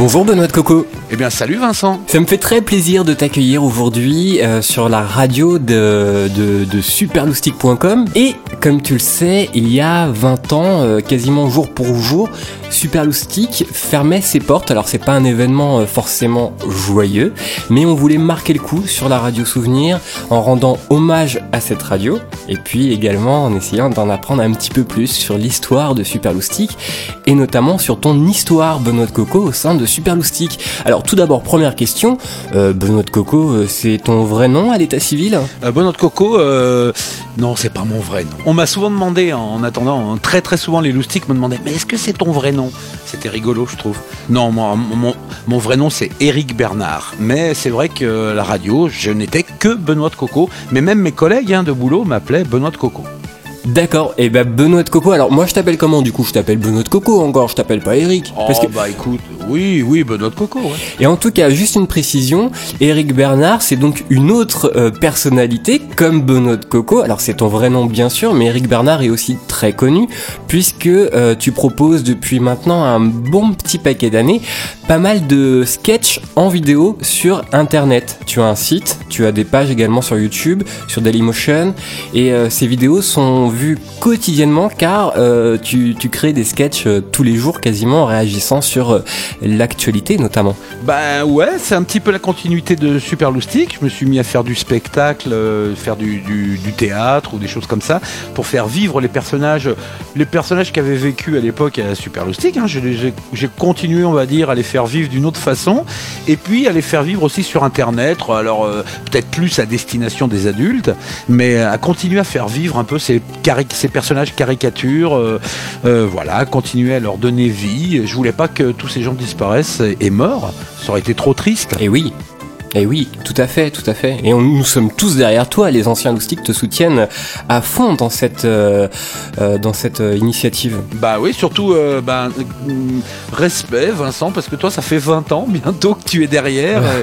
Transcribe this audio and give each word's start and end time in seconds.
Bonjour 0.00 0.24
Benoît 0.24 0.46
de 0.46 0.52
Coco. 0.52 0.86
Eh 1.12 1.16
bien 1.16 1.28
salut 1.28 1.56
Vincent. 1.56 1.98
Ça 2.06 2.20
me 2.20 2.24
fait 2.26 2.38
très 2.38 2.60
plaisir 2.60 3.04
de 3.04 3.14
t'accueillir 3.14 3.64
aujourd'hui 3.64 4.40
euh, 4.40 4.62
sur 4.62 4.88
la 4.88 5.00
radio 5.00 5.58
de, 5.58 6.30
de, 6.36 6.64
de 6.64 6.80
superloustic.com. 6.80 8.04
Et 8.14 8.36
comme 8.60 8.80
tu 8.80 8.92
le 8.92 9.00
sais, 9.00 9.50
il 9.52 9.72
y 9.72 9.80
a 9.80 10.06
20 10.06 10.52
ans, 10.52 10.82
euh, 10.82 11.00
quasiment 11.00 11.50
jour 11.50 11.68
pour 11.68 11.96
jour, 11.96 12.30
Superloustic 12.70 13.64
fermait 13.72 14.20
ses 14.20 14.38
portes. 14.38 14.70
Alors 14.70 14.86
c'est 14.86 15.04
pas 15.04 15.12
un 15.12 15.24
événement 15.24 15.80
euh, 15.80 15.86
forcément 15.86 16.52
joyeux, 16.68 17.34
mais 17.70 17.86
on 17.86 17.94
voulait 17.94 18.18
marquer 18.18 18.52
le 18.52 18.60
coup 18.60 18.86
sur 18.86 19.08
la 19.08 19.18
radio 19.18 19.44
souvenir 19.44 19.98
en 20.30 20.40
rendant 20.40 20.78
hommage 20.90 21.40
à 21.50 21.60
cette 21.60 21.82
radio 21.82 22.20
et 22.48 22.56
puis 22.56 22.92
également 22.92 23.44
en 23.44 23.56
essayant 23.56 23.90
d'en 23.90 24.08
apprendre 24.10 24.42
un 24.42 24.52
petit 24.52 24.70
peu 24.70 24.84
plus 24.84 25.08
sur 25.08 25.36
l'histoire 25.36 25.96
de 25.96 26.04
Superloustic 26.04 26.78
et 27.26 27.34
notamment 27.34 27.78
sur 27.78 27.98
ton 27.98 28.26
histoire 28.26 28.78
Benoît 28.78 29.06
de 29.06 29.10
Coco 29.10 29.40
au 29.40 29.52
sein 29.52 29.74
de 29.74 29.86
Superloustic. 29.86 30.60
Alors 30.84 30.99
tout 31.02 31.16
d'abord, 31.16 31.42
première 31.42 31.74
question, 31.74 32.18
euh, 32.54 32.72
Benoît 32.72 33.02
de 33.02 33.10
Coco, 33.10 33.50
euh, 33.50 33.66
c'est 33.68 33.98
ton 33.98 34.24
vrai 34.24 34.48
nom 34.48 34.70
à 34.70 34.78
l'état 34.78 35.00
civil? 35.00 35.38
Euh, 35.64 35.72
Benoît 35.72 35.92
de 35.92 35.96
Coco, 35.96 36.38
non, 37.38 37.56
c'est 37.56 37.72
pas 37.72 37.84
mon 37.84 38.00
vrai 38.00 38.24
nom. 38.24 38.30
On 38.46 38.54
m'a 38.54 38.66
souvent 38.66 38.90
demandé, 38.90 39.32
en 39.32 39.62
attendant, 39.62 40.12
hein, 40.12 40.18
très 40.20 40.40
très 40.40 40.56
souvent 40.56 40.80
les 40.80 40.92
loustiques 40.92 41.28
me 41.28 41.34
demandaient, 41.34 41.60
mais 41.64 41.72
est-ce 41.72 41.86
que 41.86 41.96
c'est 41.96 42.12
ton 42.12 42.32
vrai 42.32 42.52
nom? 42.52 42.70
C'était 43.06 43.28
rigolo, 43.28 43.66
je 43.66 43.76
trouve. 43.76 43.96
Non, 44.28 44.52
mon, 44.52 45.58
vrai 45.58 45.76
nom 45.76 45.90
c'est 45.90 46.10
Éric 46.20 46.56
Bernard. 46.56 47.14
Mais 47.18 47.54
c'est 47.54 47.70
vrai 47.70 47.88
que 47.88 48.32
la 48.34 48.44
radio, 48.44 48.88
je 48.88 49.10
n'étais 49.10 49.42
que 49.42 49.74
Benoît 49.74 50.10
de 50.10 50.16
Coco. 50.16 50.48
Mais 50.72 50.80
même 50.80 51.00
mes 51.00 51.12
collègues 51.12 51.52
hein, 51.52 51.62
de 51.62 51.72
boulot 51.72 52.04
m'appelaient 52.04 52.44
Benoît 52.44 52.70
de 52.70 52.76
Coco. 52.76 53.04
D'accord, 53.66 54.14
et 54.16 54.30
ben 54.30 54.48
Benoît 54.48 54.82
de 54.82 54.88
Coco, 54.88 55.12
alors 55.12 55.30
moi 55.30 55.44
je 55.46 55.52
t'appelle 55.52 55.76
comment 55.76 56.00
du 56.00 56.12
coup? 56.12 56.24
Je 56.24 56.32
t'appelle 56.32 56.56
Benoît 56.56 56.82
de 56.82 56.88
Coco 56.88 57.20
encore, 57.20 57.48
je 57.48 57.54
t'appelle 57.54 57.80
pas 57.80 57.96
Eric. 57.96 58.32
Oh, 58.36 58.44
Parce 58.46 58.58
que... 58.58 58.66
bah 58.66 58.88
écoute, 58.88 59.20
oui, 59.48 59.84
oui, 59.86 60.02
Benoît 60.02 60.30
de 60.30 60.34
Coco, 60.34 60.60
ouais. 60.60 60.70
Et 60.98 61.06
en 61.06 61.16
tout 61.16 61.30
cas, 61.30 61.50
juste 61.50 61.74
une 61.74 61.86
précision, 61.86 62.50
Eric 62.80 63.14
Bernard, 63.14 63.60
c'est 63.60 63.76
donc 63.76 64.04
une 64.08 64.30
autre 64.30 64.72
euh, 64.76 64.90
personnalité 64.90 65.80
comme 65.94 66.22
Benoît 66.22 66.56
de 66.56 66.64
Coco. 66.64 67.00
Alors 67.00 67.20
c'est 67.20 67.34
ton 67.34 67.48
vrai 67.48 67.68
nom 67.68 67.84
bien 67.84 68.08
sûr, 68.08 68.32
mais 68.32 68.46
Eric 68.46 68.66
Bernard 68.66 69.02
est 69.02 69.10
aussi 69.10 69.36
très 69.46 69.74
connu 69.74 70.08
puisque 70.48 70.86
euh, 70.86 71.34
tu 71.38 71.52
proposes 71.52 72.02
depuis 72.02 72.40
maintenant 72.40 72.82
un 72.82 73.00
bon 73.00 73.52
petit 73.52 73.78
paquet 73.78 74.08
d'années 74.08 74.40
pas 74.88 74.98
mal 74.98 75.26
de 75.26 75.64
sketchs 75.64 76.20
en 76.34 76.48
vidéo 76.48 76.98
sur 77.02 77.44
internet. 77.52 78.18
Tu 78.26 78.40
as 78.40 78.46
un 78.46 78.56
site, 78.56 78.98
tu 79.08 79.26
as 79.26 79.32
des 79.32 79.44
pages 79.44 79.70
également 79.70 80.02
sur 80.02 80.18
YouTube, 80.18 80.64
sur 80.88 81.02
Dailymotion 81.02 81.74
et 82.14 82.32
euh, 82.32 82.50
ces 82.50 82.66
vidéos 82.66 83.02
sont 83.02 83.49
vues 83.50 83.78
quotidiennement 84.00 84.68
car 84.68 85.14
euh, 85.16 85.58
tu, 85.58 85.94
crées 86.10 86.32
des 86.32 86.44
sketchs 86.44 86.86
euh, 86.86 87.00
tous 87.00 87.22
les 87.22 87.36
jours 87.36 87.60
quasiment 87.60 88.02
en 88.02 88.06
réagissant 88.06 88.60
sur 88.60 88.90
euh, 88.90 89.04
l'actualité 89.42 90.18
notamment. 90.18 90.56
Ben 90.82 91.24
ouais, 91.24 91.58
c'est 91.58 91.74
un 91.74 91.82
petit 91.82 92.00
peu 92.00 92.10
la 92.10 92.18
continuité 92.18 92.76
de 92.76 92.98
Super. 92.98 93.30
Je 93.30 93.84
me 93.84 93.88
suis 93.88 94.06
mis 94.06 94.18
à 94.18 94.22
faire 94.22 94.44
du 94.44 94.54
spectacle, 94.54 95.34
faire 95.76 95.96
du, 95.96 96.22
théâtre 96.76 97.34
ou 97.34 97.38
des 97.38 97.48
choses 97.48 97.66
comme 97.66 97.82
ça 97.82 98.00
pour 98.34 98.46
faire 98.46 98.66
vivre 98.66 99.00
les 99.00 99.08
personnages, 99.08 99.68
les 100.16 100.24
personnages 100.24 100.72
qui 100.72 100.80
avaient 100.80 100.96
vécu 100.96 101.36
à 101.36 101.40
l'époque 101.40 101.78
à 101.78 101.94
Super 101.94 102.24
hein. 102.24 102.66
J'ai 102.66 103.48
continué, 103.58 104.04
on 104.04 104.12
va 104.12 104.26
dire, 104.26 104.50
à 104.50 104.54
les 104.54 104.62
faire 104.62 104.86
vivre 104.86 105.08
d'une 105.08 105.26
autre 105.26 105.40
façon 105.40 105.84
et 106.28 106.36
puis 106.36 106.66
à 106.66 106.72
les 106.72 106.82
faire 106.82 107.02
vivre 107.02 107.22
aussi 107.22 107.42
sur 107.42 107.64
Internet. 107.64 108.18
Alors 108.28 108.68
peut-être 109.10 109.28
plus 109.28 109.58
à 109.58 109.66
destination 109.66 110.28
des 110.28 110.46
adultes, 110.46 110.90
mais 111.28 111.60
à 111.60 111.78
continuer 111.78 112.20
à 112.20 112.24
faire 112.24 112.48
vivre 112.48 112.78
un 112.78 112.84
peu 112.84 112.98
ces, 112.98 113.20
ces 113.72 113.88
personnages 113.88 114.34
caricatures. 114.34 115.16
euh, 115.16 115.40
euh, 115.84 116.06
voilà, 116.10 116.44
continuer 116.44 116.94
à 116.94 117.00
leur 117.00 117.16
donner 117.18 117.48
vie. 117.48 118.06
Je 118.06 118.14
voulais 118.14 118.32
pas 118.32 118.48
que 118.48 118.72
tous 118.72 118.88
ces 118.88 119.02
gens 119.02 119.14
disparaissent 119.14 119.80
et, 119.80 119.96
et 120.00 120.10
meurent. 120.10 120.52
Ça 120.82 120.90
aurait 120.90 121.00
été 121.00 121.14
trop 121.14 121.34
triste. 121.34 121.74
Et 121.80 121.88
oui. 121.88 122.12
Et 122.76 122.86
oui, 122.86 123.08
tout 123.24 123.34
à 123.36 123.48
fait, 123.48 123.72
tout 123.72 123.82
à 123.90 123.94
fait. 123.94 124.18
Et 124.22 124.32
on- 124.32 124.40
nous 124.40 124.64
sommes 124.64 124.92
tous 124.92 125.16
derrière 125.16 125.48
toi. 125.48 125.72
Les 125.72 125.88
anciens 125.88 126.12
loustiques 126.12 126.44
te 126.44 126.52
soutiennent 126.52 127.08
à 127.48 127.62
fond 127.62 127.94
dans 127.94 128.10
cette, 128.10 128.44
euh, 128.44 128.86
euh, 129.40 129.58
dans 129.58 129.72
cette 129.72 130.00
euh, 130.00 130.16
initiative. 130.16 130.78
Bah 130.94 131.16
oui, 131.20 131.34
surtout 131.34 131.72
euh, 131.72 132.00
bah, 132.00 132.28
hum, 132.68 133.00
respect 133.32 133.90
Vincent, 133.90 134.30
parce 134.30 134.46
que 134.48 134.54
toi 134.54 134.70
ça 134.70 134.82
fait 134.82 134.98
20 134.98 135.32
ans 135.32 135.46
bientôt 135.48 135.94
que 135.94 136.04
tu 136.04 136.22
es 136.22 136.28
derrière 136.28 136.82
euh, 136.84 137.02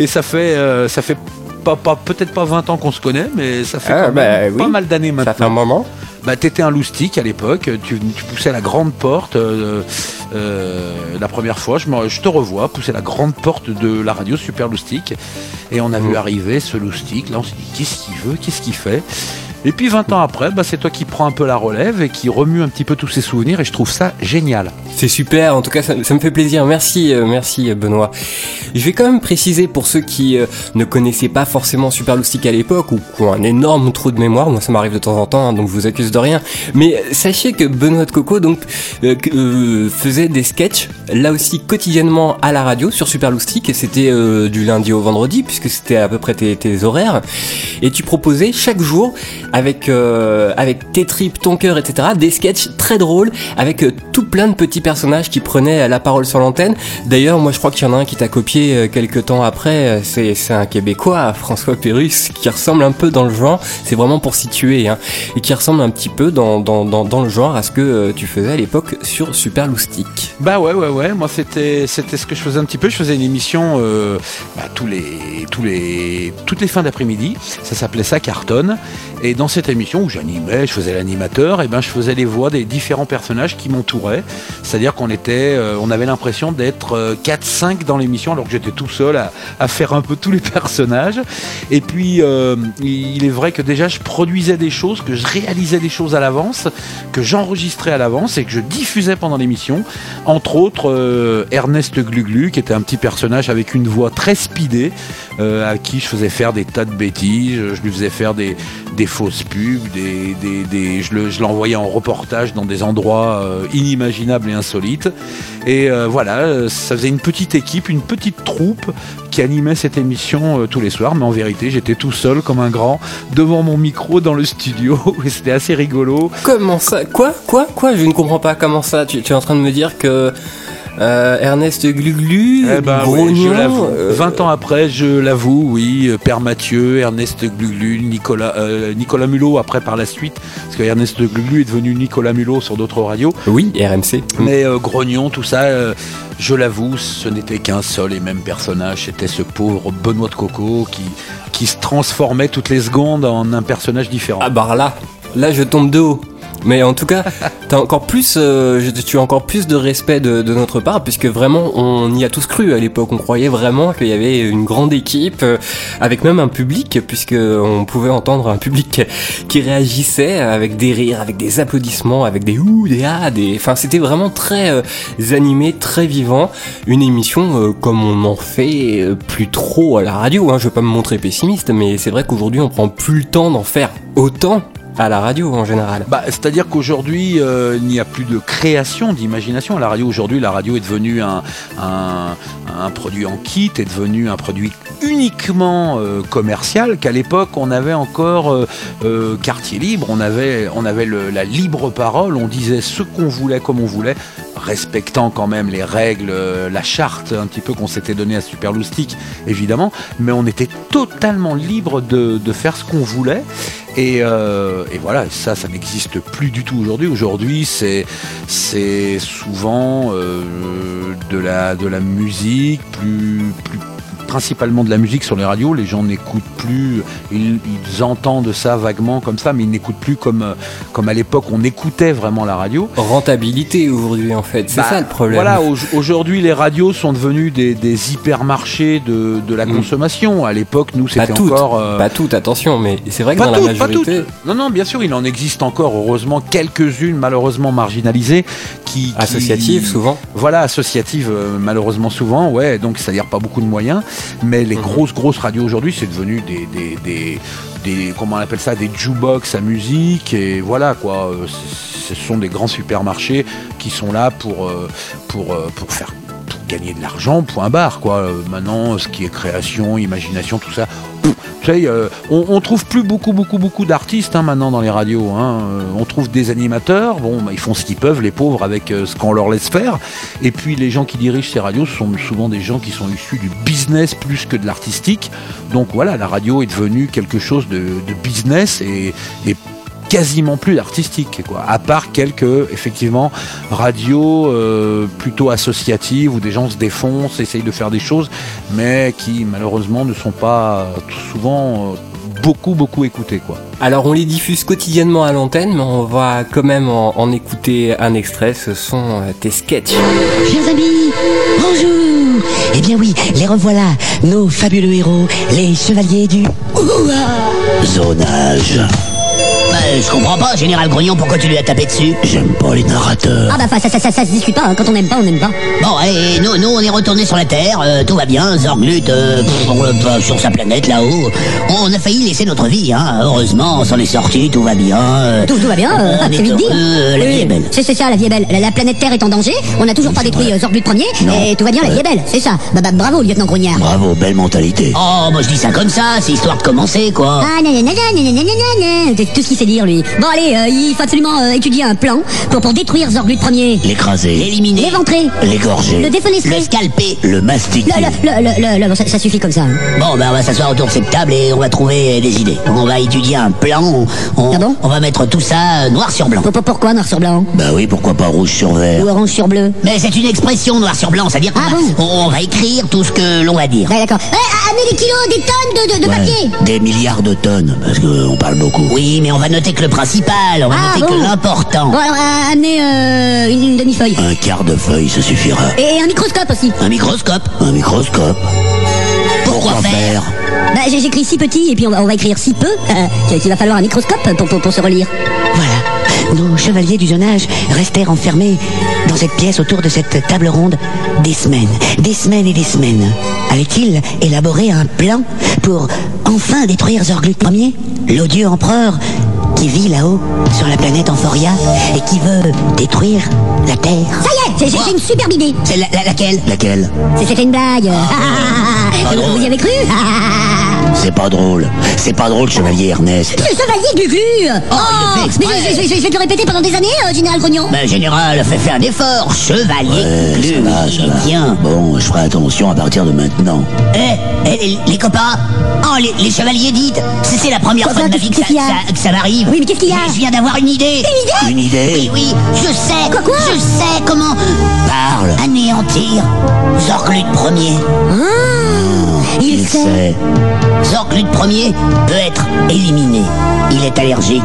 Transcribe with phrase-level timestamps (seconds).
[0.00, 1.16] et ça fait euh, ça fait
[1.64, 4.50] pas, pas peut-être pas 20 ans qu'on se connaît, mais ça fait Ah, quand même
[4.50, 4.70] bah pas oui.
[4.70, 5.50] mal d'années Ça fait un maintenant.
[5.50, 5.86] moment.
[6.24, 9.82] Bah t'étais un loustique à l'époque, tu, tu poussais la grande porte euh,
[10.34, 14.68] euh, la première fois, je, te revois pousser la grande porte de la radio Super
[14.68, 15.12] Loustique
[15.70, 16.16] et on a vu Mhm.
[16.16, 19.02] arriver ce loustique, là on s'est dit qu'est-ce qu'il veut, qu'est-ce qu'il fait?
[19.64, 22.10] Et puis 20 ans après, bah, c'est toi qui prends un peu la relève et
[22.10, 24.70] qui remue un petit peu tous ces souvenirs et je trouve ça génial.
[24.94, 26.66] C'est super, en tout cas ça, me fait plaisir.
[26.66, 28.10] Merci, euh, merci euh, Benoît.
[28.74, 32.44] Je vais quand même préciser pour ceux qui euh, ne connaissaient pas forcément Super Loustic
[32.44, 35.16] à l'époque ou qui ont un énorme trou de mémoire, moi ça m'arrive de temps
[35.16, 36.42] en temps, hein, donc je vous accuse de rien.
[36.74, 38.60] Mais sachez que Benoît de Coco donc
[39.90, 44.10] faisait des sketchs là aussi quotidiennement à la radio sur Super Loustic et c'était
[44.48, 47.22] du lundi au vendredi puisque c'était à peu près tes, tes horaires
[47.82, 49.14] et tu proposais chaque jour
[49.54, 52.08] avec euh, avec tes tripes, ton cœur, etc.
[52.16, 56.26] des sketchs très drôles avec euh, tout plein de petits personnages qui prenaient la parole
[56.26, 56.74] sur l'antenne.
[57.06, 59.42] D'ailleurs, moi je crois qu'il y en a un qui t'a copié euh, quelques temps
[59.44, 59.88] après.
[59.88, 63.60] euh, C'est un Québécois, François Pérus, qui ressemble un peu dans le genre.
[63.84, 64.98] C'est vraiment pour situer, hein,
[65.36, 67.80] et qui ressemble un petit peu dans dans dans, dans le genre à ce que
[67.80, 70.34] euh, tu faisais à l'époque sur Super Loustic.
[70.40, 72.88] Bah ouais ouais ouais, moi c'était c'était ce que je faisais un petit peu.
[72.88, 74.18] Je faisais une émission euh,
[74.56, 77.36] bah, tous les tous les toutes les fins d'après-midi.
[77.62, 78.78] Ça s'appelait ça cartonne.
[79.22, 82.50] Et dans cette émission où j'animais, je faisais l'animateur, et ben je faisais les voix
[82.50, 84.24] des différents personnages qui m'entouraient.
[84.62, 88.88] C'est-à-dire qu'on était, euh, on avait l'impression d'être 4-5 dans l'émission alors que j'étais tout
[88.88, 91.20] seul à, faire un peu tous les personnages.
[91.70, 95.78] Et puis euh, il est vrai que déjà je produisais des choses, que je réalisais
[95.78, 96.68] des choses à l'avance,
[97.12, 99.84] que j'enregistrais à l'avance et que je diffusais pendant l'émission.
[100.26, 104.92] Entre autres, euh, Ernest Gluglu, qui était un petit personnage avec une voix très speedée,
[105.40, 108.56] euh, à qui je faisais faire des tas de bêtises, je lui faisais faire des,
[108.96, 114.50] des fausses pubs, des, je le- je l'envoyais en reportage dans des endroits euh, inimaginables
[114.50, 115.08] et insolites.
[115.66, 118.90] Et euh, voilà, ça faisait une petite équipe, une petite troupe
[119.30, 122.58] qui animait cette émission euh, tous les soirs, mais en vérité, j'étais tout seul comme
[122.60, 123.00] un grand
[123.34, 126.30] devant mon micro dans le studio, et c'était assez rigolo.
[126.42, 127.04] Comment ça?
[127.06, 127.32] Quoi?
[127.46, 127.66] Quoi?
[127.74, 127.96] Quoi?
[127.96, 129.06] Je ne comprends pas comment ça.
[129.06, 130.32] Tu es en train de me dire que
[131.00, 133.84] euh, Ernest Gluglu, Eh ben, oui, Grognon, je l'avoue.
[133.84, 139.26] euh, 20 ans après, je l'avoue, oui, euh, Père Mathieu, Ernest Gluglu, Nicolas, euh, Nicolas
[139.26, 143.02] Mulot après par la suite, parce que Ernest Gluglu est devenu Nicolas Mulot sur d'autres
[143.02, 144.22] radios, Oui, RMC.
[144.38, 145.64] mais euh, Grognon, tout ça,
[146.38, 150.86] je l'avoue, ce n'était qu'un seul et même personnage, c'était ce pauvre Benoît de Coco
[150.90, 151.02] qui,
[151.52, 154.40] qui se transformait toutes les secondes en un personnage différent.
[154.42, 154.94] Ah bah là,
[155.36, 156.20] là je tombe de haut.
[156.64, 157.24] Mais en tout cas,
[157.68, 161.72] t'as encore plus, euh, tu as encore plus de respect de, notre part, puisque vraiment,
[161.74, 163.12] on y a tous cru à l'époque.
[163.12, 165.58] On croyait vraiment qu'il y avait une grande équipe, euh,
[166.00, 169.02] avec même un public, puisque on pouvait entendre un public
[169.48, 173.54] qui- réagissait avec des rires, avec des applaudissements, avec des ouh, des ah, des.
[173.56, 174.82] Enfin, c'était vraiment très euh,
[175.32, 176.50] animé, très vivant.
[176.86, 180.50] Une émission comme on en fait plus trop à la radio.
[180.50, 180.58] Hein.
[180.58, 183.50] Je veux pas me montrer pessimiste, mais c'est vrai qu'aujourd'hui, on prend plus le temps
[183.50, 184.62] d'en faire autant
[184.98, 186.04] à la radio en général.
[186.08, 189.76] Bah, C'est-à-dire qu'aujourd'hui, euh, il n'y a plus de création, d'imagination.
[189.76, 191.42] À la radio, aujourd'hui, la radio est devenue un,
[192.94, 198.66] produit en kit, est devenu un produit uniquement euh, commercial, qu'à l'époque, on avait encore
[199.04, 203.60] euh, quartier libre, on avait, on avait la libre parole, on disait ce qu'on voulait
[203.60, 204.14] comme on voulait,
[204.64, 206.32] respectant quand même les règles,
[206.70, 208.72] la charte un petit peu qu'on s'était donné à Super
[209.46, 213.42] évidemment, mais on était totalement libre de, faire ce qu'on voulait.
[213.96, 217.06] Et, euh, et voilà, ça, ça n'existe plus du tout aujourd'hui.
[217.06, 220.42] Aujourd'hui, c'est souvent euh,
[221.30, 223.52] de la musique, plus
[224.26, 225.74] principalement de la musique sur les radios.
[225.74, 227.58] Les gens n'écoutent plus, ils,
[227.96, 230.54] ils entendent ça vaguement comme ça, mais ils n'écoutent plus comme euh,
[230.92, 232.88] comme à l'époque on écoutait vraiment la radio.
[232.96, 235.34] Rentabilité aujourd'hui en fait, c'est Bah, ça le problème.
[235.36, 239.76] Voilà, au- aujourd'hui les radios sont devenus des, des hypermarchés de, de la Mm.
[239.76, 240.44] consommation.
[240.44, 243.46] À l'époque, nous Pas c'était encore euh, pas toutes, attention, mais c'est vrai que pas
[243.46, 244.46] dans toutes, la pas majorité, toutes.
[244.46, 248.44] Non, non, bien sûr, il en existe encore, heureusement, quelques-unes malheureusement marginalisées
[248.94, 250.16] qui, qui- associatives souvent.
[250.34, 254.02] Voilà, associatives euh, malheureusement souvent, ouais, donc c'est-à-dire pas beaucoup de moyens.
[254.42, 254.82] Mais les Mhm.
[254.82, 257.38] grosses, grosses radios aujourd'hui, c'est devenu des, des, des,
[257.84, 261.30] des- comment on appelle ça, des jukebox à musique et voilà quoi.
[261.32, 261.46] euh,
[262.08, 263.46] Ce sont des grands supermarchés
[263.78, 264.88] qui sont là pour euh,
[265.28, 266.12] pour pour faire
[266.68, 268.16] gagner de l'argent, point barre quoi.
[268.18, 270.86] Euh, Maintenant, ce qui est création, imagination, tout ça.
[271.68, 275.30] euh, on, on trouve plus beaucoup, beaucoup, beaucoup d'artistes hein, maintenant dans les radios.
[275.30, 275.60] hein.
[275.62, 277.20] Euh, On trouve des animateurs.
[277.20, 279.98] Bon, bah, ils font ce qu'ils peuvent, les pauvres, avec ce qu'on leur laisse faire.
[280.42, 283.38] Et puis les gens qui dirigent ces radios sont souvent des gens qui sont issus
[283.38, 285.30] du business plus que de l'artistique.
[285.72, 287.82] Donc voilà, la radio est devenue quelque chose de,
[288.22, 289.14] business et
[290.14, 291.64] quasiment plus artistique, quoi.
[291.66, 293.32] À part quelques, effectivement,
[293.72, 298.30] radios euh, plutôt associatives où des gens se défoncent, essayent de faire des choses,
[298.74, 300.84] mais qui malheureusement ne sont pas euh,
[301.32, 303.58] souvent euh, beaucoup, beaucoup écoutées, quoi.
[303.80, 307.96] Alors on les diffuse quotidiennement à l'antenne, mais on va quand même en, en écouter
[307.98, 308.54] un extrait.
[308.54, 309.94] Ce sont euh, tes sketchs.
[310.48, 311.10] Chers amis,
[311.60, 312.40] bonjour
[312.72, 313.88] Eh bien oui, les revoilà,
[314.22, 316.44] nos fabuleux héros, les chevaliers du...
[316.76, 318.78] Ouah Zonage.
[319.94, 322.82] Bah, je comprends pas, Général Grognon, pourquoi tu lui as tapé dessus J'aime pas les
[322.82, 323.48] narrateurs.
[323.52, 324.74] Ah bah ça, ça, ça, ça se discute pas, hein.
[324.76, 325.50] quand on aime pas, on aime pas.
[325.82, 329.02] Bon, allez, nous, nous, on est retourné sur la Terre, euh, tout va bien, Zorglut,
[329.08, 331.30] euh, euh, sur sa planète là-haut.
[331.68, 333.20] On a failli laisser notre vie, hein.
[333.22, 334.98] Heureusement, on s'en est sorti, tout va bien.
[334.98, 336.64] euh, Tout, tout va bien, euh, on est c'est vite dit.
[336.72, 337.62] euh, la vie est belle.
[337.70, 338.46] C'est ça, la vie est belle.
[338.50, 341.06] La, la planète Terre est en danger, on n'a toujours pas détruit euh, Zorglut premier,
[341.48, 342.58] et tout va bien, la vie est belle, c'est ça.
[342.74, 343.78] Bah, bah bravo, lieutenant Grognard.
[343.78, 344.92] Bravo, belle mentalité.
[344.96, 347.42] Oh, moi je dis ça comme ça, c'est histoire de commencer, quoi.
[347.44, 350.02] Ah, nanana, nanana, nanana, c'est tout ce qu'il sait dire, lui.
[350.20, 352.18] Bon, allez, euh, il faut absolument euh, étudier un plan
[352.50, 353.80] pour, pour détruire Zorglut premier.
[353.84, 354.34] L'écraser.
[354.36, 356.00] L'éliminer, L'éventrer, L'égorger.
[356.02, 356.56] le défenestrer.
[356.58, 357.18] le scalper.
[357.22, 357.92] Le mastiquer.
[358.22, 359.62] Le, le, le, le, bon, ça, ça suffit comme ça.
[359.62, 359.76] hein.
[359.98, 362.56] Bon, ben on va s'asseoir autour de cette table et on va trouver des idées.
[362.68, 365.90] On va étudier un plan, on, on, Ah bon on va mettre tout ça euh,
[365.90, 366.42] noir sur blanc.
[366.42, 369.30] Pour- pour- Pourquoi noir sur blanc Bah oui, pourquoi pas rouge sur vert Ou orange
[369.30, 372.40] sur bleu Mais c'est une expression noir sur blanc, c'est-à-dire Ah bon on, on va
[372.40, 373.90] écrire tout ce que l'on va dire.
[373.90, 374.18] Ouais, d'accord.
[374.32, 377.76] Eh, amenez des kilos, des tonnes de, de, de Ouais, papier Des milliards de tonnes,
[377.84, 378.82] parce qu'on parle beaucoup.
[378.92, 381.86] Oui, mais on va noter que le principal, on va Ah, noter bon que l'important.
[381.90, 384.16] Bon, alors, euh, amenez euh, une, une demi-feuille.
[384.18, 385.62] Un quart de feuille, ça suffira.
[385.78, 386.70] Et un microscope aussi.
[386.80, 387.48] Un microscope.
[387.60, 388.36] Un microscope.
[389.44, 390.22] Pourquoi faire
[390.74, 393.38] Bah, j'ai- j'écris si petit et puis on va, on va écrire si peu euh,
[393.38, 395.06] qu'il va falloir un microscope pour, pour, pour se relire.
[395.54, 398.56] Voilà, nos chevaliers du zonage restèrent enfermés
[399.08, 400.76] dans cette pièce autour de cette table ronde
[401.22, 401.68] des semaines,
[401.98, 403.10] des semaines et des semaines.
[403.50, 405.22] Allaient-ils élaborer un plan
[405.62, 405.86] pour
[406.24, 407.74] enfin détruire Zorglut Ier,
[408.08, 408.98] l'odieux empereur
[409.64, 410.20] qui vit là-haut
[410.52, 411.48] sur la planète Amphoria
[411.96, 413.22] et qui veut détruire
[413.66, 413.94] la Terre.
[414.22, 414.28] Ça
[414.60, 415.54] y est, j'ai- une superbe idée.
[415.64, 416.38] C'est la- la- laquelle?
[416.46, 416.90] Laquelle?
[417.16, 417.90] C'est- C'était une blague.
[419.34, 419.70] Vous y avez cru?
[420.94, 421.68] C'est pas drôle.
[421.96, 423.32] C'est pas drôle, chevalier Ernest.
[423.38, 424.18] Le chevalier Glugu
[424.70, 425.82] Oh, fait Mais je, exprès.
[425.82, 427.68] je- je- je vais te le répéter pendant des années, euh, Général Grognon.
[427.70, 429.28] Ben, général, fais, fais un effort.
[429.34, 429.90] Chevalier.
[429.90, 431.20] Ouais, Glu, ça va, ça va.
[431.26, 431.56] Tiens.
[431.62, 433.64] Bon, je ferai attention à partir de maintenant.
[433.94, 433.98] Eh,
[434.46, 435.38] eh, les, les copains
[435.86, 438.36] Oh, les, les chevaliers dites C'est c'est la première Quoi, fois de ma vie que
[438.36, 439.48] ça, ça- que ça m'arrive.
[439.50, 441.02] Oui, mais qu'est-ce qu'il y a Je viens d'avoir une idée.
[441.48, 443.10] Une idée Oui, oui, je sais.
[443.10, 444.34] Quoi, quoi Je sais comment
[444.86, 445.30] Parle.
[445.44, 446.24] anéantir
[446.86, 447.76] Zorglut Ier.
[448.10, 448.63] Il
[449.40, 449.78] Il sait.
[449.78, 450.14] sait.
[450.84, 451.72] Zorglut premier
[452.06, 453.22] peut être éliminé.
[453.70, 454.42] Il est allergique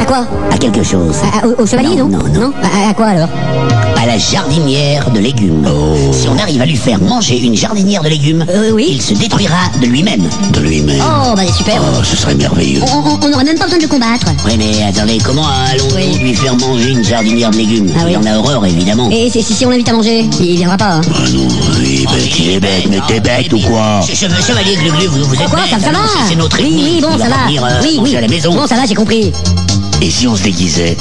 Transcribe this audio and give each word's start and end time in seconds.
À 0.00 0.04
quoi? 0.04 0.26
À 0.52 0.58
quelque 0.58 0.82
chose. 0.82 1.16
À- 1.34 1.38
à- 1.44 1.46
au, 1.48 1.62
au 1.62 1.66
chevalier, 1.66 1.96
non 1.96 2.08
Non, 2.08 2.18
non, 2.32 2.40
non. 2.40 2.52
À, 2.62 2.90
à 2.90 2.94
quoi 2.94 3.06
alors? 3.06 3.28
À 4.00 4.06
la 4.06 4.16
jardinière 4.18 5.10
de 5.10 5.18
légumes. 5.18 5.66
Si 6.12 6.28
on 6.28 6.38
arrive 6.38 6.62
à 6.62 6.66
lui 6.66 6.76
faire 6.76 7.00
manger 7.00 7.38
une 7.40 7.56
jardinière 7.56 8.02
de 8.02 8.08
légumes, 8.08 8.44
Euh, 8.48 8.70
oui. 8.72 8.86
il 8.92 9.02
se 9.02 9.12
détruira 9.14 9.56
de 9.80 9.86
lui-même. 9.86 10.22
De 10.52 10.60
lui-même. 10.60 11.00
Oh, 11.02 11.34
bah 11.34 11.42
super. 11.56 11.80
Oh, 11.82 12.02
ce 12.04 12.16
serait 12.16 12.34
merveilleux. 12.36 12.80
On 12.82 12.98
on- 13.10 13.18
on 13.26 13.28
n'aurait 13.30 13.44
même 13.44 13.58
pas 13.58 13.64
besoin 13.64 13.78
de 13.78 13.82
le 13.82 13.88
combattre. 13.88 14.26
Oui, 14.46 14.52
mais 14.56 14.84
attendez, 14.84 15.18
comment 15.24 15.46
allons-nous 15.46 15.96
Oui. 15.96 16.18
lui 16.18 16.34
faire 16.34 16.54
manger 16.56 16.90
une 16.90 17.04
jardinière 17.04 17.50
de 17.50 17.56
légumes? 17.56 17.90
Ah 17.98 18.02
oui. 18.06 18.12
Il 18.12 18.18
en 18.18 18.24
a 18.32 18.38
horreur, 18.38 18.64
évidemment. 18.66 19.08
Et 19.10 19.28
si, 19.30 19.66
on 19.66 19.70
l'invite 19.70 19.88
à 19.88 19.92
manger, 19.94 20.28
il 20.40 20.56
viendra 20.56 20.76
pas. 20.76 20.92
hein. 20.94 21.00
Ah 21.12 21.28
non, 21.32 21.48
il 21.82 22.02
est 22.02 22.06
bête, 22.06 22.38
il 22.38 22.50
est 22.52 22.60
bête, 22.60 22.84
mais 22.90 22.98
t'es 23.08 23.20
bête 23.20 23.52
ou 23.52 23.58
quoi? 23.60 24.00
Chevalier 24.40 24.76
Gluglu, 24.76 25.06
vous, 25.06 25.24
vous 25.24 25.34
êtes 25.34 25.50
bête, 25.50 25.60
ça, 25.70 25.78
ça 25.80 25.90
va 25.90 25.98
c'est- 26.28 26.36
notre 26.36 26.58
Oui, 26.60 26.66
ennemi. 26.68 26.82
oui, 26.96 27.00
bon, 27.00 27.08
Il 27.14 27.18
ça 27.18 27.28
va 27.28 27.36
va. 27.36 27.44
venir, 27.46 27.64
euh, 27.64 27.68
oui, 27.82 27.96
manger 27.98 28.10
oui. 28.12 28.16
à 28.16 28.20
la 28.20 28.28
maison. 28.28 28.54
Bon, 28.54 28.66
ça 28.66 28.76
va, 28.76 28.86
j'ai 28.86 28.94
compris. 28.94 29.32
Et 30.00 30.10
si 30.10 30.26
on 30.28 30.36
se 30.36 30.42
déguisait? 30.42 30.96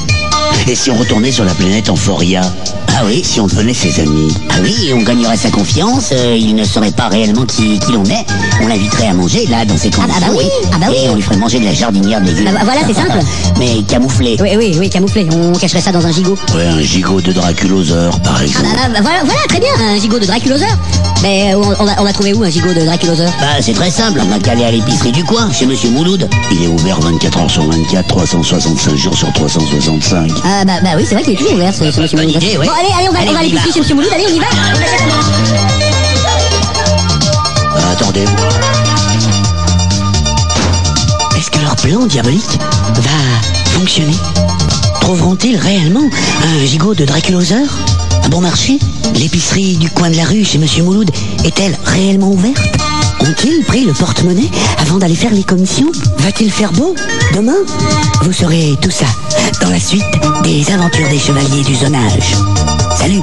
Et 0.70 0.76
si 0.76 0.92
on 0.92 0.96
retournait 0.98 1.32
sur 1.32 1.46
la 1.46 1.54
planète 1.54 1.90
Euphoria 1.90 2.42
Ah 2.90 3.04
oui 3.06 3.22
Si 3.24 3.40
on 3.40 3.48
devenait 3.48 3.74
ses 3.74 4.02
amis 4.02 4.34
Ah 4.50 4.56
oui, 4.62 4.92
on 4.94 5.02
gagnerait 5.02 5.38
sa 5.38 5.50
confiance, 5.50 6.10
euh, 6.12 6.36
il 6.38 6.56
ne 6.56 6.66
saurait 6.66 6.92
pas 6.92 7.08
réellement 7.08 7.46
qui, 7.46 7.80
qui 7.80 7.94
l'on 7.94 8.04
est. 8.04 8.26
On 8.62 8.68
l'inviterait 8.68 9.08
à 9.08 9.14
manger, 9.14 9.46
là, 9.48 9.64
dans 9.64 9.76
bah, 9.76 9.80
conditions. 9.80 10.02
bah 10.06 10.34
oui, 10.36 10.44
ah 10.74 10.78
bah 10.80 10.88
oui. 10.90 10.96
Et 11.06 11.10
on 11.10 11.16
lui 11.16 11.22
ferait 11.22 11.38
manger 11.38 11.60
de 11.60 11.66
la 11.66 11.74
jardinière 11.74 12.20
de 12.22 12.28
légumes. 12.32 12.52
Bah, 12.54 12.60
voilà, 12.66 12.82
c'est 12.86 12.94
simple. 12.94 13.18
Mais 13.60 13.82
camouflé. 13.88 14.36
Oui, 14.42 14.50
oui, 14.58 14.76
oui, 14.78 14.90
camouflé. 14.90 15.26
On 15.32 15.54
cacherait 15.54 15.80
ça 15.82 15.92
dans 15.94 16.06
un 16.06 16.12
gigot. 16.12 16.36
Ouais, 16.54 16.66
un 16.68 16.82
gigot 16.82 17.22
de 17.22 17.32
Draculosaure, 17.32 18.20
par 18.20 18.36
Ah 18.40 18.44
exemple. 18.44 18.66
bah, 18.76 18.90
bah, 18.94 19.00
voilà, 19.02 19.20
voilà, 19.24 19.40
très 19.48 19.60
bien, 19.60 19.70
un 19.80 19.98
gigot 20.00 20.20
de 20.20 20.26
Draculosaure. 20.26 20.68
Mais 21.24 21.54
euh, 21.54 21.58
on, 21.60 21.82
on, 21.84 21.86
va, 21.86 21.96
on 22.00 22.04
va 22.04 22.12
trouver 22.14 22.34
où 22.34 22.44
un 22.44 22.50
gigot 22.50 22.74
de 22.74 22.82
Draculosaure 22.84 23.32
Bah, 23.40 23.62
c'est 23.62 23.74
très 23.74 23.90
simple, 23.90 24.22
on 24.28 24.32
a 24.36 24.40
qu'à 24.40 24.52
aller 24.52 24.66
à 24.66 24.72
l'épicerie 24.72 25.12
du 25.14 25.24
coin, 25.24 25.50
chez 25.54 25.66
Monsieur 25.66 25.90
Mouloud. 25.92 26.28
Il 26.52 26.64
est 26.64 26.68
ouvert 26.68 27.00
24 27.00 27.38
heures 27.40 27.52
sur 27.52 27.64
24, 27.70 28.06
365 28.08 28.96
jours 28.96 29.16
sur 29.18 29.32
365. 29.34 30.32
Ah 30.44 30.57
bah, 30.66 30.74
bah 30.84 30.90
oui, 30.96 31.06
c'est 31.08 31.16
vrai 31.16 31.24
qu'il 31.24 31.34
est 31.34 31.38
toujours 31.38 31.54
ouvert 31.54 31.74
ce, 31.74 31.90
ce 31.92 32.00
monsieur 32.02 32.18
Mouloud. 32.18 32.36
idée, 32.36 32.58
ouais. 32.58 32.66
Bon, 32.66 32.72
allez, 32.74 32.90
allez, 32.98 33.10
on 33.10 33.14
va, 33.14 33.20
Allez, 33.20 33.30
on 33.30 33.34
va 33.34 33.62
va. 33.66 33.72
chez 33.74 33.80
monsieur 33.80 33.96
Mouloud, 33.96 34.12
allez, 34.14 34.26
on 34.30 34.36
y 34.36 34.40
va. 34.40 34.46
Ah, 37.76 37.92
attendez. 37.92 38.26
Est-ce 41.38 41.52
que 41.52 41.60
leur 41.60 41.76
plan 41.76 42.06
diabolique 42.06 42.60
va 42.96 43.72
fonctionner? 43.72 44.16
Trouveront-ils 45.02 45.58
réellement 45.58 46.10
un 46.44 46.66
gigot 46.66 46.94
de 46.96 47.06
Draculosaure 47.06 47.70
À 48.24 48.30
bon 48.30 48.42
marché? 48.42 48.80
L'épicerie 49.16 49.78
du 49.78 49.90
coin 49.90 50.10
de 50.10 50.18
la 50.18 50.26
rue 50.26 50.44
chez 50.44 50.58
Monsieur 50.58 50.84
Mouloud 50.84 51.10
est-elle 51.46 51.78
réellement 51.86 52.30
ouverte? 52.30 52.77
Ont-ils 53.22 53.64
pris 53.66 53.86
le 53.86 53.94
porte-monnaie 53.94 54.50
avant 54.80 54.98
d'aller 54.98 55.16
faire 55.16 55.34
les 55.34 55.44
commissions. 55.44 55.92
Va-t-il 56.20 56.52
faire 56.52 56.72
beau 56.72 56.96
demain? 57.36 57.58
Vous 58.22 58.34
saurez 58.34 58.76
tout 58.82 58.92
ça 58.92 59.06
dans 59.62 59.70
la 59.70 59.80
suite 59.80 60.04
des 60.44 60.70
aventures 60.72 61.10
des 61.10 61.20
chevaliers 61.20 61.64
du 61.64 61.76
zonage. 61.76 62.36
Salut 62.96 63.22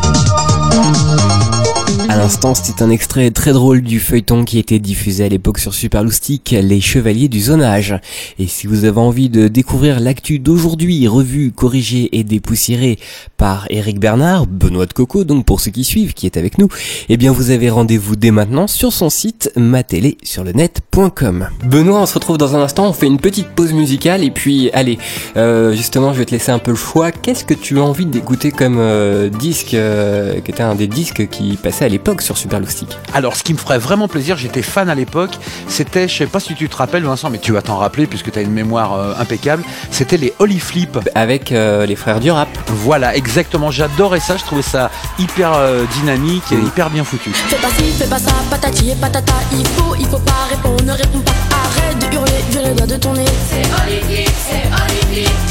À 2.14 2.16
l'instant, 2.16 2.54
c'était 2.54 2.84
un 2.84 2.90
extrait 2.90 3.32
très 3.32 3.52
drôle 3.52 3.82
du 3.82 3.98
feuilleton 3.98 4.44
qui 4.44 4.60
était 4.60 4.78
diffusé 4.78 5.24
à 5.24 5.28
l'époque 5.28 5.58
sur 5.58 5.74
Superloustic, 5.74 6.54
Les 6.62 6.80
Chevaliers 6.80 7.26
du 7.26 7.40
Zonage. 7.40 7.96
Et 8.38 8.46
si 8.46 8.68
vous 8.68 8.84
avez 8.84 9.00
envie 9.00 9.28
de 9.28 9.48
découvrir 9.48 9.98
l'actu 9.98 10.38
d'aujourd'hui, 10.38 11.08
revue, 11.08 11.50
corrigée 11.50 12.16
et 12.16 12.22
dépoussiérée 12.22 13.00
par 13.36 13.66
Eric 13.68 13.98
Bernard, 13.98 14.46
Benoît 14.46 14.86
de 14.86 14.92
Coco, 14.92 15.24
donc 15.24 15.44
pour 15.44 15.60
ceux 15.60 15.72
qui 15.72 15.82
suivent, 15.82 16.14
qui 16.14 16.26
est 16.26 16.36
avec 16.36 16.58
nous, 16.58 16.68
eh 17.08 17.16
bien 17.16 17.32
vous 17.32 17.50
avez 17.50 17.68
rendez-vous 17.68 18.14
dès 18.14 18.30
maintenant 18.30 18.68
sur 18.68 18.92
son 18.92 19.10
site 19.10 19.50
matélé-sur-le-net.com. 19.56 21.48
Benoît, 21.64 22.00
on 22.00 22.06
se 22.06 22.14
retrouve 22.14 22.38
dans 22.38 22.54
un 22.54 22.60
instant, 22.60 22.86
on 22.86 22.92
fait 22.92 23.06
une 23.08 23.18
petite 23.18 23.48
pause 23.48 23.72
musicale 23.72 24.22
et 24.22 24.30
puis 24.30 24.70
allez, 24.70 24.98
euh, 25.36 25.72
justement 25.72 26.12
je 26.12 26.20
vais 26.20 26.26
te 26.26 26.30
laisser 26.30 26.52
un 26.52 26.60
peu 26.60 26.70
le 26.70 26.76
choix. 26.76 27.10
Qu'est-ce 27.10 27.44
que 27.44 27.54
tu 27.54 27.80
as 27.80 27.82
envie 27.82 28.06
d'écouter 28.06 28.52
comme 28.52 28.76
euh, 28.78 29.30
disque, 29.30 29.74
euh, 29.74 30.38
qui 30.42 30.52
était 30.52 30.62
un 30.62 30.76
des 30.76 30.86
disques 30.86 31.28
qui 31.28 31.56
passait 31.56 31.86
à 31.86 31.88
l'époque? 31.88 32.03
Sur 32.20 32.36
Superloustic 32.36 32.98
Alors, 33.14 33.34
ce 33.34 33.42
qui 33.42 33.54
me 33.54 33.58
ferait 33.58 33.78
vraiment 33.78 34.08
plaisir, 34.08 34.36
j'étais 34.36 34.62
fan 34.62 34.90
à 34.90 34.94
l'époque, 34.94 35.38
c'était, 35.68 36.06
je 36.06 36.14
sais 36.14 36.26
pas 36.26 36.38
si 36.38 36.54
tu 36.54 36.68
te 36.68 36.76
rappelles 36.76 37.04
Vincent, 37.04 37.30
mais 37.30 37.38
tu 37.38 37.52
vas 37.52 37.62
t'en 37.62 37.78
rappeler 37.78 38.06
puisque 38.06 38.30
tu 38.30 38.38
as 38.38 38.42
une 38.42 38.52
mémoire 38.52 38.92
euh, 38.94 39.14
impeccable, 39.18 39.64
c'était 39.90 40.18
les 40.18 40.34
Holy 40.38 40.60
Flip. 40.60 40.98
Avec 41.14 41.50
euh, 41.50 41.86
les 41.86 41.96
frères 41.96 42.20
du 42.20 42.30
rap. 42.30 42.48
Voilà, 42.68 43.16
exactement, 43.16 43.70
j'adorais 43.70 44.20
ça, 44.20 44.36
je 44.36 44.44
trouvais 44.44 44.62
ça 44.62 44.90
hyper 45.18 45.54
euh, 45.54 45.84
dynamique 46.00 46.44
et 46.52 46.56
hyper 46.56 46.90
bien 46.90 47.04
foutu. 47.04 47.30
Fais 47.30 47.56
pas 47.56 47.68
ci, 47.70 47.90
fais 47.92 48.06
pas 48.06 48.18
ça, 48.18 48.32
patati 48.50 48.90
et 48.90 48.94
patata, 48.96 49.34
il 49.52 49.66
faut, 49.68 49.94
il 49.98 50.06
faut 50.06 50.18
pas 50.18 50.46
répondre, 50.50 50.84
ne 50.84 50.92
réponds 50.92 51.20
pas, 51.20 51.32
arrête 51.64 51.98
de 51.98 52.14
hurler, 52.14 52.32
je 52.50 52.58
le 52.58 52.74
doigt 52.74 52.86
de 52.86 52.96
ton 52.96 53.14
nez. 53.14 53.24
C'est 53.48 53.62
Olivier, 53.82 54.26
c'est 54.26 54.62
Olivier. 54.68 55.26
Et 55.26 55.43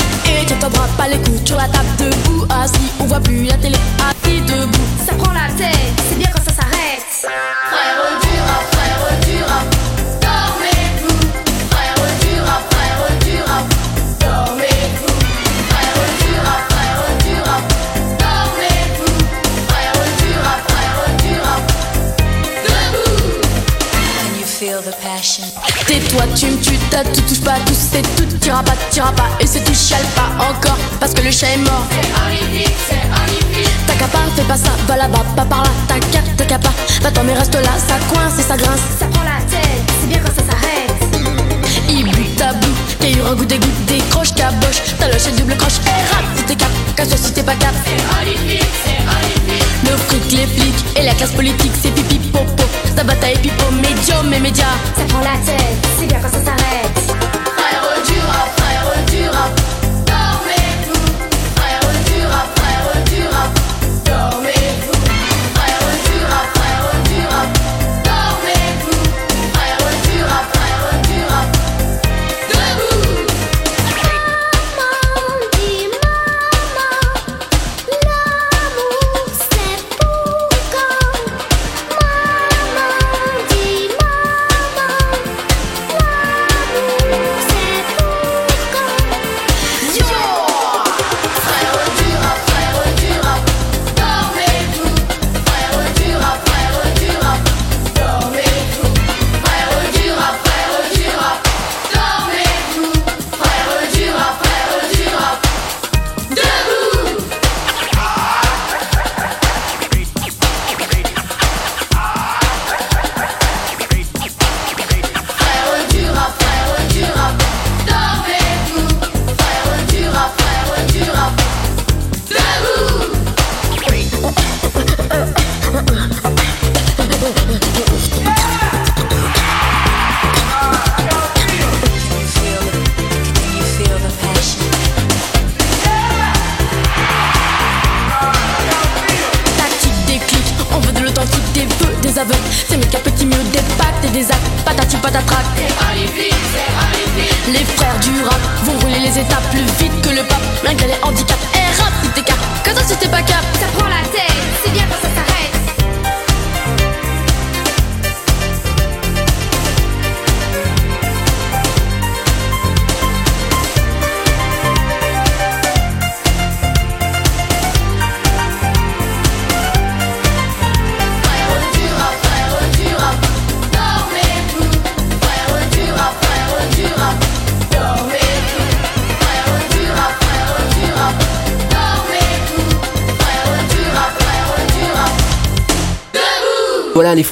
tu 0.69 0.77
t'en 0.77 0.87
pas 0.97 1.07
les 1.07 1.17
coudes 1.17 1.45
sur 1.45 1.57
la 1.57 1.67
table 1.67 1.87
debout, 1.97 2.45
assis, 2.49 2.91
on 2.99 3.05
voit 3.05 3.19
plus 3.19 3.43
la 3.43 3.57
télé, 3.57 3.77
assis 3.99 4.41
debout. 4.41 4.79
Ça 5.05 5.13
prend 5.15 5.33
la 5.33 5.51
tête, 5.53 5.75
c'est 6.09 6.17
bien 6.17 6.29
quand 6.33 6.43
ça 6.43 6.53
s'arrête. 6.53 7.03
Frère 7.11 8.22
tu 26.93 26.99
me 26.99 27.03
tues, 27.03 27.03
t'as 27.03 27.03
tout, 27.03 27.21
touche 27.21 27.41
pas, 27.41 27.59
tout 27.65 27.73
c'est 27.73 28.01
tout, 28.15 28.25
t'iras 28.39 28.63
pas, 28.63 28.73
t'iras 28.89 29.11
pas, 29.11 29.29
et 29.39 29.47
si 29.47 29.61
tu 29.63 29.73
chiales 29.73 30.05
pas 30.15 30.29
encore, 30.43 30.77
parce 30.99 31.13
que 31.13 31.21
le 31.21 31.31
chat 31.31 31.47
est 31.47 31.57
mort. 31.57 31.85
C'est. 32.87 32.97
T'as 33.87 33.93
qu'à 33.93 34.07
pas, 34.07 34.19
fais 34.35 34.43
pas 34.43 34.57
ça, 34.57 34.71
va 34.87 34.97
là-bas, 34.97 35.23
pas 35.35 35.45
par 35.45 35.63
là, 35.63 35.69
t'as 35.87 35.99
qu'à, 35.99 36.19
t'as 36.37 36.45
qu'à 36.45 36.59
pas, 36.59 36.73
va-t'en 37.01 37.23
mais 37.23 37.33
reste 37.33 37.55
là, 37.55 37.71
ça 37.87 37.95
coince 38.13 38.39
et 38.39 38.43
ça 38.43 38.57
grince. 38.57 38.81
Ça 38.99 39.05
prend 39.07 39.23
la 39.23 39.41
tête, 39.49 39.61
c'est 40.01 40.07
bien 40.07 40.19
quand 40.19 40.33
ça 40.35 40.43
s'arrête. 40.51 40.93
Il 41.89 42.05
but 42.05 42.41
à 42.41 42.53
bout, 42.53 42.75
y'a 43.01 43.09
eu 43.09 43.21
un 43.21 43.35
goût 43.35 43.45
d'égout, 43.45 43.71
décroche, 43.87 44.33
caboche, 44.33 44.81
t'as 44.99 45.07
lâché 45.07 45.31
le 45.31 45.37
double 45.37 45.57
croche, 45.57 45.79
et 45.85 46.13
rap, 46.13 46.23
si 46.35 46.43
t'es 46.43 46.55
cap, 46.55 46.69
casse 46.95 47.15
si 47.15 47.31
t'es 47.33 47.43
pas 47.43 47.55
cap. 47.55 47.73
C'est 47.85 47.97
c'est. 48.83 49.42
Le 49.83 49.97
fric, 49.97 50.31
les 50.31 50.47
flics 50.47 50.97
et 50.97 51.03
la 51.03 51.13
classe 51.13 51.31
politique, 51.31 51.71
c'est 51.81 51.91
pipi 51.93 52.19
popo. 52.31 52.63
Ça 52.95 53.03
bataille 53.03 53.37
pipo, 53.39 53.71
médium 53.71 54.33
et 54.33 54.39
média. 54.39 54.65
Ça 54.95 55.03
prend 55.09 55.19
la 55.19 55.37
tête, 55.45 55.87
c'est 55.99 56.05
bien 56.07 56.19
quand 56.21 56.29
ça 56.29 56.43
s'arrête. 56.43 56.99
Frère 57.57 58.03
du 58.05 58.19
rap, 58.19 58.49
frère 58.57 59.05
du 59.11 59.29
rap, 59.29 59.59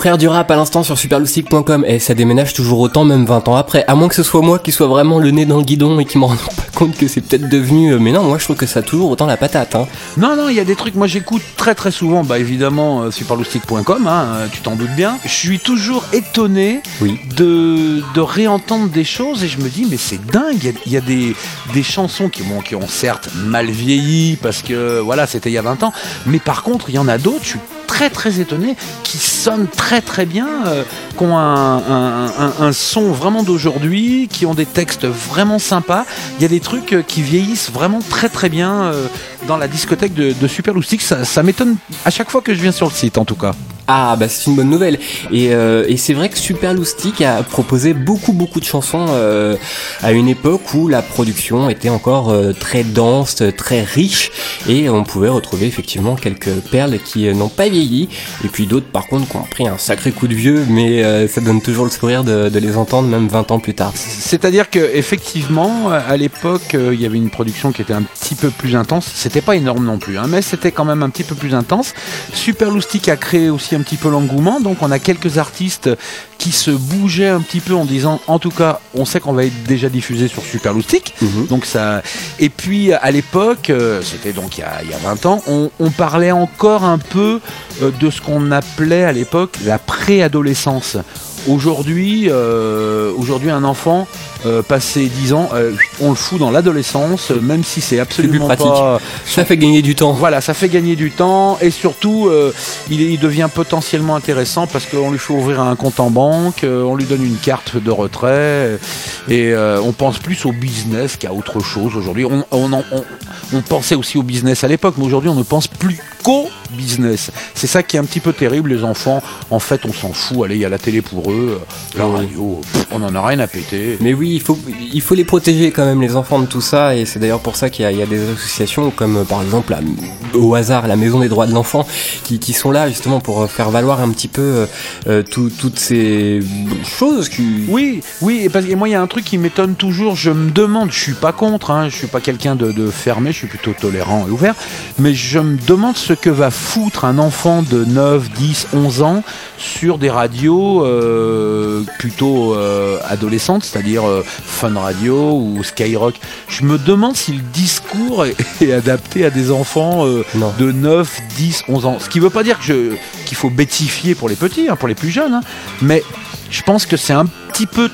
Frères 0.01 0.17
du 0.17 0.27
rap 0.27 0.49
à 0.49 0.55
l'instant 0.55 0.81
sur 0.81 0.97
superloustic.com 0.97 1.85
et 1.87 1.99
ça 1.99 2.15
déménage 2.15 2.55
toujours 2.55 2.79
autant 2.79 3.03
même 3.05 3.23
20 3.27 3.47
ans 3.49 3.55
après. 3.55 3.85
À 3.87 3.93
moins 3.93 4.07
que 4.07 4.15
ce 4.15 4.23
soit 4.23 4.41
moi 4.41 4.57
qui 4.57 4.71
soit 4.71 4.87
vraiment 4.87 5.19
le 5.19 5.29
nez 5.29 5.45
dans 5.45 5.57
le 5.57 5.63
guidon 5.63 5.99
et 5.99 6.05
qui 6.05 6.17
me 6.17 6.25
rende 6.25 6.39
pas 6.39 6.63
compte 6.73 6.97
que 6.97 7.07
c'est 7.07 7.21
peut-être 7.21 7.47
devenu... 7.49 7.93
euh, 7.93 7.99
Mais 7.99 8.11
non, 8.11 8.23
moi 8.23 8.39
je 8.39 8.45
trouve 8.45 8.55
que 8.55 8.65
ça 8.65 8.79
a 8.79 8.81
toujours 8.81 9.11
autant 9.11 9.27
la 9.27 9.37
patate. 9.37 9.75
Hein. 9.75 9.85
Non, 10.17 10.35
non, 10.35 10.49
il 10.49 10.55
y 10.55 10.59
a 10.59 10.63
des 10.63 10.75
trucs, 10.75 10.95
moi 10.95 11.05
j'écoute 11.05 11.43
très 11.55 11.75
très 11.75 11.91
souvent, 11.91 12.23
bah 12.23 12.39
évidemment 12.39 13.03
euh, 13.03 13.11
superloustic.com, 13.11 14.07
hein, 14.07 14.25
euh, 14.37 14.47
tu 14.51 14.61
t'en 14.61 14.75
doutes 14.75 14.95
bien. 14.95 15.19
Je 15.23 15.29
suis 15.29 15.59
toujours 15.59 16.03
étonné 16.13 16.81
Oui. 16.99 17.19
de, 17.37 18.01
de 18.15 18.21
réentendre 18.21 18.87
des 18.89 19.03
choses 19.03 19.43
et 19.43 19.47
je 19.47 19.59
me 19.59 19.69
dis, 19.69 19.85
mais 19.87 19.97
c'est 19.97 20.25
dingue, 20.25 20.55
il 20.57 20.65
y 20.65 20.69
a, 20.69 20.71
il 20.87 20.91
y 20.93 20.97
a 20.97 21.01
des, 21.01 21.35
des 21.75 21.83
chansons 21.83 22.27
qui, 22.27 22.41
bon, 22.41 22.61
qui 22.61 22.73
ont 22.73 22.87
certes 22.87 23.29
mal 23.45 23.69
vieilli 23.69 24.35
parce 24.41 24.63
que 24.63 24.99
voilà, 24.99 25.27
c'était 25.27 25.51
il 25.51 25.53
y 25.53 25.59
a 25.59 25.61
20 25.61 25.83
ans, 25.83 25.93
mais 26.25 26.39
par 26.39 26.63
contre, 26.63 26.89
il 26.89 26.95
y 26.95 26.99
en 26.99 27.07
a 27.07 27.19
d'autres, 27.19 27.43
je 27.43 27.49
suis 27.49 27.59
très 27.85 28.09
très 28.09 28.39
étonné, 28.39 28.75
qui 29.03 29.17
sonnent 29.41 29.67
très 29.67 30.01
très 30.01 30.27
bien, 30.27 30.47
euh, 30.67 30.83
qui 31.17 31.23
ont 31.23 31.37
un, 31.37 32.71
son 32.71 33.11
vraiment 33.11 33.43
d'aujourd'hui, 33.43 34.27
qui 34.31 34.45
ont 34.45 34.53
des 34.53 34.65
textes 34.65 35.05
vraiment 35.05 35.59
sympas. 35.59 36.05
Il 36.37 36.41
y 36.43 36.45
a 36.45 36.49
des 36.49 36.59
trucs 36.59 36.93
euh, 36.93 37.03
qui 37.05 37.21
vieillissent 37.21 37.71
vraiment 37.71 37.99
très 38.07 38.29
très 38.29 38.49
bien 38.49 38.83
euh, 38.83 39.07
dans 39.47 39.57
la 39.57 39.67
discothèque 39.67 40.13
de, 40.13 40.33
de. 40.33 40.47
Ça, 41.23 41.43
m'étonne 41.43 41.77
à 42.05 42.09
chaque 42.11 42.29
fois 42.29 42.41
que 42.41 42.53
je 42.53 42.61
viens 42.61 42.71
sur 42.71 42.87
le 42.87 42.93
site 42.93 43.17
en 43.17 43.25
tout 43.25 43.35
cas. 43.35 43.53
Ah 43.87 44.15
bah 44.17 44.29
c'est 44.29 44.49
une 44.49 44.55
bonne 44.55 44.69
nouvelle 44.69 44.99
et, 45.31 45.53
euh, 45.53 45.83
et 45.87 45.97
c'est 45.97 46.13
vrai 46.13 46.29
que 46.29 46.37
Super 46.37 46.73
Loustic 46.73 47.19
a 47.21 47.43
proposé 47.43 47.93
beaucoup 47.93 48.31
beaucoup 48.31 48.59
de 48.59 48.65
chansons 48.65 49.07
à 50.01 50.11
une 50.11 50.29
époque 50.29 50.73
où 50.75 50.87
la 50.87 51.01
production 51.01 51.69
était 51.69 51.89
encore 51.89 52.33
très 52.59 52.83
dense, 52.83 53.43
très 53.57 53.81
riche 53.81 54.31
et 54.69 54.87
on 54.87 55.03
pouvait 55.03 55.29
retrouver 55.29 55.65
effectivement 55.65 56.15
quelques 56.15 56.53
perles 56.71 56.99
qui 57.03 57.27
n'ont 57.33 57.49
pas 57.49 57.67
vieilli 57.67 58.07
et 58.45 58.47
puis 58.47 58.65
d'autres 58.65 58.85
par 58.85 59.07
contre 59.07 59.27
qui 59.31 59.37
ont 59.37 59.43
pris 59.43 59.67
un 59.67 59.77
sacré 59.77 60.11
coup 60.11 60.27
de 60.27 60.33
vieux 60.33 60.65
mais 60.69 61.03
euh, 61.03 61.27
ça 61.27 61.41
donne 61.41 61.61
toujours 61.61 61.85
le 61.85 61.91
sourire 61.91 62.23
de, 62.23 62.49
de 62.49 62.59
les 62.59 62.75
entendre 62.77 63.07
même 63.07 63.27
20 63.27 63.51
ans 63.51 63.59
plus 63.59 63.73
tard. 63.73 63.93
C'est-à-dire 63.95 64.69
que 64.69 64.79
effectivement, 64.79 65.89
à 65.91 66.17
l'époque, 66.17 66.75
euh, 66.75 66.93
il 66.93 67.01
y 67.01 67.05
avait 67.05 67.17
une 67.17 67.29
production 67.29 67.71
qui 67.71 67.81
était 67.81 67.93
un 67.93 68.03
petit 68.03 68.35
peu 68.35 68.49
plus 68.49 68.75
intense. 68.75 69.09
C'était 69.13 69.41
pas 69.41 69.55
énorme 69.55 69.85
non 69.85 69.97
plus, 69.97 70.17
hein, 70.17 70.25
mais 70.27 70.41
c'était 70.41 70.71
quand 70.71 70.85
même 70.85 71.03
un 71.03 71.09
petit 71.09 71.23
peu 71.23 71.35
plus 71.35 71.55
intense. 71.55 71.93
Super 72.33 72.71
Loustic 72.71 73.07
a 73.07 73.17
créé 73.17 73.49
aussi 73.49 73.75
un 73.75 73.81
petit 73.81 73.97
peu 73.97 74.09
l'engouement, 74.09 74.59
donc 74.59 74.77
on 74.81 74.91
a 74.91 74.99
quelques 74.99 75.37
artistes 75.37 75.89
qui 76.37 76.51
se 76.51 76.71
bougeaient 76.71 77.29
un 77.29 77.41
petit 77.41 77.59
peu 77.59 77.75
en 77.75 77.85
disant, 77.85 78.19
en 78.27 78.39
tout 78.39 78.49
cas, 78.49 78.79
on 78.95 79.05
sait 79.05 79.19
qu'on 79.19 79.33
va 79.33 79.45
être 79.45 79.63
déjà 79.63 79.89
diffusé 79.89 80.27
sur 80.27 80.43
Super 80.43 80.73
Loustic. 80.73 81.13
Mhm. 81.21 81.47
Donc 81.47 81.65
ça. 81.65 82.01
Et 82.39 82.49
puis 82.49 82.93
à 82.93 83.11
l'époque, 83.11 83.69
euh, 83.69 84.01
c'était 84.01 84.33
donc 84.33 84.57
il 84.57 84.61
y, 84.61 84.63
a, 84.63 84.81
il 84.83 84.89
y 84.89 84.93
a 84.93 84.97
20 84.97 85.25
ans, 85.27 85.43
on, 85.47 85.69
on 85.79 85.91
parlait 85.91 86.31
encore 86.31 86.83
un 86.83 86.97
peu 86.97 87.39
de 87.81 88.09
ce 88.09 88.21
qu'on 88.21 88.51
appelait 88.51 89.03
à 89.03 89.11
l'époque 89.11 89.20
la 89.65 89.77
préadolescence. 89.79 90.97
Aujourd'hui, 91.47 92.27
euh, 92.29 93.11
aujourd'hui 93.17 93.49
un 93.49 93.63
enfant 93.63 94.07
euh, 94.45 94.61
passé 94.61 95.05
10 95.07 95.33
ans, 95.33 95.49
euh, 95.55 95.71
on 95.99 96.09
le 96.09 96.15
fout 96.15 96.37
dans 96.39 96.51
l'adolescence, 96.51 97.31
même 97.31 97.63
si 97.63 97.81
c'est 97.81 97.99
absolument 97.99 98.45
pratique. 98.45 98.67
pas. 98.67 98.99
Ça 99.25 99.43
fait 99.43 99.57
gagner 99.57 99.81
du 99.81 99.95
temps. 99.95 100.11
Voilà, 100.13 100.39
ça 100.41 100.53
fait 100.53 100.69
gagner 100.69 100.95
du 100.95 101.09
temps 101.09 101.57
et 101.59 101.71
surtout, 101.71 102.29
il, 102.91 103.01
il 103.01 103.19
devient 103.19 103.49
potentiellement 103.53 104.15
intéressant 104.15 104.67
parce 104.67 104.85
qu'on 104.85 105.09
lui 105.09 105.17
fait 105.17 105.33
ouvrir 105.33 105.61
un 105.61 105.75
compte 105.75 105.99
en 105.99 106.11
banque, 106.11 106.63
on 106.63 106.95
lui 106.95 107.05
donne 107.05 107.25
une 107.25 107.37
carte 107.37 107.75
de 107.75 107.89
retrait 107.89 108.77
et 109.27 109.51
on 109.83 109.93
pense 109.93 110.19
plus 110.19 110.45
au 110.45 110.51
business 110.51 111.17
qu'à 111.17 111.33
autre 111.33 111.59
chose 111.59 111.95
aujourd'hui. 111.95 112.25
On, 112.25 112.45
on, 112.51 112.71
en- 112.71 112.83
on- 112.91 113.03
on 113.53 113.61
pensait 113.61 113.95
aussi 113.95 114.17
au 114.19 114.23
business 114.23 114.63
à 114.63 114.67
l'époque, 114.67 114.93
mais 114.99 115.05
aujourd'hui 115.05 115.29
on 115.31 115.35
ne 115.35 115.43
pense 115.43 115.67
plus 115.67 115.99
qu'au 116.21 116.49
business. 116.71 117.31
C'est 117.53 117.67
ça 117.67 117.83
qui 117.83 117.97
est 117.97 117.99
un 117.99 118.05
petit 118.05 118.19
peu 118.19 118.33
terrible, 118.33 118.69
les 118.69 118.83
enfants. 118.83 119.21
En 119.49 119.59
fait, 119.59 119.81
on 119.85 119.93
s'en 119.93 120.13
fout. 120.13 120.45
Allez, 120.45 120.55
il 120.55 120.61
y 120.61 120.65
a 120.65 120.69
la 120.69 120.77
télé 120.79 121.01
pour 121.01 121.31
eux, 121.31 121.59
euh, 121.61 121.97
la 121.97 122.07
Oui. 122.07 122.15
radio, 122.17 122.61
pff, 122.71 122.85
on 122.91 123.03
en 123.03 123.13
a 123.15 123.25
rien 123.27 123.39
à 123.39 123.47
péter. 123.47 123.97
Mais 123.99 124.13
oui, 124.13 124.31
il 124.35 124.41
faut, 124.41 124.57
il 124.93 125.01
faut 125.01 125.15
les 125.15 125.25
protéger 125.25 125.71
quand 125.71 125.85
même, 125.85 126.01
les 126.01 126.15
enfants 126.15 126.39
de 126.39 126.45
tout 126.45 126.61
ça, 126.61 126.95
et 126.95 127.05
c'est 127.05 127.19
d'ailleurs 127.19 127.39
pour 127.41 127.55
ça 127.55 127.69
qu'il 127.69 127.83
y, 127.83 127.85
a- 127.87 127.91
il 127.91 127.97
y 127.97 128.01
a 128.01 128.05
des 128.05 128.29
associations 128.31 128.89
comme 128.91 129.17
euh, 129.17 129.23
par 129.23 129.41
exemple, 129.41 129.71
la- 129.71 130.39
au 130.39 130.55
hasard, 130.55 130.87
la 130.87 130.95
Maison 130.95 131.19
des 131.19 131.29
droits 131.29 131.45
de 131.47 131.53
l'enfant, 131.53 131.85
qui, 132.23 132.39
qui 132.39 132.53
sont 132.53 132.71
là 132.71 132.87
justement 132.89 133.19
pour 133.19 133.41
euh, 133.41 133.47
faire 133.47 133.69
valoir 133.69 133.99
un 134.01 134.09
petit 134.11 134.27
peu 134.29 134.65
euh, 135.07 135.23
tout- 135.23 135.49
toutes 135.49 135.79
ces 135.79 136.39
choses 136.85 137.27
qui... 137.29 137.65
Oui, 137.67 138.01
oui, 138.21 138.41
et, 138.43 138.49
parce, 138.49 138.65
et 138.65 138.75
moi 138.75 138.87
il 138.87 138.91
y 138.91 138.95
a 138.95 139.01
un 139.01 139.07
truc 139.07 139.25
qui 139.25 139.37
m'étonne 139.37 139.75
toujours, 139.75 140.15
je 140.15 140.31
me 140.31 140.51
demande, 140.51 140.91
je 140.91 140.99
suis 140.99 141.13
pas 141.13 141.31
contre, 141.33 141.71
hein, 141.71 141.89
je 141.89 141.95
suis 141.95 142.07
pas 142.07 142.21
quelqu'un 142.21 142.55
de, 142.55 142.71
de 142.71 142.89
fermé, 142.89 143.31
je 143.31 143.37
suis 143.39 143.47
plutôt 143.47 143.73
tolérant 143.73 144.25
et 144.27 144.31
ouvert, 144.31 144.55
mais 144.99 145.13
je 145.13 145.39
me 145.39 145.57
demande 145.57 145.97
ce 145.97 146.10
que 146.13 146.29
va 146.29 146.51
foutre 146.51 147.05
un 147.05 147.17
enfant 147.17 147.61
de 147.61 147.85
9, 147.85 148.29
10, 148.31 148.67
11 148.73 149.01
ans 149.01 149.23
sur 149.57 149.97
des 149.97 150.09
radios 150.09 150.85
euh, 150.85 151.83
plutôt 151.99 152.55
euh, 152.55 152.97
adolescentes, 153.07 153.63
c'est-à-dire 153.63 154.07
euh, 154.07 154.23
Fun 154.25 154.73
Radio 154.79 155.33
ou 155.33 155.63
Skyrock. 155.63 156.15
Je 156.47 156.63
me 156.63 156.77
demande 156.77 157.15
si 157.15 157.33
le 157.33 157.41
discours 157.41 158.25
est, 158.25 158.35
est 158.61 158.73
adapté 158.73 159.25
à 159.25 159.29
des 159.29 159.51
enfants 159.51 160.05
de 160.05 160.71
9, 160.71 161.21
10, 161.35 161.63
11 161.67 161.85
ans. 161.85 161.97
Ce 161.99 162.09
qui 162.09 162.19
veut 162.19 162.29
pas 162.29 162.43
dire 162.43 162.59
qu'il 162.59 163.37
faut 163.37 163.49
bêtifier 163.49 164.15
pour 164.15 164.29
les 164.29 164.35
petits, 164.35 164.69
hein, 164.69 164.75
pour 164.75 164.87
les 164.87 164.95
plus 164.95 165.11
jeunes, 165.11 165.33
hein, 165.33 165.41
mais 165.81 166.03
je 166.49 166.61
pense 166.63 166.85
que 166.85 166.97
c'est 166.97 167.13
un 167.13 167.25
petit 167.25 167.65
peu 167.65 167.89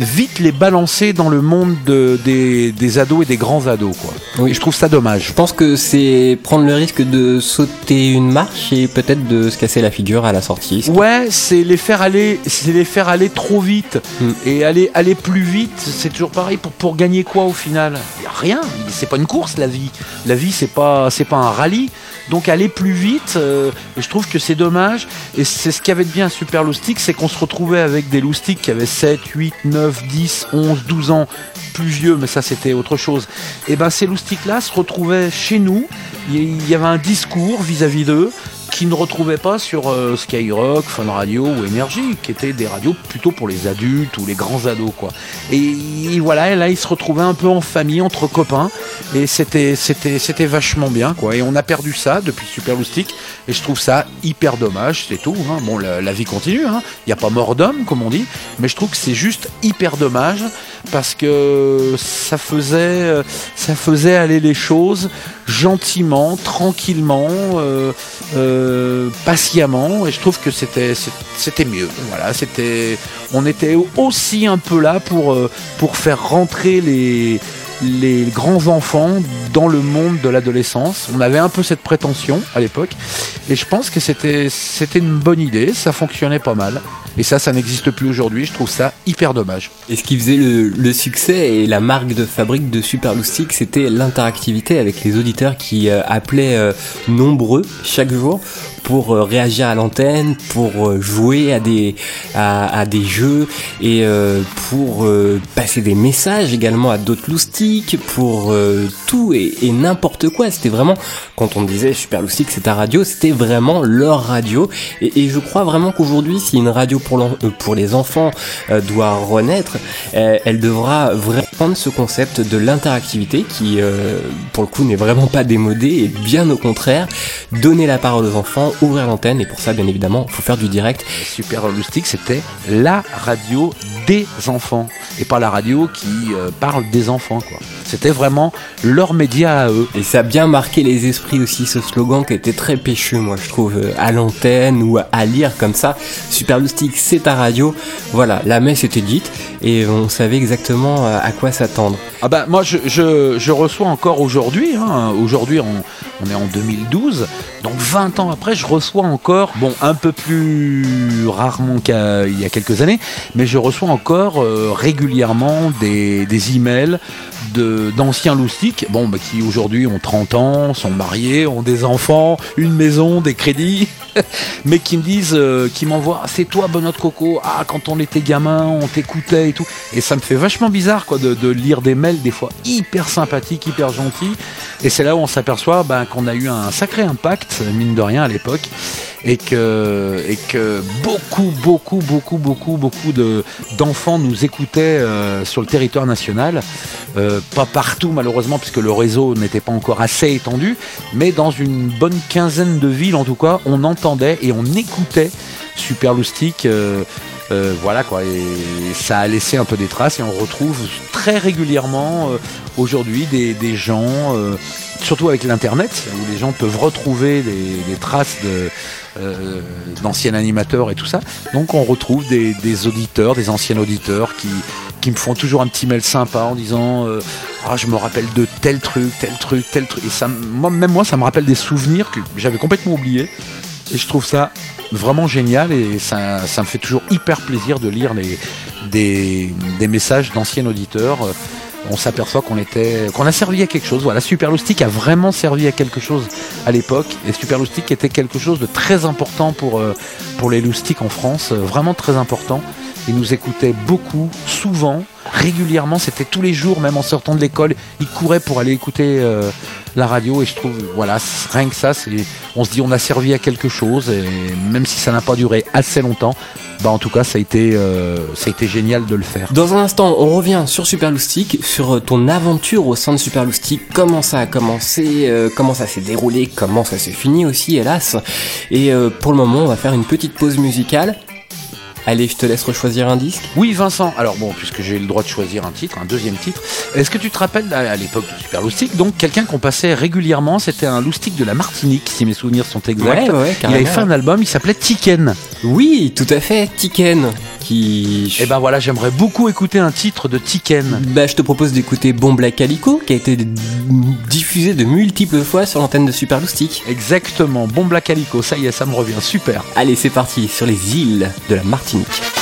vite 0.00 0.38
les 0.38 0.52
balancer 0.52 1.12
dans 1.12 1.28
le 1.28 1.40
monde 1.42 1.76
de- 1.86 2.18
des, 2.24 2.72
des 2.72 2.98
ados 2.98 3.22
et 3.22 3.26
des 3.26 3.36
grands 3.36 3.66
ados. 3.66 3.96
Quoi. 4.00 4.12
Oui. 4.40 4.50
Et 4.50 4.54
je 4.54 4.60
trouve 4.60 4.74
ça 4.74 4.88
dommage. 4.88 5.26
Je 5.28 5.32
pense 5.32 5.52
que 5.52 5.76
c'est 5.76 6.38
prendre 6.42 6.64
le 6.64 6.74
risque 6.74 7.02
de 7.02 7.38
sauter 7.40 8.10
une 8.12 8.30
marche 8.30 8.72
et 8.72 8.88
peut-être 8.88 9.26
de 9.28 9.50
se 9.50 9.58
casser 9.58 9.80
la 9.80 9.90
figure 9.90 10.24
à 10.24 10.32
la 10.32 10.42
sortie. 10.42 10.84
Ouais, 10.88 11.26
c'est 11.30 11.62
les 11.62 11.76
faire 11.76 12.02
aller, 12.02 12.40
c'est 12.46 12.72
les 12.72 12.84
faire 12.84 13.08
aller 13.08 13.28
trop 13.28 13.60
vite 13.60 13.98
Hmm. 14.20 14.32
et 14.46 14.64
aller 14.64 14.90
aller 14.94 15.14
plus 15.14 15.42
vite. 15.42 15.70
C'est 15.78 16.10
toujours 16.10 16.30
pareil 16.30 16.56
pour 16.56 16.72
pour 16.72 16.96
gagner 16.96 17.24
quoi 17.24 17.44
au 17.44 17.52
final? 17.52 17.98
Rien. 18.40 18.60
C'est 18.88 19.08
pas 19.08 19.16
une 19.16 19.26
course 19.26 19.58
la 19.58 19.66
vie. 19.66 19.90
La 20.26 20.34
vie 20.34 20.52
c'est 20.52 20.66
pas 20.72 21.10
c'est 21.10 21.24
pas 21.24 21.36
un 21.36 21.50
rallye. 21.50 21.90
Donc 22.30 22.48
aller 22.48 22.68
plus 22.68 22.92
vite, 22.92 23.34
euh, 23.36 23.72
je 23.96 24.08
trouve 24.08 24.28
que 24.28 24.38
c'est 24.38 24.54
dommage. 24.54 25.08
Et 25.36 25.44
c'est 25.44 25.72
ce 25.72 25.82
qu'il 25.82 25.88
y 25.88 25.92
avait 25.92 26.04
de 26.04 26.10
bien 26.10 26.26
à 26.26 26.28
Super 26.30 26.62
Loustic, 26.62 27.00
c'est 27.00 27.12
qu'on 27.12 27.28
se 27.28 27.38
retrouvait 27.38 27.80
avec 27.80 28.08
des 28.08 28.20
loustiques 28.20 28.62
qui 28.62 28.70
avaient 28.70 28.86
7, 28.86 29.20
8, 29.34 29.54
9, 29.64 30.06
10, 30.06 30.46
11, 30.52 30.84
12 30.86 31.10
ans, 31.10 31.28
plus 31.74 31.86
vieux, 31.86 32.16
mais 32.16 32.28
ça 32.28 32.40
c'était 32.40 32.72
autre 32.72 32.96
chose. 32.96 33.26
Et 33.66 33.74
ben 33.74 33.90
ces 33.90 34.06
loustiques-là 34.06 34.60
se 34.60 34.72
retrouvaient 34.72 35.30
chez 35.30 35.58
nous. 35.58 35.88
Il 36.30 36.68
y 36.68 36.74
avait 36.74 36.86
un 36.86 36.98
discours 36.98 37.60
vis-à-vis 37.62 38.04
d'eux 38.04 38.30
ne 38.88 38.94
retrouvaient 38.94 39.36
pas 39.36 39.58
sur 39.58 39.88
euh, 39.90 40.16
Skyrock, 40.16 40.84
Fun 40.84 41.10
Radio 41.10 41.46
ou 41.46 41.64
Énergie, 41.64 42.16
qui 42.22 42.30
étaient 42.30 42.52
des 42.52 42.66
radios 42.66 42.94
plutôt 43.08 43.30
pour 43.30 43.48
les 43.48 43.66
adultes 43.66 44.16
ou 44.18 44.26
les 44.26 44.34
grands 44.34 44.66
ados, 44.66 44.92
quoi. 44.96 45.10
Et, 45.52 46.18
voilà, 46.20 46.54
là, 46.56 46.68
ils 46.68 46.76
se 46.76 46.86
retrouvaient 46.86 47.22
un 47.22 47.34
peu 47.34 47.48
en 47.48 47.60
famille, 47.60 48.00
entre 48.00 48.26
copains, 48.26 48.70
et 49.14 49.26
c'était, 49.26 49.76
c'était, 49.76 50.18
c'était 50.18 50.46
vachement 50.46 50.90
bien, 50.90 51.14
quoi. 51.14 51.36
Et 51.36 51.42
on 51.42 51.54
a 51.56 51.62
perdu 51.62 51.92
ça 51.92 52.20
depuis 52.20 52.46
Super 52.46 52.76
Loustic, 52.76 53.14
et 53.48 53.52
je 53.52 53.62
trouve 53.62 53.78
ça 53.78 54.06
hyper 54.22 54.56
dommage, 54.56 55.06
c'est 55.08 55.20
tout. 55.20 55.36
hein. 55.50 55.58
Bon, 55.62 55.78
la, 55.78 56.00
la 56.00 56.12
vie 56.12 56.24
continue, 56.24 56.66
hein. 56.66 56.82
il 57.06 57.10
n'y 57.10 57.12
a 57.12 57.16
pas 57.16 57.30
mort 57.30 57.54
d'homme, 57.54 57.84
comme 57.84 58.02
on 58.02 58.10
dit, 58.10 58.24
mais 58.58 58.68
je 58.68 58.76
trouve 58.76 58.90
que 58.90 58.96
c'est 58.96 59.14
juste 59.14 59.48
hyper 59.62 59.96
dommage 59.96 60.44
parce 60.90 61.14
que 61.14 61.94
ça 61.96 62.38
faisait, 62.38 62.78
euh, 62.78 63.22
ça 63.56 63.74
faisait 63.74 64.16
aller 64.16 64.40
les 64.40 64.54
choses 64.54 65.10
gentiment, 65.46 66.36
tranquillement, 66.36 67.28
euh, 67.30 67.92
euh, 68.36 69.08
patiemment, 69.24 70.06
et 70.06 70.12
je 70.12 70.20
trouve 70.20 70.38
que 70.40 70.50
c'était, 70.50 70.94
c'était 71.36 71.64
mieux. 71.64 71.88
Voilà, 72.08 72.32
c'était, 72.32 72.98
on 73.32 73.46
était 73.46 73.76
aussi 73.96 74.46
un 74.46 74.58
peu 74.58 74.80
là 74.80 75.00
pour, 75.00 75.36
pour 75.78 75.96
faire 75.96 76.28
rentrer 76.28 76.80
les 76.80 77.40
les 77.82 78.24
grands 78.24 78.66
enfants 78.66 79.22
dans 79.54 79.66
le 79.66 79.80
monde 79.80 80.20
de 80.20 80.28
l'adolescence. 80.28 81.08
On 81.14 81.20
avait 81.22 81.38
un 81.38 81.48
peu 81.48 81.62
cette 81.62 81.80
prétention 81.80 82.42
à 82.54 82.60
l'époque 82.60 82.90
et 83.48 83.56
je 83.56 83.64
pense 83.64 83.88
que 83.88 84.00
c'était 84.00 84.48
c'était 84.50 84.98
une 84.98 85.18
bonne 85.18 85.40
idée, 85.40 85.72
ça 85.72 85.92
fonctionnait 85.92 86.40
pas 86.40 86.54
mal 86.54 86.82
Et 87.18 87.22
ça, 87.22 87.38
ça 87.38 87.52
n'existe 87.52 87.90
plus 87.90 88.08
aujourd'hui. 88.08 88.46
Je 88.46 88.52
trouve 88.52 88.70
ça 88.70 88.92
hyper 89.06 89.34
dommage. 89.34 89.70
Et 89.88 89.96
ce 89.96 90.02
qui 90.02 90.18
faisait 90.18 90.36
le, 90.36 90.92
succès 90.92 91.56
et 91.56 91.66
la 91.66 91.80
marque 91.80 92.14
de 92.14 92.24
fabrique 92.24 92.70
de 92.70 92.80
Super 92.80 93.14
Loustic, 93.14 93.52
c'était 93.52 93.90
l'interactivité 93.90 94.78
avec 94.78 95.02
les 95.04 95.16
auditeurs 95.16 95.56
qui 95.56 95.88
euh, 95.88 96.02
appelaient 96.06 96.56
euh, 96.56 96.72
nombreux 97.08 97.62
chaque 97.84 98.12
jour 98.12 98.40
pour 98.82 99.14
euh, 99.14 99.22
réagir 99.22 99.66
à 99.68 99.74
l'antenne, 99.74 100.36
pour 100.50 100.88
euh, 100.88 101.00
jouer 101.00 101.52
à 101.52 101.60
des, 101.60 101.94
à, 102.34 102.80
à 102.80 102.86
des 102.86 103.04
jeux 103.04 103.46
et 103.80 104.04
euh, 104.04 104.42
pour 104.68 105.06
passer 105.54 105.80
des 105.80 105.94
messages 105.94 106.52
également 106.52 106.90
à 106.90 106.98
d'autres 106.98 107.30
loustiques, 107.30 107.98
pour 108.14 108.54
tout 109.06 109.32
et, 109.32 109.52
et 109.62 109.72
n'importe 109.72 110.28
quoi. 110.28 110.50
C'était 110.50 110.68
vraiment, 110.68 110.94
quand 111.36 111.56
on 111.56 111.62
disait 111.62 111.92
Super 111.92 112.22
Loustic 112.22 112.50
c'est 112.50 112.62
ta 112.62 112.74
radio, 112.74 113.04
c'était 113.04 113.30
vraiment 113.30 113.82
leur 113.82 114.24
radio. 114.24 114.68
Et, 115.00 115.24
et 115.24 115.28
je 115.28 115.38
crois 115.38 115.64
vraiment 115.64 115.92
qu'aujourd'hui, 115.92 116.38
si 116.40 116.56
une 116.56 116.68
radio 116.68 116.98
pour, 116.98 117.28
pour 117.58 117.74
les 117.74 117.94
enfants 117.94 118.30
doit 118.88 119.14
renaître, 119.14 119.78
elle 120.12 120.60
devra 120.60 121.14
vraiment 121.14 121.46
prendre 121.56 121.76
ce 121.76 121.90
concept 121.90 122.40
de 122.40 122.56
l'interactivité 122.56 123.44
qui, 123.48 123.78
pour 124.52 124.64
le 124.64 124.68
coup, 124.68 124.84
n'est 124.84 124.96
vraiment 124.96 125.26
pas 125.26 125.44
démodé 125.44 126.04
et 126.04 126.08
bien 126.08 126.48
au 126.50 126.56
contraire, 126.56 127.08
donner 127.52 127.86
la 127.86 127.98
parole 127.98 128.26
aux 128.26 128.36
enfants, 128.36 128.69
ouvrir 128.82 129.06
l'antenne 129.06 129.40
et 129.40 129.46
pour 129.46 129.58
ça, 129.58 129.72
bien 129.72 129.86
évidemment, 129.86 130.26
faut 130.28 130.42
faire 130.42 130.56
du 130.56 130.68
direct. 130.68 131.04
Super 131.24 131.68
Loustic, 131.68 132.06
c'était 132.06 132.42
la 132.68 133.02
radio 133.12 133.72
des 134.06 134.26
enfants 134.46 134.88
et 135.20 135.24
pas 135.24 135.38
la 135.38 135.50
radio 135.50 135.88
qui 135.92 136.34
euh, 136.34 136.50
parle 136.60 136.88
des 136.90 137.08
enfants. 137.08 137.40
quoi. 137.40 137.58
C'était 137.84 138.10
vraiment 138.10 138.52
leur 138.84 139.14
média 139.14 139.62
à 139.62 139.68
eux. 139.70 139.88
Et 139.94 140.02
ça 140.02 140.20
a 140.20 140.22
bien 140.22 140.46
marqué 140.46 140.82
les 140.82 141.06
esprits 141.06 141.40
aussi, 141.40 141.66
ce 141.66 141.80
slogan 141.80 142.24
qui 142.24 142.34
était 142.34 142.52
très 142.52 142.76
pécheux, 142.76 143.18
moi 143.18 143.36
je 143.42 143.48
trouve, 143.48 143.76
euh, 143.76 143.92
à 143.98 144.12
l'antenne 144.12 144.82
ou 144.82 144.98
à 144.98 145.24
lire 145.26 145.52
comme 145.58 145.74
ça. 145.74 145.96
Super 146.30 146.58
Loustic, 146.58 146.96
c'est 146.96 147.24
ta 147.24 147.34
radio. 147.34 147.74
Voilà, 148.12 148.42
la 148.46 148.60
messe 148.60 148.84
était 148.84 149.00
dite 149.00 149.30
et 149.62 149.86
on 149.86 150.08
savait 150.08 150.36
exactement 150.36 151.06
euh, 151.06 151.18
à 151.22 151.32
quoi 151.32 151.52
s'attendre. 151.52 151.98
Ah 152.22 152.28
bah 152.28 152.46
moi 152.48 152.62
je, 152.62 152.78
je, 152.84 153.38
je 153.38 153.52
reçois 153.52 153.88
encore 153.88 154.20
aujourd'hui, 154.20 154.76
hein, 154.76 155.12
aujourd'hui 155.22 155.60
on, 155.60 155.82
on 156.24 156.30
est 156.30 156.34
en 156.34 156.46
2012, 156.46 157.26
donc 157.62 157.74
20 157.76 158.20
ans 158.20 158.30
après 158.30 158.54
je 158.54 158.66
reçois 158.66 159.04
encore, 159.04 159.52
bon 159.56 159.72
un 159.82 159.94
peu 159.94 160.12
plus 160.12 161.26
rarement 161.28 161.78
qu'il 161.78 162.40
y 162.40 162.44
a 162.44 162.48
quelques 162.50 162.82
années, 162.82 162.98
mais 163.34 163.46
je 163.46 163.58
reçois 163.58 163.88
encore 163.88 164.42
euh, 164.42 164.72
régulièrement 164.74 165.70
des, 165.80 166.26
des 166.26 166.56
emails 166.56 166.98
d'anciens 167.54 168.34
loustiques, 168.34 168.86
bon 168.90 169.08
bah, 169.08 169.18
qui 169.18 169.42
aujourd'hui 169.42 169.86
ont 169.86 169.98
30 169.98 170.34
ans, 170.34 170.74
sont 170.74 170.90
mariés, 170.90 171.46
ont 171.46 171.62
des 171.62 171.84
enfants, 171.84 172.36
une 172.56 172.72
maison, 172.72 173.20
des 173.20 173.34
crédits, 173.34 173.88
mais 174.64 174.78
qui 174.78 174.96
me 174.96 175.02
disent, 175.02 175.34
euh, 175.34 175.68
qui 175.72 175.86
m'envoient, 175.86 176.22
c'est 176.26 176.44
toi 176.44 176.68
Benoît 176.68 176.92
Coco, 176.92 177.40
ah 177.42 177.64
quand 177.66 177.88
on 177.88 177.98
était 177.98 178.20
gamin, 178.20 178.66
on 178.66 178.86
t'écoutait 178.86 179.50
et 179.50 179.52
tout, 179.52 179.66
et 179.92 180.00
ça 180.00 180.16
me 180.16 180.20
fait 180.20 180.34
vachement 180.34 180.70
bizarre 180.70 181.06
quoi 181.06 181.18
de, 181.18 181.34
de 181.34 181.48
lire 181.48 181.82
des 181.82 181.94
mails 181.94 182.22
des 182.22 182.30
fois 182.30 182.50
hyper 182.64 183.08
sympathiques, 183.08 183.66
hyper 183.66 183.90
gentils, 183.90 184.36
et 184.82 184.90
c'est 184.90 185.04
là 185.04 185.16
où 185.16 185.18
on 185.18 185.26
s'aperçoit 185.26 185.82
ben, 185.82 186.04
qu'on 186.04 186.26
a 186.26 186.34
eu 186.34 186.48
un 186.48 186.70
sacré 186.70 187.02
impact 187.02 187.62
mine 187.74 187.94
de 187.94 188.02
rien 188.02 188.22
à 188.22 188.28
l'époque, 188.28 188.68
et 189.24 189.36
que 189.36 190.24
et 190.28 190.36
que 190.36 190.82
beaucoup 191.02 191.52
beaucoup 191.62 191.98
beaucoup 191.98 192.38
beaucoup 192.38 192.76
beaucoup 192.76 193.12
de 193.12 193.44
d'enfants 193.76 194.18
nous 194.18 194.44
écoutaient 194.44 194.80
euh, 194.80 195.44
sur 195.44 195.60
le 195.60 195.66
territoire 195.66 196.06
national, 196.06 196.62
Euh, 197.16 197.40
pas 197.56 197.66
partout 197.66 198.12
malheureusement 198.12 198.58
puisque 198.60 198.76
le 198.76 198.92
réseau 198.92 199.34
n'était 199.34 199.60
pas 199.60 199.72
encore 199.72 200.00
assez 200.00 200.32
étendu, 200.32 200.76
mais 201.12 201.32
dans 201.32 201.50
une 201.50 201.88
bonne 201.98 202.16
quinzaine 202.28 202.78
de 202.78 202.86
villes 202.86 203.16
en 203.16 203.24
tout 203.24 203.34
cas, 203.34 203.58
on 203.66 203.82
entendait 203.82 204.38
et 204.42 204.52
on 204.52 204.64
écoutait 204.64 205.30
Super 205.74 206.14
euh, 206.66 207.74
voilà 207.82 208.04
quoi, 208.04 208.22
et 208.22 208.94
ça 208.94 209.18
a 209.18 209.26
laissé 209.26 209.56
un 209.56 209.64
peu 209.64 209.76
des 209.76 209.88
traces 209.88 210.20
et 210.20 210.22
on 210.22 210.30
retrouve 210.30 210.78
très 211.10 211.36
régulièrement 211.36 212.30
aujourd'hui 212.76 213.26
des, 213.26 213.54
des 213.54 213.74
gens, 213.74 214.36
surtout 215.02 215.28
avec 215.30 215.42
l'internet, 215.42 215.90
où 216.14 216.32
les 216.32 216.38
gens 216.38 216.52
peuvent 216.52 216.78
retrouver 216.78 217.42
des, 217.42 217.82
des 217.88 217.98
traces 217.98 218.36
de 218.44 218.70
euh, 219.18 219.60
d'anciens 220.02 220.34
animateurs 220.34 220.90
et 220.90 220.94
tout 220.94 221.06
ça. 221.06 221.20
Donc 221.52 221.74
on 221.74 221.82
retrouve 221.82 222.26
des, 222.28 222.86
auditeurs, 222.86 223.34
des 223.34 223.50
anciens 223.50 223.76
auditeurs 223.76 224.34
qui, 224.36 225.10
me 225.10 225.16
font 225.16 225.34
toujours 225.34 225.62
un 225.62 225.66
petit 225.66 225.86
mail 225.86 226.02
sympa 226.02 226.42
en 226.42 226.54
disant 226.54 227.06
euh, 227.06 227.20
ah 227.66 227.76
je 227.76 227.86
me 227.88 227.96
rappelle 227.96 228.26
de 228.34 228.46
tel 228.60 228.78
truc, 228.78 229.12
tel 229.20 229.32
truc, 229.40 229.64
tel 229.70 229.86
truc. 229.86 230.04
Et 230.04 230.10
ça, 230.10 230.28
moi, 230.28 230.70
même 230.70 230.92
moi, 230.92 231.04
ça 231.04 231.16
me 231.16 231.24
rappelle 231.24 231.44
des 231.44 231.54
souvenirs 231.54 232.10
que 232.10 232.20
j'avais 232.36 232.58
complètement 232.58 232.92
oubliés. 232.92 233.28
Et 233.92 233.98
je 233.98 234.06
trouve 234.06 234.24
ça 234.24 234.52
vraiment 234.92 235.26
génial 235.26 235.72
et 235.72 235.98
ça, 235.98 236.42
me 236.58 236.64
fait 236.64 236.78
toujours 236.78 237.02
hyper 237.10 237.40
plaisir 237.40 237.80
de 237.80 237.88
lire 237.88 238.14
des, 238.14 239.52
des 239.80 239.88
messages 239.88 240.32
d'anciens 240.32 240.66
auditeurs. 240.66 241.18
On 241.88 241.96
s'aperçoit 241.96 242.42
qu'on 242.42 243.26
a 243.26 243.32
servi 243.32 243.62
à 243.62 243.66
quelque 243.66 243.86
chose. 243.86 244.02
Voilà, 244.02 244.20
Super 244.20 244.50
Loustic 244.50 244.82
a 244.82 244.88
vraiment 244.88 245.32
servi 245.32 245.66
à 245.66 245.72
quelque 245.72 246.00
chose 246.00 246.28
à 246.66 246.72
l'époque 246.72 247.06
et 247.26 247.32
Super 247.32 247.58
Loustic 247.58 247.90
était 247.90 248.08
quelque 248.08 248.38
chose 248.38 248.58
de 248.58 248.66
très 248.66 249.04
important 249.04 249.52
pour, 249.52 249.80
euh, 249.80 249.94
les 250.50 250.60
loustiques 250.60 251.02
en 251.02 251.08
France, 251.08 251.52
euh, 251.52 251.56
vraiment 251.56 251.94
très 251.94 252.16
important. 252.16 252.62
Ils 253.10 253.16
nous 253.16 253.34
écoutaient 253.34 253.74
beaucoup, 253.88 254.30
souvent, 254.46 255.02
régulièrement. 255.32 255.98
C'était 255.98 256.24
tous 256.24 256.42
les 256.42 256.54
jours, 256.54 256.78
même 256.80 256.96
en 256.96 257.02
sortant 257.02 257.34
de 257.34 257.40
l'école. 257.40 257.74
Ils 257.98 258.06
couraient 258.06 258.38
pour 258.38 258.60
aller 258.60 258.70
écouter 258.70 259.18
euh, 259.18 259.50
la 259.96 260.06
radio. 260.06 260.42
Et 260.42 260.46
je 260.46 260.54
trouve, 260.54 260.70
voilà, 260.94 261.18
rien 261.50 261.68
que 261.68 261.74
ça, 261.74 261.90
on 262.54 262.64
se 262.64 262.70
dit, 262.70 262.80
on 262.80 262.92
a 262.92 263.00
servi 263.00 263.34
à 263.34 263.40
quelque 263.40 263.68
chose. 263.68 264.10
Et 264.10 264.22
même 264.70 264.86
si 264.86 265.00
ça 265.00 265.10
n'a 265.10 265.20
pas 265.20 265.34
duré 265.34 265.64
assez 265.72 266.02
longtemps, 266.02 266.36
bah 266.84 266.90
en 266.90 266.98
tout 266.98 267.10
cas, 267.10 267.24
ça 267.24 267.38
a 267.38 267.40
été, 267.40 267.72
euh, 267.74 268.32
ça 268.36 268.46
a 268.46 268.50
été 268.50 268.68
génial 268.68 269.04
de 269.06 269.16
le 269.16 269.24
faire. 269.24 269.52
Dans 269.52 269.74
un 269.74 269.78
instant, 269.78 270.14
on 270.16 270.36
revient 270.36 270.62
sur 270.66 270.86
Super 270.86 271.10
Loustic, 271.10 271.64
sur 271.64 271.96
euh, 271.96 272.00
ton 272.00 272.28
aventure 272.28 272.86
au 272.86 272.94
sein 272.94 273.10
de 273.10 273.18
Super 273.18 273.44
Loustic, 273.44 273.80
comment 273.92 274.22
ça 274.22 274.38
a 274.38 274.46
commencé, 274.46 275.28
comment 275.56 275.74
ça 275.74 275.88
s'est 275.88 276.00
déroulé, 276.00 276.46
comment 276.46 276.84
ça 276.84 276.96
s'est 276.96 277.10
fini 277.10 277.44
aussi, 277.44 277.76
hélas. 277.76 278.16
Et 278.70 278.92
pour 279.18 279.32
le 279.32 279.38
moment, 279.38 279.62
on 279.64 279.66
va 279.66 279.74
faire 279.74 279.94
une 279.94 280.04
petite 280.04 280.34
pause 280.34 280.58
musicale. 280.58 281.16
Allez, 282.06 282.28
je 282.28 282.36
te 282.36 282.46
laisse 282.46 282.64
choisir 282.72 283.08
un 283.08 283.16
disque. 283.16 283.42
Oui, 283.56 283.72
Vincent. 283.72 284.14
Alors 284.16 284.36
bon, 284.36 284.52
puisque 284.56 284.82
j'ai 284.82 284.98
le 284.98 285.06
droit 285.06 285.22
de 285.22 285.28
choisir 285.28 285.66
un 285.66 285.70
titre, 285.70 285.98
un 286.00 286.04
deuxième 286.04 286.36
titre, 286.36 286.62
est-ce 286.94 287.10
que 287.10 287.18
tu 287.18 287.30
te 287.30 287.38
rappelles 287.38 287.72
à, 287.72 287.96
l'époque 287.96 288.24
de 288.24 288.42
Super 288.42 288.62
Loustic, 288.62 288.96
donc 288.96 289.16
quelqu'un 289.16 289.44
qu'on 289.44 289.58
passait 289.58 289.94
régulièrement, 289.94 290.58
c'était 290.58 290.86
un 290.86 291.00
Loustic 291.00 291.36
de 291.36 291.44
la 291.44 291.54
Martinique, 291.54 292.10
si 292.12 292.24
mes 292.24 292.34
souvenirs 292.34 292.64
sont 292.64 292.80
exacts. 292.80 293.28
Ouais, 293.28 293.30
ouais, 293.30 293.56
il 293.62 293.74
avait 293.74 293.84
fait 293.84 294.00
un 294.00 294.10
album, 294.10 294.40
il 294.42 294.46
s'appelait 294.46 294.74
Tiken. 294.74 295.34
Oui, 295.64 296.12
tout 296.14 296.26
à 296.30 296.40
fait, 296.40 296.70
Tiken, 296.74 297.30
qui... 297.60 298.36
Et 298.40 298.46
ben 298.46 298.58
voilà, 298.58 298.80
j'aimerais 298.80 299.10
beaucoup 299.10 299.48
écouter 299.48 299.78
un 299.78 299.90
titre 299.90 300.28
de 300.28 300.38
Tiken. 300.38 301.02
Bah, 301.08 301.26
je 301.26 301.34
te 301.34 301.42
propose 301.42 301.72
d'écouter 301.72 302.12
Bon 302.12 302.32
Black 302.32 302.56
Calico, 302.56 303.00
qui 303.06 303.12
a 303.12 303.16
été 303.16 303.36
diffusé 303.36 304.74
de 304.74 304.84
multiples 304.84 305.42
fois 305.42 305.66
sur 305.66 305.80
l'antenne 305.80 306.06
de 306.06 306.12
Super 306.12 306.40
Loustic. 306.40 306.82
Exactement, 306.88 307.66
Bon 307.66 307.84
Black 307.84 308.04
Calico, 308.04 308.42
ça 308.42 308.56
y 308.56 308.66
est, 308.66 308.72
ça 308.72 308.86
me 308.86 308.94
revient, 308.94 309.20
super. 309.20 309.64
Allez, 309.76 309.96
c'est 309.96 310.10
parti, 310.10 310.48
sur 310.48 310.66
les 310.66 310.96
îles 310.96 311.30
de 311.48 311.54
la 311.54 311.62
Martinique. 311.62 311.89
Soleil 311.90 312.39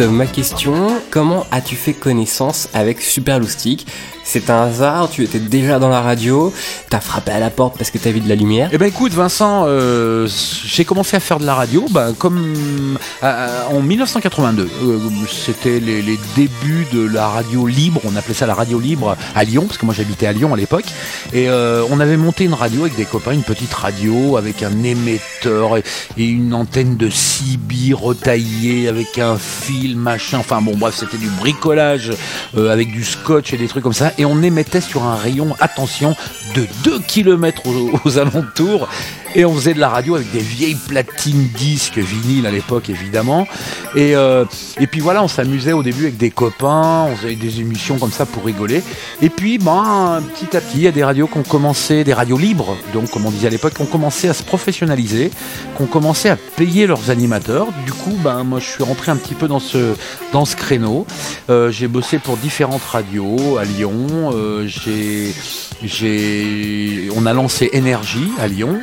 Euh, 0.00 0.10
ma 0.10 0.26
question. 0.26 1.00
Comment 1.10 1.46
as-tu 1.52 1.76
fait 1.76 1.92
connaissance 1.92 2.68
avec 2.74 3.00
Super 3.00 3.38
Loustic? 3.38 3.86
C'est 4.26 4.48
un 4.48 4.62
hasard, 4.62 5.10
tu 5.10 5.22
étais 5.22 5.38
déjà 5.38 5.78
dans 5.78 5.90
la 5.90 6.00
radio, 6.00 6.52
t'as 6.88 7.00
frappé 7.00 7.30
à 7.30 7.38
la 7.38 7.50
porte 7.50 7.76
parce 7.76 7.90
que 7.90 7.98
t'as 7.98 8.10
vu 8.10 8.20
de 8.20 8.28
la 8.28 8.34
lumière? 8.34 8.70
Eh 8.72 8.78
ben 8.78 8.86
écoute 8.86 9.12
Vincent, 9.12 9.64
euh, 9.66 10.26
j'ai 10.64 10.86
commencé 10.86 11.14
à 11.14 11.20
faire 11.20 11.38
de 11.38 11.44
la 11.44 11.54
radio 11.54 11.84
bah, 11.90 12.08
comme 12.18 12.96
euh, 13.22 13.66
en 13.70 13.82
1982. 13.82 14.62
Euh, 14.82 14.98
C'était 15.30 15.78
les 15.78 16.18
débuts 16.34 16.86
de 16.90 17.06
la 17.06 17.28
radio 17.28 17.66
libre, 17.66 18.00
on 18.04 18.16
appelait 18.16 18.32
ça 18.34 18.46
la 18.46 18.54
radio 18.54 18.80
libre 18.80 19.14
à 19.36 19.44
Lyon, 19.44 19.66
parce 19.66 19.76
que 19.76 19.84
moi 19.84 19.94
j'habitais 19.94 20.26
à 20.26 20.32
Lyon 20.32 20.54
à 20.54 20.56
l'époque. 20.56 20.86
Et 21.34 21.48
euh, 21.48 21.84
on 21.90 21.98
avait 21.98 22.16
monté 22.16 22.44
une 22.44 22.54
radio 22.54 22.82
avec 22.82 22.94
des 22.94 23.04
copains, 23.04 23.32
une 23.32 23.42
petite 23.42 23.74
radio 23.74 24.36
avec 24.36 24.62
un 24.62 24.84
émetteur 24.84 25.76
et, 25.76 25.82
une 26.16 26.54
antenne 26.54 26.96
de 26.96 27.10
CB 27.10 27.92
retaillée 27.92 28.86
avec 28.86 29.18
un 29.18 29.36
fil, 29.36 29.96
machin. 29.96 30.38
Enfin 30.38 30.62
bon 30.62 30.76
bref, 30.76 30.94
c'était 30.94 31.16
du 31.16 31.28
bricolage 31.28 32.12
euh, 32.56 32.72
avec 32.72 32.92
du 32.92 33.02
scotch 33.02 33.52
et 33.52 33.56
des 33.56 33.66
trucs 33.66 33.82
comme 33.82 33.92
ça. 33.92 34.12
Et 34.16 34.24
on 34.24 34.44
émettait 34.44 34.80
sur 34.80 35.02
un 35.02 35.16
rayon, 35.16 35.56
attention, 35.58 36.14
de 36.54 36.68
2 36.84 37.00
km 37.00 37.62
aux 38.04 38.18
alentours. 38.18 38.88
Et 39.36 39.44
on 39.44 39.52
faisait 39.52 39.74
de 39.74 39.80
la 39.80 39.88
radio 39.88 40.14
avec 40.14 40.30
des 40.30 40.38
vieilles 40.38 40.76
platines 40.76 41.48
disques, 41.56 41.98
vinyle 41.98 42.46
à 42.46 42.52
l'époque 42.52 42.88
évidemment. 42.88 43.48
Et, 43.96 44.14
euh, 44.14 44.44
et 44.78 44.86
puis 44.86 45.00
voilà, 45.00 45.24
on 45.24 45.28
s'amusait 45.28 45.72
au 45.72 45.82
début 45.82 46.04
avec 46.04 46.16
des 46.16 46.30
copains, 46.30 47.08
on 47.10 47.16
faisait 47.16 47.34
des 47.34 47.60
émissions 47.60 47.98
comme 47.98 48.12
ça 48.12 48.26
pour 48.26 48.44
rigoler. 48.44 48.82
Et 49.22 49.30
puis 49.30 49.58
ben, 49.58 50.22
petit 50.34 50.56
à 50.56 50.60
petit, 50.60 50.76
il 50.76 50.82
y 50.82 50.88
a 50.88 50.92
des 50.92 51.02
radios 51.02 51.26
qui 51.26 51.38
ont 51.38 51.42
commencé, 51.42 52.04
des 52.04 52.14
radios 52.14 52.38
libres, 52.38 52.76
donc 52.92 53.10
comme 53.10 53.26
on 53.26 53.30
disait 53.30 53.48
à 53.48 53.50
l'époque, 53.50 53.74
qui 53.74 53.82
ont 53.82 53.86
commencé 53.86 54.28
à 54.28 54.34
se 54.34 54.44
professionnaliser, 54.44 55.30
qui 55.76 55.82
ont 55.82 55.86
commencé 55.86 56.28
à 56.28 56.36
payer 56.36 56.86
leurs 56.86 57.10
animateurs. 57.10 57.66
Du 57.84 57.92
coup, 57.92 58.16
ben, 58.22 58.44
moi 58.44 58.60
je 58.60 58.66
suis 58.66 58.84
rentré 58.84 59.10
un 59.10 59.16
petit 59.16 59.34
peu 59.34 59.48
dans 59.48 59.60
ce, 59.60 59.94
dans 60.32 60.44
ce 60.44 60.54
créneau. 60.54 61.06
Euh, 61.50 61.72
j'ai 61.72 61.88
bossé 61.88 62.18
pour 62.18 62.36
différentes 62.36 62.84
radios 62.84 63.58
à 63.58 63.64
Lyon. 63.64 64.30
Euh, 64.32 64.68
j'ai, 64.68 65.34
j'ai, 65.82 67.08
on 67.16 67.26
a 67.26 67.32
lancé 67.32 67.70
Énergie 67.72 68.30
à 68.38 68.46
Lyon 68.46 68.78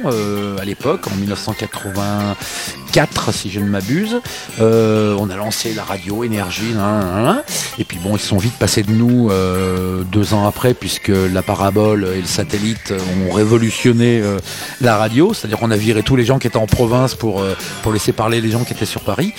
à 0.60 0.65
l'époque, 0.65 1.08
en 1.08 1.15
1984 1.15 3.32
si 3.32 3.49
je 3.49 3.60
ne 3.60 3.65
m'abuse. 3.65 4.21
Euh, 4.60 5.15
on 5.19 5.30
a 5.30 5.36
lancé 5.36 5.73
la 5.73 5.84
radio 5.84 6.23
Énergie, 6.23 6.73
hein, 6.77 6.82
hein, 6.82 7.27
hein. 7.27 7.43
et 7.80 7.84
puis 7.84 7.97
bon, 8.04 8.15
ils 8.15 8.21
sont 8.21 8.38
vite 8.38 8.58
passés 8.58 8.84
de 8.84 8.91
nous 8.91 9.30
euh, 9.32 10.04
deux 10.04 10.34
ans 10.34 10.45
après, 10.45 10.73
puisque 10.73 11.10
la 11.10 11.41
parabole 11.41 12.08
et 12.15 12.21
le 12.21 12.27
satellite 12.27 12.93
ont 13.27 13.32
révolutionné 13.32 14.21
euh, 14.21 14.38
la 14.82 14.97
radio, 14.97 15.34
c'est-à-dire 15.34 15.58
qu'on 15.58 15.71
a 15.71 15.77
viré 15.77 16.04
tous 16.04 16.15
les 16.15 16.25
gens 16.25 16.39
qui 16.39 16.47
étaient 16.47 16.58
en 16.58 16.67
province 16.67 17.15
pour, 17.15 17.41
euh, 17.41 17.56
pour 17.84 17.93
laisser 17.93 18.12
parler 18.12 18.41
les 18.41 18.51
gens 18.51 18.63
qui 18.63 18.73
étaient 18.73 18.86
sur 18.86 19.01
Paris. 19.01 19.34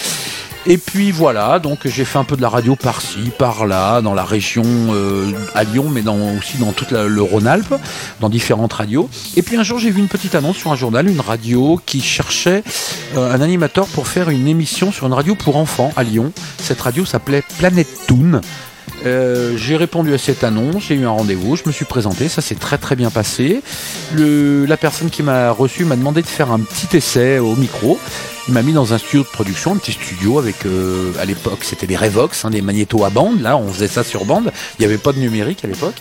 Et 0.65 0.79
puis 0.79 1.11
voilà, 1.11 1.59
donc 1.59 1.81
j'ai 1.89 2.05
fait 2.05 2.19
un 2.19 2.25
peu 2.25 2.37
de 2.37 2.43
la 2.43 2.49
radio 2.49 2.77
par-ci, 2.77 3.33
par-là, 3.37 4.01
dans 4.01 4.15
la 4.15 4.25
région 4.25 4.63
euh, 4.65 5.33
à 5.57 5.65
Lyon, 5.65 5.89
mais 5.91 6.03
aussi 6.39 6.57
dans 6.59 6.71
toute 6.73 6.93
la- 6.93 7.07
le 7.09 7.21
Rhône-Alpes, 7.23 7.75
dans 8.21 8.29
différentes 8.29 8.73
radios. 8.73 9.11
Et 9.37 9.43
puis 9.43 9.57
un 9.57 9.65
jour, 9.65 9.81
j'ai 9.81 9.91
vu 9.91 9.99
une 10.01 10.07
petite 10.09 10.37
annonce 10.37 10.57
sur 10.59 10.71
un 10.71 10.77
journal, 10.77 11.09
une 11.09 11.21
radio 11.21 11.81
qui 11.85 12.01
cherchait 12.01 12.63
euh, 13.17 13.35
un 13.35 13.41
animateur 13.41 13.87
pour 13.89 14.07
faire 14.07 14.31
une 14.31 14.47
émission 14.47 14.93
sur 14.93 15.07
une 15.09 15.15
radio 15.15 15.35
pour 15.35 15.57
enfants 15.57 15.91
à 15.97 16.05
Lyon. 16.05 16.33
Cette 16.59 16.81
radio 16.81 17.05
s'appelait 17.05 17.43
Planète 17.59 17.89
Toon. 18.07 18.41
Euh, 19.05 19.57
j'ai 19.57 19.77
répondu 19.77 20.15
à 20.15 20.19
cette 20.19 20.45
annonce, 20.45 20.85
j'ai 20.89 20.95
eu 20.95 21.05
un 21.05 21.11
rendez-vous, 21.11 21.57
je 21.57 21.63
me 21.67 21.73
suis 21.73 21.85
présenté, 21.85 22.29
ça 22.29 22.41
s'est 22.41 22.55
très 22.55 22.79
très 22.79 22.97
bien 22.97 23.11
passé. 23.11 23.61
Le, 24.15 24.65
la 24.67 24.77
personne 24.77 25.11
qui 25.11 25.23
m'a 25.23 25.51
reçu 25.51 25.85
m'a 25.85 25.97
demandé 25.97 26.23
de 26.23 26.27
faire 26.27 26.53
un 26.53 26.61
petit 26.61 26.97
essai 26.97 27.39
au 27.39 27.57
micro. 27.57 27.99
Il 28.49 28.55
m'a 28.55 28.63
mis 28.63 28.73
dans 28.73 28.93
un 28.93 28.99
studio 28.99 29.23
de 29.23 29.29
production, 29.29 29.73
un 29.73 29.77
petit 29.77 29.93
studio 29.93 30.39
avec, 30.39 30.67
euh, 30.67 31.13
à 31.21 31.25
l'époque, 31.25 31.61
c'était 31.63 31.87
des 31.87 31.97
Revox, 31.97 32.45
hein, 32.45 32.51
des 32.51 32.61
magnétos 32.61 33.05
à 33.05 33.11
bande. 33.11 33.41
Là, 33.41 33.57
on 33.57 33.73
faisait 33.73 33.89
ça 33.89 34.03
sur 34.03 34.25
bande. 34.25 34.53
Il 34.79 34.83
n'y 34.83 34.87
avait 34.87 34.99
pas 34.99 35.13
de 35.13 35.19
numérique 35.19 35.65
à 35.65 35.69
l'époque. 35.69 35.95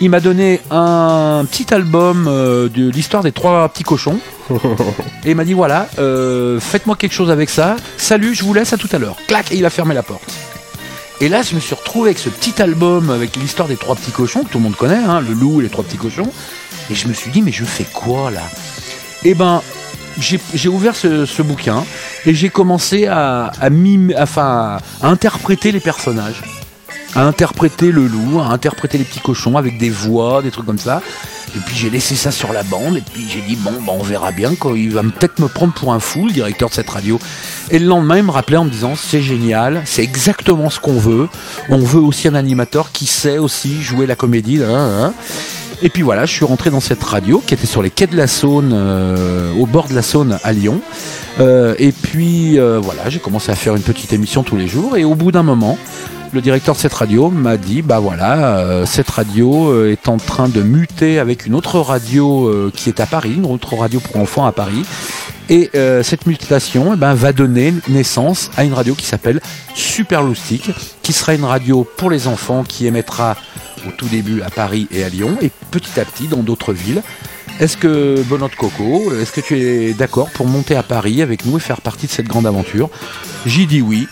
Il 0.00 0.10
m'a 0.10 0.18
donné 0.20 0.60
un 0.70 1.44
petit 1.48 1.72
album 1.72 2.26
euh, 2.28 2.68
de 2.68 2.88
l'histoire 2.90 3.22
des 3.22 3.32
trois 3.32 3.68
petits 3.68 3.84
cochons. 3.84 4.18
Et 5.24 5.30
il 5.30 5.36
m'a 5.36 5.44
dit 5.44 5.54
voilà, 5.54 5.88
faites-moi 6.60 6.96
quelque 6.96 7.14
chose 7.14 7.30
avec 7.30 7.48
ça. 7.48 7.76
Salut, 7.96 8.34
je 8.34 8.44
vous 8.44 8.54
laisse 8.54 8.72
à 8.72 8.76
tout 8.76 8.88
à 8.92 8.98
l'heure. 8.98 9.16
Clac, 9.26 9.52
et 9.52 9.56
il 9.56 9.64
a 9.64 9.70
fermé 9.70 9.94
la 9.94 10.02
porte. 10.02 10.53
Et 11.20 11.28
là, 11.28 11.42
je 11.42 11.54
me 11.54 11.60
suis 11.60 11.74
retrouvé 11.74 12.10
avec 12.10 12.18
ce 12.18 12.28
petit 12.28 12.60
album 12.60 13.10
avec 13.10 13.36
l'histoire 13.36 13.68
des 13.68 13.76
trois 13.76 13.94
petits 13.94 14.10
cochons 14.10 14.42
que 14.42 14.50
tout 14.50 14.58
le 14.58 14.64
monde 14.64 14.76
connaît, 14.76 14.96
hein, 14.96 15.20
le 15.20 15.32
loup 15.32 15.60
et 15.60 15.64
les 15.64 15.70
trois 15.70 15.84
petits 15.84 15.96
cochons. 15.96 16.30
Et 16.90 16.94
je 16.94 17.08
me 17.08 17.12
suis 17.12 17.30
dit 17.30 17.40
mais 17.40 17.52
je 17.52 17.64
fais 17.64 17.84
quoi 17.84 18.30
là? 18.30 18.42
Eh 19.24 19.34
ben, 19.34 19.62
j'ai 20.18 20.68
ouvert 20.68 20.94
ce, 20.94 21.42
bouquin 21.42 21.84
et 22.26 22.34
j'ai 22.34 22.48
commencé 22.50 23.06
à, 23.06 23.50
à, 23.60 23.68
à 23.68 25.08
interpréter 25.08 25.72
les 25.72 25.80
personnages, 25.80 26.42
à 27.14 27.22
interpréter 27.22 27.90
le 27.92 28.06
loup, 28.06 28.40
à 28.40 28.46
interpréter 28.46 28.98
les 28.98 29.04
petits 29.04 29.20
cochons 29.20 29.56
avec 29.56 29.78
des 29.78 29.90
voix, 29.90 30.42
des 30.42 30.50
trucs 30.50 30.66
comme 30.66 30.78
ça. 30.78 31.02
Et 31.56 31.60
puis 31.60 31.76
j'ai 31.76 31.90
laissé 31.90 32.16
ça 32.16 32.32
sur 32.32 32.52
la 32.52 32.64
bande 32.64 32.96
et 32.96 33.00
puis 33.00 33.26
j'ai 33.28 33.40
dit 33.40 33.54
bon 33.54 33.72
bah 33.86 33.92
on 33.98 34.02
verra 34.02 34.32
bien 34.32 34.54
quoi. 34.56 34.72
Il 34.76 34.90
va 34.92 35.02
peut-être 35.02 35.38
me 35.38 35.46
prendre 35.46 35.72
pour 35.72 35.92
un 35.92 36.00
fou 36.00 36.26
le 36.26 36.32
directeur 36.32 36.68
de 36.68 36.74
cette 36.74 36.90
radio. 36.90 37.20
Et 37.70 37.78
le 37.78 37.86
lendemain 37.86 38.16
il 38.16 38.24
me 38.24 38.32
rappelait 38.32 38.56
en 38.56 38.64
me 38.64 38.70
disant 38.70 38.94
c'est 38.96 39.22
génial, 39.22 39.82
c'est 39.84 40.02
exactement 40.02 40.70
ce 40.70 40.80
qu'on 40.80 40.98
veut. 40.98 41.28
On 41.68 41.78
veut 41.78 42.00
aussi 42.00 42.26
un 42.26 42.34
animateur 42.34 42.90
qui 42.90 43.06
sait 43.06 43.38
aussi 43.38 43.82
jouer 43.82 44.06
la 44.06 44.16
comédie. 44.16 44.60
Et 45.82 45.88
puis 45.90 46.02
voilà, 46.02 46.24
je 46.24 46.32
suis 46.32 46.44
rentré 46.44 46.70
dans 46.70 46.80
cette 46.80 47.02
radio 47.02 47.42
qui 47.46 47.54
était 47.54 47.66
sur 47.66 47.82
les 47.82 47.90
quais 47.90 48.06
de 48.06 48.16
la 48.16 48.26
Saône, 48.26 48.70
euh, 48.72 49.52
au 49.58 49.66
bord 49.66 49.88
de 49.88 49.94
la 49.94 50.02
Saône 50.02 50.38
à 50.42 50.52
Lyon. 50.52 50.80
Euh, 51.40 51.74
et 51.78 51.92
puis 51.92 52.58
euh, 52.58 52.78
voilà, 52.80 53.10
j'ai 53.10 53.18
commencé 53.18 53.50
à 53.50 53.54
faire 53.56 53.74
une 53.74 53.82
petite 53.82 54.12
émission 54.12 54.42
tous 54.44 54.56
les 54.56 54.68
jours. 54.68 54.96
Et 54.96 55.04
au 55.04 55.14
bout 55.14 55.32
d'un 55.32 55.42
moment, 55.42 55.76
le 56.34 56.40
directeur 56.40 56.74
de 56.74 56.80
cette 56.80 56.92
radio 56.92 57.30
m'a 57.30 57.56
dit 57.56 57.80
bah 57.80 58.00
voilà, 58.00 58.58
euh, 58.58 58.86
cette 58.86 59.08
radio 59.08 59.70
euh, 59.70 59.92
est 59.92 60.08
en 60.08 60.16
train 60.16 60.48
de 60.48 60.62
muter 60.62 61.20
avec 61.20 61.46
une 61.46 61.54
autre 61.54 61.78
radio 61.78 62.48
euh, 62.48 62.72
qui 62.74 62.88
est 62.88 62.98
à 62.98 63.06
Paris, 63.06 63.34
une 63.36 63.46
autre 63.46 63.76
radio 63.76 64.00
pour 64.00 64.16
enfants 64.16 64.44
à 64.44 64.50
Paris. 64.50 64.82
Et 65.48 65.70
cette 66.02 66.26
mutation 66.26 66.94
eh 66.94 66.96
ben, 66.96 67.12
va 67.12 67.34
donner 67.34 67.74
naissance 67.88 68.50
à 68.56 68.64
une 68.64 68.72
radio 68.72 68.94
qui 68.94 69.04
s'appelle 69.04 69.42
Super 69.74 70.22
Loustic, 70.22 70.70
qui 71.02 71.12
sera 71.12 71.34
une 71.34 71.44
radio 71.44 71.86
pour 71.98 72.08
les 72.08 72.28
enfants 72.28 72.64
qui 72.66 72.86
émettra 72.86 73.36
au 73.86 73.90
tout 73.90 74.06
début 74.06 74.40
à 74.40 74.48
Paris 74.48 74.88
et 74.90 75.04
à 75.04 75.10
Lyon, 75.10 75.36
et 75.42 75.50
petit 75.70 76.00
à 76.00 76.06
petit 76.06 76.28
dans 76.28 76.42
d'autres 76.42 76.72
villes. 76.72 77.02
Est-ce 77.60 77.76
que, 77.76 78.16
de 78.16 78.56
Coco, 78.56 79.12
est-ce 79.20 79.32
que 79.32 79.42
tu 79.42 79.60
es 79.60 79.92
d'accord 79.92 80.30
pour 80.30 80.46
monter 80.46 80.76
à 80.76 80.82
Paris 80.82 81.20
avec 81.20 81.44
nous 81.44 81.58
et 81.58 81.60
faire 81.60 81.82
partie 81.82 82.06
de 82.06 82.10
cette 82.10 82.26
grande 82.26 82.46
aventure? 82.46 82.88
J'y 83.44 83.66
dis 83.66 83.82
oui. 83.82 84.08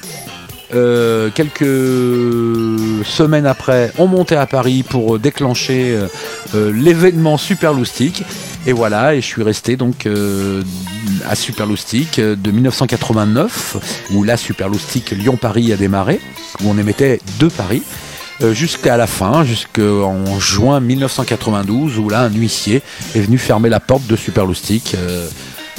Euh, 0.75 1.29
quelques 1.35 3.05
semaines 3.05 3.47
après, 3.47 3.93
on 3.99 4.07
montait 4.07 4.37
à 4.37 4.47
Paris 4.47 4.83
pour 4.83 5.19
déclencher 5.19 5.95
euh, 5.95 6.07
euh, 6.55 6.73
l'événement 6.73 7.37
Super 7.37 7.75
Loustic. 7.75 8.25
Et 8.67 8.73
voilà, 8.73 9.15
et 9.15 9.21
je 9.21 9.27
suis 9.27 9.43
resté 9.43 9.77
donc 9.77 10.09
à 11.29 11.35
Super 11.35 11.67
de 11.67 12.51
1989, 12.51 14.07
où 14.13 14.23
la 14.23 14.37
Super 14.37 14.69
Loustic 14.69 15.11
Lyon-Paris 15.11 15.73
a 15.73 15.77
démarré, 15.77 16.21
où 16.63 16.71
on 16.71 16.79
émettait 16.79 17.21
deux 17.41 17.49
Paris, 17.49 17.83
jusqu'à 18.53 18.97
la 18.97 19.09
fin, 19.09 19.43
jusqu'en 19.43 20.39
juin 20.39 20.79
1992, 20.79 21.99
où 21.99 22.09
là, 22.09 22.21
un 22.21 22.31
huissier 22.31 22.83
est 23.17 23.21
venu 23.21 23.37
fermer 23.37 23.69
la 23.69 23.81
porte 23.81 24.07
de 24.07 24.15
Super 24.15 24.47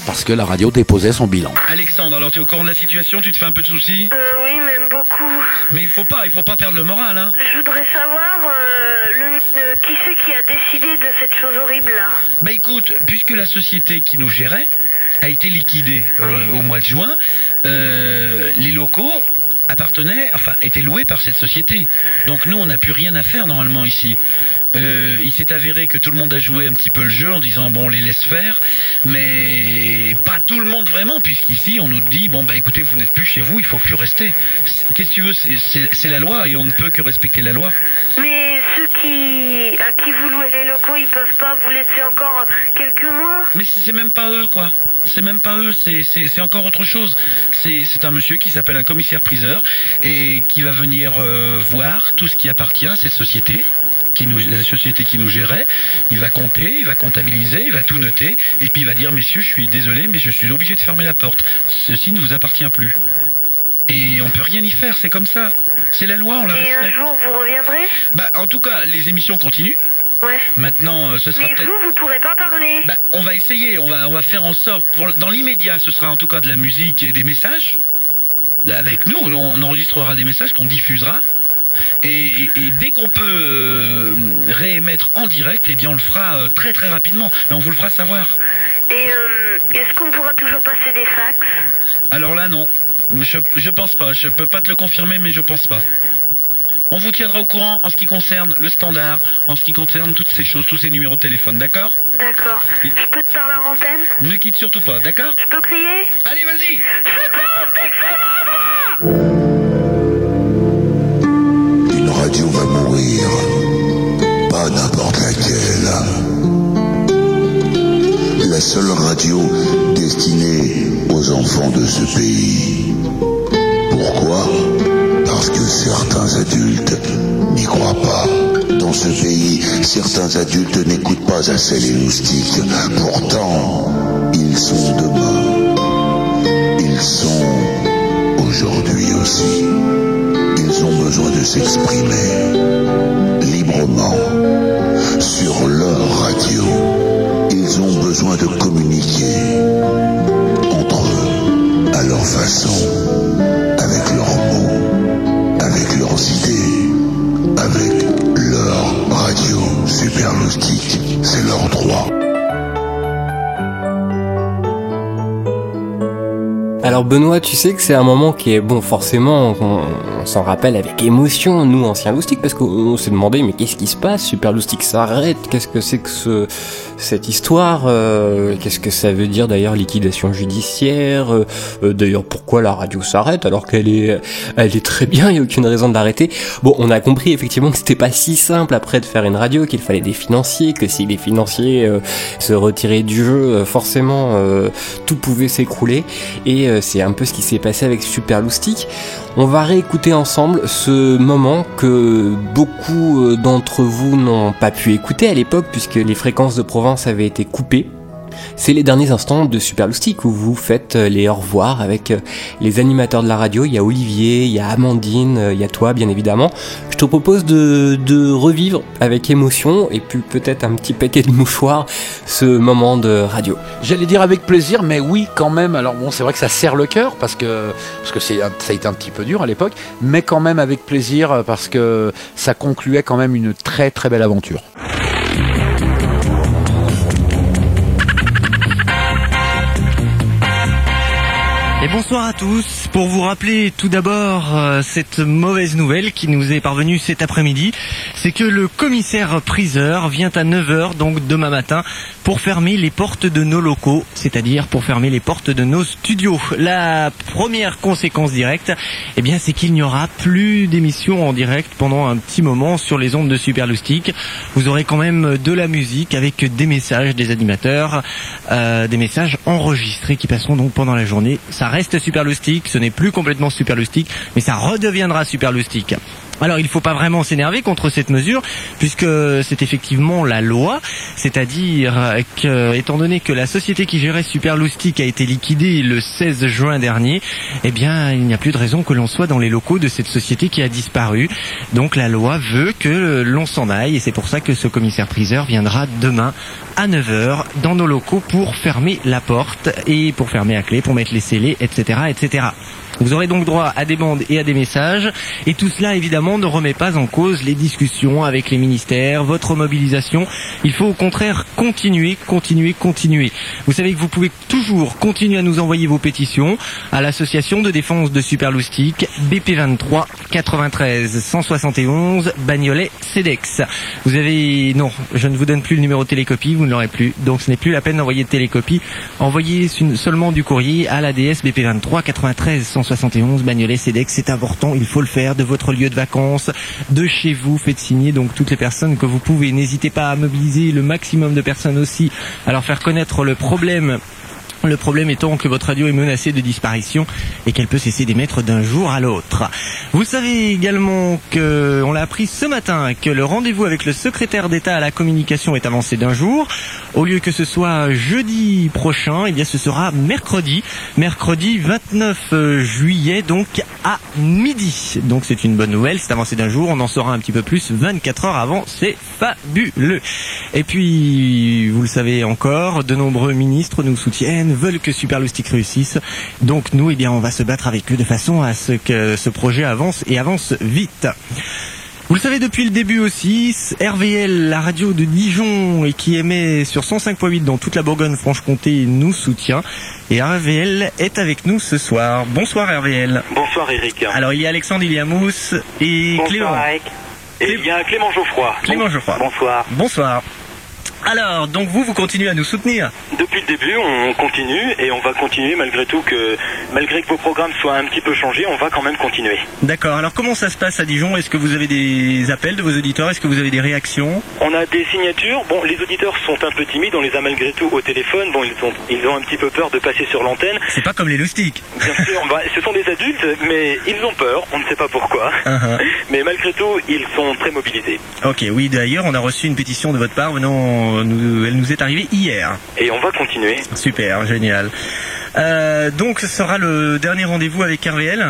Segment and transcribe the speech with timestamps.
[0.06, 1.54] parce que la radio déposait son bilan.
[1.68, 3.68] Alexandre, alors tu es au courant de la situation, tu te fais un peu de
[3.68, 4.10] soucis?
[4.12, 5.44] Euh, oui, même beaucoup.
[5.72, 7.32] Mais il faut pas, il faut pas perdre le moral, hein.
[7.52, 9.26] Je voudrais savoir euh, le,
[9.60, 12.10] euh, qui c'est qui a décidé de cette chose horrible là?
[12.42, 14.68] Bah écoute, puisque la société qui nous gérait
[15.22, 17.16] a été liquidée euh, au mois de juin,
[17.66, 19.12] euh, les locaux
[19.70, 21.88] appartenaient, enfin, étaient loués par cette société.
[22.28, 24.18] Donc nous, on n'a plus rien à faire normalement ici.
[24.76, 27.32] Euh, il s'est avéré que tout le monde a joué un petit peu le jeu
[27.34, 28.60] en disant bon on les laisse faire,
[29.06, 33.12] mais pas tout le monde vraiment puisqu'ici on nous dit bon bah écoutez vous n'êtes
[33.12, 34.34] plus chez vous, il faut plus rester.
[34.96, 37.72] Qu'est-ce que tu veux, c'est- la loi et on ne peut que respecter la loi.
[38.20, 42.46] Mais ceux qui à qui vous louez les locaux, ils peuvent pas vous laisser encore
[42.76, 43.44] quelques mois?
[43.56, 44.72] Mais c'est même pas eux, quoi.
[45.06, 47.16] C'est même pas eux, c'est- encore autre chose.
[47.52, 49.62] C'est c'est un monsieur qui s'appelle un commissaire-priseur
[50.04, 53.64] et qui va venir euh, voir tout ce qui appartient à cette société.
[54.14, 55.66] Qui nous, la société qui nous gérait,
[56.12, 59.12] il va compter, il va comptabiliser, il va tout noter, et puis il va dire
[59.12, 61.44] messieurs, je suis désolé, mais je suis obligé de fermer la porte.
[61.68, 62.96] Ceci ne vous appartient plus.
[63.90, 65.52] Et on peut rien y faire, c'est comme ça.
[65.92, 67.88] C'est la loi, on la Et un jour vous reviendrez?
[68.14, 69.76] Bah, en tout cas, les émissions continuent.
[70.22, 70.40] Ouais.
[70.58, 71.66] Maintenant, euh, ce sera Mais peut-être.
[71.68, 72.82] vous, vous pourrez pas parler.
[72.86, 75.92] Bah, on va essayer, on va, on va faire en sorte, pour, dans l'immédiat, ce
[75.92, 77.78] sera en tout cas de la musique et des messages.
[78.72, 81.20] Avec nous, on, on enregistrera des messages qu'on diffusera.
[82.04, 84.14] Et, et- et dès qu'on peut euh,
[84.50, 87.32] réémettre en direct, eh bien on le fera euh, très très rapidement.
[87.50, 88.28] Mais on vous le fera savoir.
[88.92, 91.38] Et euh, est-ce qu'on pourra toujours passer des fax?
[92.12, 92.68] Alors là, non.
[93.22, 94.14] Je, je pense pas.
[94.14, 95.82] Je peux pas te le confirmer, mais je pense pas.
[96.92, 100.14] On vous tiendra au courant en ce qui concerne le standard, en ce qui concerne
[100.14, 101.92] toutes ces choses, tous ces numéros de téléphone, d'accord?
[102.20, 102.62] D'accord.
[102.84, 104.00] Je peux te parler en antenne?
[104.22, 105.34] Ne quitte surtout pas, d'accord?
[105.42, 106.08] Je peux crier?
[106.26, 106.80] Allez, vas-y
[109.02, 109.43] Une
[114.50, 115.90] pas n'importe laquelle.
[118.50, 119.42] La seule radio
[119.96, 122.96] destinée aux enfants de ce pays.
[123.92, 124.48] Pourquoi?
[125.26, 126.98] Parce que certains adultes
[127.56, 128.28] n'y croient pas.
[128.80, 132.62] Dans ce pays, certains adultes n'écoutent pas assez les moustiques.
[132.98, 133.92] Pourtant,
[134.34, 135.76] ils sont demain.
[136.80, 137.46] Ils sont
[138.38, 140.03] aujourd'hui aussi.
[141.16, 142.54] Besoin de s'exprimer
[143.42, 144.16] librement
[145.20, 146.64] sur leur radio.
[147.52, 149.36] Ils ont besoin de communiquer
[150.72, 152.88] entre eux, à leur façon,
[153.78, 158.06] avec leurs mots, avec leurs idées, avec
[158.36, 160.32] leur radio super.
[161.22, 162.23] C'est leur droit.
[166.86, 170.76] Alors Benoît, tu sais que c'est un moment qui est bon, forcément, on, s'en rappelle
[170.76, 174.26] avec émotion, nous anciens loustiques, parce qu'on on s'est demandé mais qu'est-ce qui se passe
[174.26, 176.46] Super Loustique s'arrête, qu'est-ce que c'est que ce,
[176.98, 181.46] cette histoire euh, Qu'est-ce que ça veut dire d'ailleurs liquidation judiciaire euh,
[181.84, 184.20] euh, D'ailleurs pourquoi la radio s'arrête alors qu'elle est,
[184.58, 186.30] elle est très bien, il n'y a aucune raison de l'arrêter.
[186.64, 189.66] Bon, on a compris effectivement que c'était pas si simple après de faire une radio,
[189.66, 191.90] qu'il fallait des financiers, que si les financiers
[192.40, 194.38] se retiraient du jeu, forcément
[195.06, 196.04] tout pouvait s'écrouler.
[196.74, 198.88] Euh, c'est un peu ce qui s'est passé avec Super Loustic.
[199.38, 205.28] On va réécouter ensemble ce moment que beaucoup euh, d'entre vous n'ont pas pu écouter
[205.28, 207.88] à l'époque puisque les fréquences de province avaient été coupées.
[208.56, 212.12] C'est les derniers instants de Super Loustic où vous faites euh, les au revoir avec
[212.12, 212.20] euh,
[212.62, 213.66] les animateurs de la radio.
[213.66, 216.52] Il y a Olivier, il y a Amandine, euh, il y a toi bien évidemment.
[216.90, 221.86] Je te propose de, revivre avec émotion et puis peut-être un petit paquet de mouchoirs
[222.26, 223.58] ce moment de radio.
[223.82, 225.76] J'allais dire avec plaisir, mais oui, quand même.
[225.76, 227.72] Alors bon, c'est vrai que ça serre le cœur parce que
[228.02, 228.34] parce que ça
[228.70, 232.14] a été un petit peu dur à l'époque, mais quand même avec plaisir parce que
[232.36, 234.62] ça concluait quand même une très très belle aventure.
[241.92, 242.88] Bonsoir à tous.
[242.94, 247.72] pour vous rappeler tout d'abord euh, cette mauvaise nouvelle qui nous est parvenue cet après-midi,
[248.16, 251.84] c'est que le commissaire priseur vient à 9h, donc demain matin,
[252.24, 256.40] pour fermer les portes de nos locaux, c'est-à-dire pour fermer les portes de nos studios.
[256.58, 258.72] La première conséquence directe,
[259.18, 262.98] eh bien, c'est qu'il n'y aura plus d'émissions en direct pendant un petit moment sur
[262.98, 264.14] les ondes de Superloustic.
[264.56, 268.04] Vous aurez quand même de la musique avec des messages des animateurs,
[268.52, 271.40] euh, des messages enregistrés qui passeront donc pendant la journée.
[271.74, 275.96] Reste Superloustic, ce n'est plus complètement Superloustic, mais ça redeviendra Superloustic.
[276.42, 278.42] Alors il ne faut pas vraiment s'énerver contre cette mesure
[278.80, 279.06] puisque
[279.44, 280.82] c'est effectivement la loi,
[281.16, 286.48] c'est-à-dire que étant donné que la société qui gérait Superloustic a été liquidée le 16
[286.48, 287.22] juin dernier,
[287.64, 289.88] eh bien il n'y a plus de raison que l'on soit dans les locaux de
[289.88, 291.30] cette société qui a disparu.
[291.74, 295.08] Donc la loi veut que l'on s'en aille et c'est pour ça que ce commissaire
[295.08, 296.34] priseur viendra demain
[296.76, 300.94] à 9h dans nos locaux pour fermer la porte et pour fermer à clé, pour
[300.94, 302.48] mettre les scellés, etc., etc.
[303.00, 305.12] Vous aurez donc droit à des bandes et à des messages.
[305.46, 309.56] Et tout cela, évidemment, ne remet pas en cause les discussions avec les ministères, votre
[309.56, 310.28] mobilisation.
[310.64, 313.32] Il faut au contraire continuer, continuer, continuer.
[313.66, 316.58] Vous savez que vous pouvez toujours continuer à nous envoyer vos pétitions
[316.92, 323.64] à l'association de défense de Superloustic, BP23 93 171 Bagnolet CEDEX.
[324.06, 324.74] Vous avez...
[324.76, 327.14] Non, je ne vous donne plus le numéro de télécopie, vous ne l'aurez plus.
[327.20, 328.82] Donc ce n'est plus la peine d'envoyer de télécopie.
[329.20, 332.83] Envoyez seulement du courrier à l'ADS BP23 93 171
[333.44, 334.14] Bagnolet CEDEX.
[334.14, 336.52] C'est important, il faut le faire de votre lieu de vacances,
[336.90, 337.58] de chez vous.
[337.58, 339.52] Faites signer donc toutes les personnes que vous pouvez.
[339.52, 342.12] N'hésitez pas à mobiliser le maximum de personnes aussi,
[342.48, 344.00] leur faire connaître le problème
[344.64, 347.06] le problème étant que votre radio est menacée de disparition
[347.46, 349.50] et qu'elle peut cesser d'émettre d'un jour à l'autre.
[349.92, 354.50] Vous savez également que, on l'a appris ce matin, que le rendez-vous avec le secrétaire
[354.50, 356.48] d'État à la communication est avancé d'un jour.
[356.94, 360.64] Au lieu que ce soit jeudi prochain, eh bien ce sera mercredi.
[360.98, 363.48] Mercredi 29 juillet, donc
[363.84, 365.00] à midi.
[365.04, 366.70] Donc c'est une bonne nouvelle, c'est avancé d'un jour.
[366.70, 368.64] On en saura un petit peu plus 24 heures avant.
[368.68, 370.02] C'est fabuleux.
[370.54, 375.98] Et puis, vous le savez encore, de nombreux ministres nous soutiennent veulent que Superloustic réussisse.
[376.42, 379.16] Donc nous, eh bien, on va se battre avec eux de façon à ce que
[379.16, 381.08] ce projet avance et avance vite.
[382.10, 386.66] Vous le savez depuis le début aussi, RVL, la radio de Dijon et qui émet
[386.66, 389.64] sur 105.8 dans toute la Bourgogne-Franche-Comté, nous soutient.
[390.12, 392.26] Et RVL est avec nous ce soir.
[392.28, 393.24] Bonsoir RVL.
[393.34, 394.04] Bonsoir Eric.
[394.14, 396.66] Alors il y a Alexandre Iliamous et Bonsoir Clément.
[396.68, 396.84] Eric.
[397.42, 398.54] Et il y a Clément Geoffroy.
[398.64, 399.18] Clément Geoffroy.
[399.18, 399.66] Bonsoir.
[399.72, 400.24] Bonsoir.
[401.06, 405.00] Alors, donc vous, vous continuez à nous soutenir Depuis le début, on continue et on
[405.00, 406.38] va continuer malgré tout que,
[406.74, 409.38] malgré que vos programmes soient un petit peu changés, on va quand même continuer.
[409.62, 409.98] D'accord.
[409.98, 411.18] Alors comment ça se passe à Dijon?
[411.18, 413.10] Est-ce que vous avez des appels de vos auditeurs?
[413.10, 414.22] Est-ce que vous avez des réactions?
[414.42, 415.44] On a des signatures.
[415.50, 418.32] Bon, les auditeurs sont un peu timides, on les a malgré tout au téléphone.
[418.32, 420.58] Bon, ils ont, ils ont un petit peu peur de passer sur l'antenne.
[420.70, 421.62] C'est pas comme les loustiques.
[421.78, 424.88] Bien sûr, bah, ce sont des adultes, mais ils ont peur, on ne sait pas
[424.88, 425.32] pourquoi.
[425.46, 425.80] Uh-huh.
[426.10, 428.00] Mais malgré tout, ils sont très mobilisés.
[428.24, 431.72] Ok, oui, d'ailleurs, on a reçu une pétition de votre part venant, nous- elle nous
[431.72, 432.58] est arrivée hier.
[432.78, 433.58] Et on va continuer.
[433.76, 434.70] Super, génial.
[435.38, 438.24] Euh, donc, ce sera le dernier rendez-vous avec RVL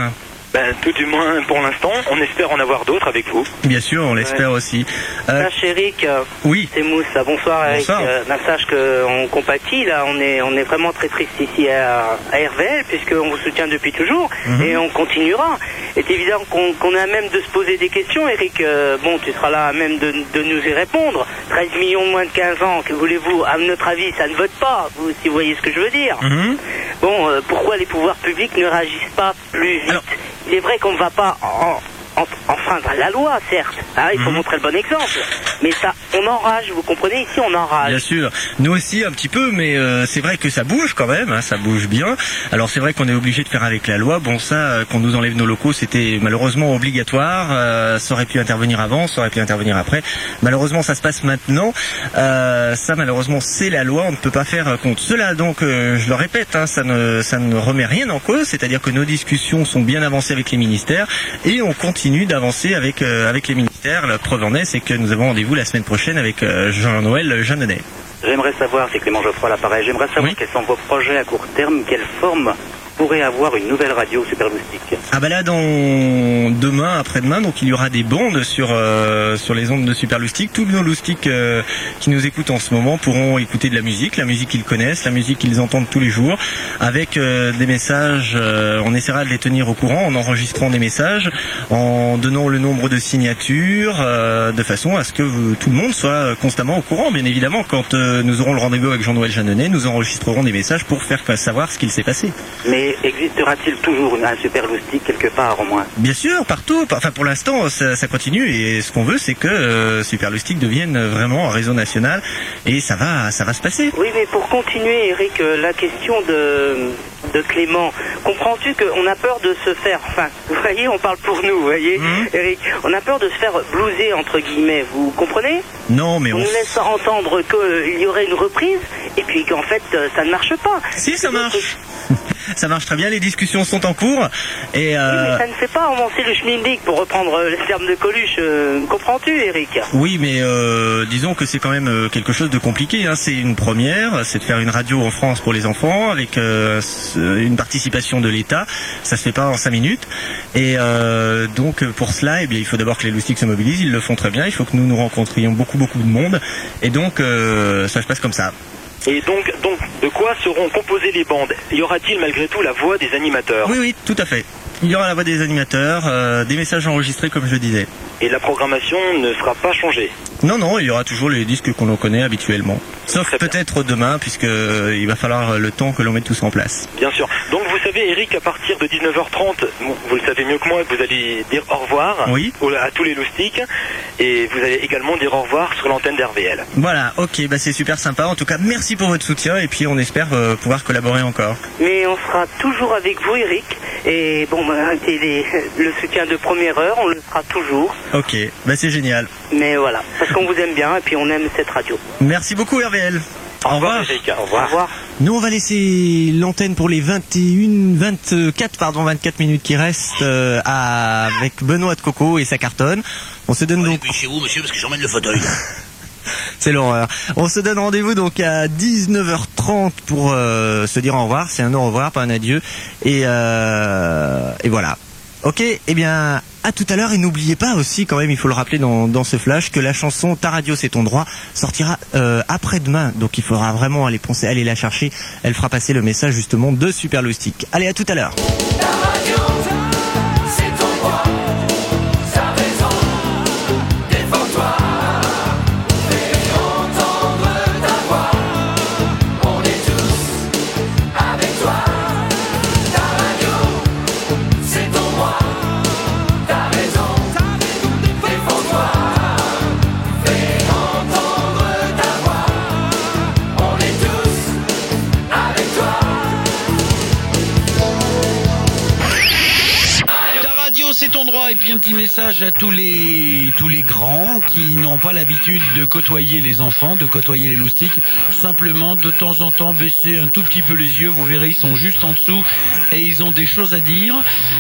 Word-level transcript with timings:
Ben, 0.54 0.76
tout 0.84 0.92
du 0.92 1.06
moins 1.08 1.42
pour 1.48 1.60
l'instant, 1.62 1.92
on 2.12 2.22
espère 2.22 2.52
en 2.52 2.60
avoir 2.60 2.86
d'autres 2.86 3.08
avec 3.08 3.28
vous. 3.30 3.44
Bien 3.64 3.80
sûr, 3.80 4.04
on 4.04 4.14
l'espère 4.14 4.52
aussi. 4.52 4.86
Euh, 5.28 5.44
Sache 5.46 5.64
Eric, 5.64 6.06
oui. 6.46 6.70
c'est 6.74 6.84
Mousse. 6.84 7.06
là. 7.16 7.24
Bonsoir 7.24 7.66
Eric. 7.70 7.80
Bonsoir. 7.88 8.02
Euh, 8.06 8.24
ben, 8.28 8.38
sache 8.46 8.66
qu'on 8.68 9.28
compatit 9.32 9.84
là, 9.86 10.06
on 10.08 10.20
est, 10.20 10.42
on 10.44 10.56
est 10.56 10.64
vraiment 10.64 10.92
très 10.94 11.08
triste 11.08 11.32
ici 11.40 11.68
à, 11.70 12.20
à 12.32 12.36
RVL 12.38 12.84
puisqu'on 12.88 13.30
vous 13.32 13.38
soutient 13.38 13.68
depuis 13.68 13.92
toujours 13.92 14.30
Mhm. 14.46 14.62
et 14.62 14.78
on 14.78 14.90
continuera. 14.90 15.58
Il 15.96 16.00
est 16.00 16.12
évident 16.12 16.44
qu'on 16.50 16.74
qu'on 16.74 16.94
est 16.94 17.00
à 17.00 17.08
même 17.08 17.30
de 17.30 17.40
se 17.42 17.50
poser 17.50 17.78
des 17.78 17.90
questions 17.90 18.28
Eric. 18.30 18.62
Euh, 18.62 18.98
bon, 19.04 19.18
tu 19.20 19.32
seras 19.32 19.50
là 19.50 19.68
à 19.68 19.74
même 19.74 19.98
de, 19.98 20.12
de 20.34 20.44
nous 20.44 20.62
y 20.68 20.74
répondre. 20.74 21.26
13 21.50 21.70
millions 21.80 22.06
de 22.06 22.12
moins 22.12 22.26
de 22.26 22.30
15 22.32 22.62
ans, 22.62 22.82
que 22.86 22.94
voulez-vous? 22.94 23.44
À 23.46 23.58
notre 23.58 23.88
avis, 23.88 24.12
ça 24.18 24.28
ne 24.28 24.36
vote 24.36 24.52
pas, 24.60 24.88
vous, 24.98 25.12
si 25.22 25.30
vous 25.30 25.34
voyez 25.34 25.56
ce 25.56 25.62
que 25.62 25.72
je 25.72 25.80
veux 25.80 25.90
dire. 25.90 26.18
Mhm. 26.22 26.58
Bon, 27.02 27.30
euh, 27.30 27.42
pourquoi 27.48 27.78
les 27.78 27.86
pouvoirs 27.88 28.16
publics 28.18 28.56
ne 28.56 28.66
réagissent 28.68 29.14
pas 29.16 29.34
plus 29.52 29.80
vite 29.80 30.02
Il 30.48 30.54
est 30.54 30.60
vrai 30.60 30.78
qu'on 30.78 30.94
ne 30.94 30.98
va 30.98 31.10
pas 31.10 31.38
en, 31.42 31.80
enfreindre 32.48 32.90
la 32.98 33.10
loi, 33.10 33.40
certes. 33.50 33.74
hein, 33.98 34.10
il 34.14 34.20
faut 34.20 34.30
Mhm. 34.30 34.36
montrer 34.38 34.56
le 34.58 34.62
bon 34.62 34.76
exemple. 34.76 35.04
Mais 35.62 35.72
ça, 35.72 35.94
on 36.14 36.26
enrage, 36.28 36.72
vous 36.74 36.82
comprenez 36.84 37.22
Ici, 37.24 37.40
on 37.40 37.54
enrage. 37.54 37.90
Bien 37.90 38.00
sûr, 38.00 38.32
nous 38.60 38.72
aussi 38.72 39.04
un 39.06 39.12
petit 39.12 39.28
peu, 39.30 39.52
mais 39.52 39.78
euh, 39.78 40.06
c'est 40.06 40.20
vrai 40.22 40.38
que 40.38 40.50
ça 40.50 40.64
bouge 40.64 40.94
quand 40.94 41.06
même, 41.08 41.32
hein, 41.32 41.42
ça 41.42 41.58
bouge 41.58 41.88
bien. 41.88 42.16
Alors 42.52 42.70
c'est 42.70 42.80
vrai 42.80 42.94
qu'on 42.94 43.08
est 43.08 43.14
obligé 43.14 43.44
de 43.44 43.48
faire 43.50 43.64
avec 43.64 43.88
la 43.88 43.98
loi. 43.98 44.20
Bon 44.20 44.40
ça, 44.40 44.56
euh, 44.56 44.86
qu'on 44.86 45.00
nous 45.00 45.16
enlève 45.16 45.36
nos 45.36 45.46
locaux, 45.46 45.72
c'était 45.74 46.18
malheureusement 46.22 46.74
obligatoire. 46.74 47.48
Euh, 47.52 48.00
ça 48.00 48.14
aurait 48.16 48.26
pu 48.26 48.40
intervenir 48.40 48.80
avant, 48.80 49.08
ça 49.08 49.22
aurait 49.22 49.30
pu 49.30 49.40
intervenir 49.40 49.78
après. 49.78 50.02
Malheureusement, 50.42 50.82
ça 50.82 50.96
se 50.96 51.02
passe 51.02 51.24
maintenant. 51.24 51.74
Ça, 52.16 52.96
malheureusement, 52.96 53.40
c'est 53.40 53.70
la 53.70 53.84
loi. 53.84 54.04
On 54.08 54.12
ne 54.12 54.18
peut 54.18 54.32
pas 54.32 54.44
faire 54.46 54.78
contre 54.82 55.02
cela. 55.02 55.34
Donc, 55.36 55.58
je 55.62 56.08
le 56.08 56.16
répète, 56.16 56.56
hein, 56.56 56.68
ça 56.68 56.84
ne 56.84 57.22
ça 57.22 57.38
ne 57.38 57.56
remet 57.56 57.86
rien 57.86 58.10
en 58.10 58.20
cause. 58.20 58.48
C'est-à-dire 58.48 58.82
que 58.82 58.90
nos 58.90 59.06
discussions 59.06 59.66
sont 59.66 59.82
bien 59.82 60.02
avancées 60.04 60.34
avec 60.34 60.52
les 60.52 60.58
ministères 60.58 61.08
et 61.46 61.62
on 61.62 61.74
continue 61.74 62.03
d'avancer 62.10 62.76
avec 62.76 63.02
euh, 63.02 63.30
avec 63.30 63.48
les 63.48 63.56
ministères. 63.56 64.08
La 64.08 64.18
preuve 64.18 64.44
en 64.44 64.54
est, 64.56 64.66
c'est 64.66 64.82
que 64.82 64.94
nous 64.94 65.14
avons 65.14 65.28
rendez-vous 65.28 65.56
la 65.56 65.64
semaine 65.64 65.84
prochaine 65.84 66.18
avec 66.18 66.44
euh, 66.44 66.70
Jean-Noël 66.70 67.42
Jeannonnet. 67.44 67.80
J'aimerais 68.24 68.54
savoir, 68.60 68.90
c'est 68.92 69.00
Clément 69.00 69.22
Geoffroy 69.22 69.48
à 69.48 69.52
l'appareil, 69.52 69.86
j'aimerais 69.86 70.08
savoir 70.14 70.36
quels 70.36 70.50
sont 70.50 70.64
vos 70.64 70.76
projets 70.88 71.18
à 71.18 71.24
court 71.24 71.46
terme, 71.56 71.84
quelle 71.88 72.06
forme 72.20 72.54
pourrait 72.98 73.22
avoir 73.22 73.56
une 73.56 73.68
nouvelle 73.68 73.92
radio 73.92 74.24
superloustique. 74.26 74.98
Ah 75.12 75.20
bah 75.20 75.30
là 75.30 75.44
dans 75.44 76.50
demain, 76.52 77.00
après-demain, 77.00 77.42
donc 77.42 77.62
il 77.62 77.68
y 77.68 77.74
aura 77.74 77.90
des 77.90 78.04
bandes 78.04 78.44
sur 78.44 78.70
euh, 78.72 79.36
sur 79.38 79.54
les 79.54 79.72
ondes 79.72 79.86
de 79.86 79.94
Super 79.94 80.20
Loustic. 80.20 80.54
Tous 80.54 80.66
nos 80.66 80.82
loustiques 80.84 81.28
euh, 81.28 81.62
qui 82.00 82.10
nous 82.10 82.26
écoutent 82.26 82.52
en 82.52 82.60
ce 82.60 82.74
moment 82.74 82.98
pourront 82.98 83.38
écouter 83.38 83.70
de 83.70 83.76
la 83.76 83.82
musique, 83.82 84.18
la 84.18 84.26
musique 84.26 84.50
qu'ils 84.50 84.64
connaissent, 84.64 85.06
la 85.06 85.12
musique 85.12 85.40
qu'ils 85.40 85.60
entendent 85.60 85.90
tous 85.90 86.00
les 86.00 86.10
jours, 86.10 86.38
avec 86.80 87.18
euh, 87.18 87.52
des 87.54 87.66
messages. 87.66 88.38
on 88.86 88.94
essaiera 88.94 89.24
de 89.26 89.30
les 89.30 89.38
tenir 89.40 89.70
au 89.70 89.74
courant 89.74 90.06
en 90.06 90.16
enregistrant 90.16 90.70
des 90.70 90.80
messages, 90.80 91.30
en 91.70 92.18
donnant 92.18 92.48
le 92.48 92.60
nombre 92.60 92.90
de 92.90 92.98
signatures, 92.98 93.98
de 94.56 94.64
façon 94.64 94.96
à 94.98 95.04
ce 95.04 95.14
que 95.14 95.24
vous- 95.24 95.56
tout 95.56 95.70
le 95.70 95.76
monde 95.76 95.94
soit 95.94 96.36
constamment 96.42 96.78
au 96.78 96.82
courant. 96.82 97.12
Bien 97.12 97.26
évidemment, 97.26 97.64
quand 97.64 97.94
nous 97.94 98.42
aurons 98.42 98.54
le 98.54 98.60
rendez-vous 98.60 98.90
avec 98.90 99.02
Jean-Noël 99.02 99.32
Jeannonnet, 99.32 99.70
nous 99.70 99.88
enregistrerons 99.88 100.44
des 100.44 100.52
messages 100.52 100.86
pour 100.86 101.04
faire 101.04 101.22
savoir 101.38 101.72
ce 101.72 101.78
qu'il 101.80 101.92
s'est 101.92 102.04
passé. 102.04 102.32
Mais 102.68 102.83
Et 102.84 102.98
existera-t-il 103.04 103.76
toujours 103.78 104.18
un 104.26 104.36
super 104.42 104.68
loustic 104.68 105.04
quelque 105.06 105.30
part 105.30 105.58
au 105.60 105.64
moins? 105.64 105.86
Bien 105.98 106.14
sûr, 106.14 106.46
partout. 106.46 106.86
Enfin, 106.92 107.12
pour 107.12 107.24
l'instant, 107.24 107.70
ça, 107.70 107.96
ça 107.96 108.08
continue 108.08 108.50
et 108.50 108.82
ce 108.82 108.92
qu'on 108.92 109.04
veut, 109.06 109.18
c'est 109.18 109.36
que 109.36 109.48
euh, 109.48 110.04
Super 110.04 110.32
devienne 110.60 110.98
vraiment 111.08 111.48
un 111.50 111.52
réseau 111.52 111.74
national 111.74 112.22
et 112.66 112.82
ça 112.82 112.96
va, 112.98 113.32
ça 113.32 113.46
va 113.46 113.54
se 113.54 113.62
passer. 113.62 113.90
Oui, 113.98 114.08
mais 114.14 114.26
pour 114.26 114.50
continuer, 114.50 115.10
Eric, 115.10 115.40
euh, 115.40 115.56
la 115.62 115.72
question 115.72 116.16
de, 116.28 116.90
de 117.34 117.42
Clément, 117.42 117.94
comprends-tu 118.26 118.74
qu'on 118.76 119.08
a 119.08 119.16
peur 119.16 119.40
de 119.44 119.56
se 119.64 119.74
faire, 119.76 120.00
enfin, 120.08 120.28
vous 120.50 120.56
voyez, 120.62 120.88
on 120.90 120.98
parle 120.98 121.18
pour 121.18 121.42
nous, 121.44 121.56
vous 121.60 121.64
voyez, 121.66 121.98
Mhm. 122.00 122.28
Eric, 122.34 122.60
on 122.84 122.92
a 122.94 123.00
peur 123.02 123.20
de 123.20 123.30
se 123.30 123.36
faire 123.36 123.54
blouser, 123.72 124.12
entre 124.14 124.40
guillemets, 124.40 124.84
vous 124.92 125.12
comprenez? 125.12 125.62
Non, 125.90 126.20
mais 126.20 126.34
On 126.34 126.38
on. 126.38 126.40
nous 126.40 126.46
laisse 126.46 126.78
entendre 126.78 127.42
qu'il 127.42 128.02
y 128.02 128.06
aurait 128.06 128.26
une 128.26 128.34
reprise, 128.34 128.80
et 129.18 129.24
puis 129.24 129.46
qu'en 129.46 129.62
fait, 129.64 129.82
euh, 129.94 130.10
ça 130.16 130.26
ne 130.26 130.32
marche 130.32 130.54
pas. 130.64 130.82
Si, 130.98 131.18
ça 131.18 131.32
marche. 131.32 131.78
Ça 132.56 132.68
marche 132.68 132.86
très 132.86 132.96
bien, 132.96 133.10
les 133.10 133.20
discussions 133.20 133.64
sont 133.64 133.86
en 133.86 133.94
cours 133.94 134.30
et 134.74 134.90
Oui, 134.90 134.96
euh, 134.96 135.32
mais 135.32 135.38
ça 135.38 135.48
ne 135.48 135.54
fait 135.54 135.68
pas 135.68 135.88
avancer 135.92 136.24
le 136.26 136.34
schmilblick, 136.34 136.82
pour 136.82 137.00
reprendre 137.00 137.34
euh, 137.34 137.50
les 137.50 137.58
termes 137.68 137.88
de 137.88 137.96
Coluche, 137.96 138.36
euh, 138.40 138.86
comprends-tu, 138.88 139.32
Eric 139.32 139.80
Oui, 139.94 140.18
mais 140.20 140.42
euh, 140.42 141.06
disons 141.06 141.34
que 141.34 141.46
c'est 141.46 141.60
quand 141.60 141.70
même 141.70 141.88
euh, 141.88 142.10
quelque 142.10 142.34
chose 142.34 142.50
de 142.50 142.58
compliqué. 142.58 143.08
Hein. 143.08 143.16
C'est 143.16 143.34
une 143.34 143.56
première, 143.56 144.26
c'est 144.26 144.40
de 144.40 144.44
faire 144.44 144.60
une 144.60 144.70
radio 144.70 145.02
en 145.02 145.12
France 145.12 145.42
pour 145.42 145.54
les 145.54 145.66
enfants 145.66 146.12
avec 146.12 146.38
euh, 146.38 146.82
une 147.16 147.56
participation 147.56 148.22
de 148.22 148.30
l'État. 148.30 148.66
Ça 149.04 149.18
se 149.18 149.24
fait 149.24 149.32
pas 149.32 149.48
en 149.48 149.58
cinq 149.58 149.72
minutes. 149.72 150.08
Et 150.56 150.76
euh, 150.78 151.48
donc 151.48 151.84
pour 151.92 152.12
cela, 152.12 152.44
eh 152.44 152.48
bien, 152.48 152.60
il 152.60 152.66
faut 152.66 152.78
d'abord 152.78 152.98
que 152.98 153.04
les 153.04 153.12
loustiques 153.12 153.40
se 153.40 153.46
mobilisent. 153.46 153.82
Ils 153.82 153.92
le 153.92 154.00
font 154.00 154.16
très 154.16 154.30
bien. 154.30 154.46
Il 154.46 154.52
faut 154.52 154.66
que 154.66 154.76
nous 154.76 154.86
nous 154.86 154.98
rencontrions 154.98 155.52
beaucoup 155.52 155.78
beaucoup 155.78 156.00
de 156.00 156.08
monde. 156.08 156.40
Et 156.82 156.90
donc 156.90 157.20
euh, 157.20 157.88
ça 157.88 158.02
se 158.02 158.08
passe 158.08 158.20
comme 158.20 158.34
ça. 158.34 158.52
Et 159.06 159.22
donc, 159.22 159.52
donc, 159.62 159.80
de 160.02 160.08
quoi 160.08 160.34
seront 160.44 160.70
composées 160.70 161.12
les 161.12 161.24
bandes? 161.26 161.54
Y 161.72 161.82
aura-t-il 161.82 162.20
malgré 162.20 162.48
tout 162.48 162.62
la 162.62 162.72
voix 162.72 162.98
des 162.98 163.14
animateurs? 163.14 163.68
Oui, 163.70 163.78
oui, 163.80 163.96
tout 164.06 164.16
à 164.18 164.26
fait. 164.26 164.46
Il 164.84 164.92
y 164.92 164.96
aura 164.96 165.08
la 165.08 165.14
voix 165.14 165.24
des 165.24 165.42
animateurs, 165.42 166.04
euh, 166.08 166.44
des 166.44 166.58
messages 166.58 166.88
enregistrés 166.88 167.30
comme 167.30 167.48
je 167.48 167.56
disais. 167.56 167.88
Et 168.20 168.28
la 168.28 168.40
programmation 168.40 168.98
ne 169.18 169.34
sera 169.34 169.56
pas 169.56 169.72
changée 169.72 170.12
Non, 170.44 170.58
non, 170.58 170.78
il 170.78 170.86
y 170.88 170.90
aura 170.90 171.06
toujours 171.06 171.30
les 171.30 171.46
disques 171.46 171.72
qu'on 171.74 171.96
connaît 171.96 172.22
habituellement. 172.22 172.80
Sauf 173.06 173.32
peut-être 173.38 173.84
demain, 173.84 174.18
puisque 174.20 174.44
euh, 174.44 174.96
il 174.98 175.08
va 175.08 175.16
falloir 175.16 175.58
le 175.58 175.72
temps 175.72 175.94
que 175.94 176.04
l'on 176.04 176.12
mette 176.12 176.26
tout 176.26 176.34
ça 176.34 176.46
en 176.46 176.52
place. 176.52 176.88
Bien 176.98 177.12
sûr. 177.12 177.30
Donc 177.52 177.62
vous 177.70 177.78
savez, 177.80 178.10
Eric, 178.10 178.36
à 178.36 178.42
partir 178.42 178.78
de 178.78 178.86
19h30, 178.88 179.66
vous, 179.82 179.96
vous 180.10 180.16
le 180.16 180.22
savez 180.26 180.44
mieux 180.46 180.58
que 180.58 180.68
moi, 180.68 180.82
vous 180.84 181.02
allez 181.02 181.46
dire 181.50 181.64
au 181.70 181.76
revoir 181.78 182.28
Oui. 182.30 182.52
à 182.82 182.92
tous 182.92 183.04
les 183.04 183.14
loustiques 183.16 183.62
et 184.20 184.48
vous 184.48 184.60
allez 184.60 184.76
également 184.84 185.16
dire 185.18 185.34
au 185.34 185.44
revoir 185.44 185.74
sur 185.76 185.88
l'antenne 185.88 186.18
d'RVL. 186.18 186.66
Voilà, 186.76 187.14
ok, 187.18 187.48
bah 187.50 187.58
c'est 187.58 187.74
super 187.74 188.00
sympa. 188.00 188.26
En 188.28 188.36
tout 188.36 188.46
cas, 188.46 188.58
merci 188.60 188.96
pour 188.98 189.08
votre 189.10 189.26
soutien 189.26 189.58
et 189.58 189.68
puis 189.68 189.88
on 189.88 189.98
espère 189.98 190.28
euh, 190.34 190.56
pouvoir 190.56 190.84
collaborer 190.84 191.22
encore. 191.22 191.56
Mais 191.80 192.06
on 192.06 192.18
sera 192.18 192.46
toujours 192.60 192.94
avec 192.94 193.22
vous, 193.22 193.36
Eric. 193.36 193.66
Et 194.06 194.48
bon, 194.52 194.66
bah, 194.66 194.73
les- 195.08 195.46
le 195.78 195.92
soutien 196.02 196.26
de 196.26 196.36
première 196.38 196.78
heure, 196.78 196.98
on 197.02 197.08
le 197.08 197.22
sera 197.30 197.44
toujours. 197.44 197.96
Ok, 198.14 198.36
bah 198.66 198.76
c'est 198.76 198.90
génial. 198.90 199.28
Mais 199.54 199.76
voilà, 199.78 200.04
parce 200.20 200.32
qu'on 200.32 200.46
vous 200.46 200.54
aime 200.54 200.74
bien 200.74 200.98
et 200.98 201.02
puis 201.02 201.16
on 201.16 201.28
aime 201.30 201.44
cette 201.56 201.70
radio. 201.70 201.98
Merci 202.22 202.56
beaucoup 202.56 202.78
RVL. 202.80 203.22
Au 203.66 203.76
revoir. 203.76 204.04
Au 204.38 204.44
revoir. 204.66 204.90
Nous, 205.22 205.34
on 205.34 205.40
va 205.40 205.50
laisser 205.50 206.32
l'antenne 206.34 206.76
pour 206.76 206.90
les 206.90 207.00
21, 207.00 207.96
24, 207.98 208.78
pardon, 208.78 209.04
24 209.04 209.40
minutes 209.40 209.64
qui 209.64 209.78
restent 209.78 210.22
euh, 210.22 210.60
à- 210.66 211.28
avec 211.40 211.54
Benoît 211.64 211.96
de 211.96 212.02
Coco 212.02 212.40
et 212.40 212.46
sa 212.46 212.58
cartonne. 212.58 213.02
On 213.48 213.54
se 213.54 213.64
donne 213.64 213.84
donc. 213.84 214.02
chez 214.12 214.28
vous, 214.28 214.42
monsieur, 214.42 214.62
parce 214.62 214.74
que 214.74 214.78
j'emmène 214.80 215.00
le 215.02 215.08
fauteuil. 215.08 215.40
C'est 216.60 216.72
l'horreur. 216.72 217.08
On 217.36 217.48
se 217.48 217.60
donne 217.60 217.80
rendez-vous 217.80 218.16
donc 218.16 218.40
à 218.40 218.68
19h30 218.68 219.92
pour 220.06 220.32
euh, 220.34 220.88
se 220.88 221.00
dire 221.00 221.16
au 221.16 221.24
revoir. 221.24 221.50
C'est 221.50 221.64
un 221.64 221.74
au 221.74 221.86
revoir, 221.86 222.12
pas 222.12 222.22
un 222.22 222.30
adieu. 222.30 222.62
Et, 223.04 223.22
euh, 223.24 224.52
et 224.64 224.70
voilà. 224.70 224.98
Ok, 225.44 225.62
eh 225.62 225.94
bien, 225.94 226.42
à 226.64 226.72
tout 226.72 226.86
à 226.88 226.96
l'heure. 226.96 227.12
Et 227.12 227.18
n'oubliez 227.18 227.58
pas 227.58 227.76
aussi, 227.76 228.06
quand 228.06 228.18
même, 228.18 228.32
il 228.32 228.38
faut 228.38 228.48
le 228.48 228.54
rappeler 228.54 228.80
dans, 228.80 229.10
dans 229.10 229.26
ce 229.26 229.38
flash, 229.38 229.72
que 229.72 229.82
la 229.82 229.92
chanson 229.92 230.38
Ta 230.38 230.50
radio, 230.50 230.76
c'est 230.76 230.90
ton 230.90 231.04
droit 231.04 231.26
sortira 231.54 232.00
euh, 232.16 232.42
après-demain. 232.48 233.12
Donc 233.16 233.38
il 233.38 233.44
faudra 233.44 233.74
vraiment 233.74 234.06
aller 234.06 234.20
penser, 234.20 234.48
aller 234.48 234.64
la 234.64 234.76
chercher. 234.76 235.12
Elle 235.44 235.54
fera 235.54 235.68
passer 235.68 235.92
le 235.92 236.02
message 236.02 236.34
justement 236.34 236.72
de 236.72 236.92
Super 236.92 237.22
Loustic. 237.22 237.68
Allez, 237.74 237.88
à 237.88 237.94
tout 237.94 238.06
à 238.08 238.16
l'heure. 238.16 238.34
Et 271.50 271.56
puis 271.56 271.74
un 271.74 271.78
petit 271.78 271.94
message 271.94 272.42
à 272.42 272.52
tous 272.52 272.72
les 272.72 273.52
tous 273.58 273.68
les 273.68 273.82
grands 273.82 274.40
qui 274.40 274.78
n'ont 274.78 274.98
pas 274.98 275.12
l'habitude 275.12 275.62
de 275.76 275.84
côtoyer 275.84 276.40
les 276.40 276.62
enfants, 276.62 276.96
de 276.96 277.06
côtoyer 277.06 277.50
les 277.50 277.58
loustiques. 277.58 278.00
Simplement, 278.32 278.96
de 278.96 279.12
temps 279.12 279.42
en 279.42 279.52
temps, 279.52 279.74
baisser 279.74 280.20
un 280.20 280.28
tout 280.28 280.42
petit 280.42 280.62
peu 280.62 280.74
les 280.74 281.02
yeux. 281.02 281.10
Vous 281.10 281.26
verrez, 281.26 281.50
ils 281.50 281.56
sont 281.56 281.76
juste 281.76 282.04
en 282.06 282.14
dessous 282.14 282.44
et 282.94 283.02
ils 283.02 283.24
ont 283.24 283.32
des 283.32 283.46
choses 283.46 283.74
à 283.74 283.82
dire. 283.82 284.16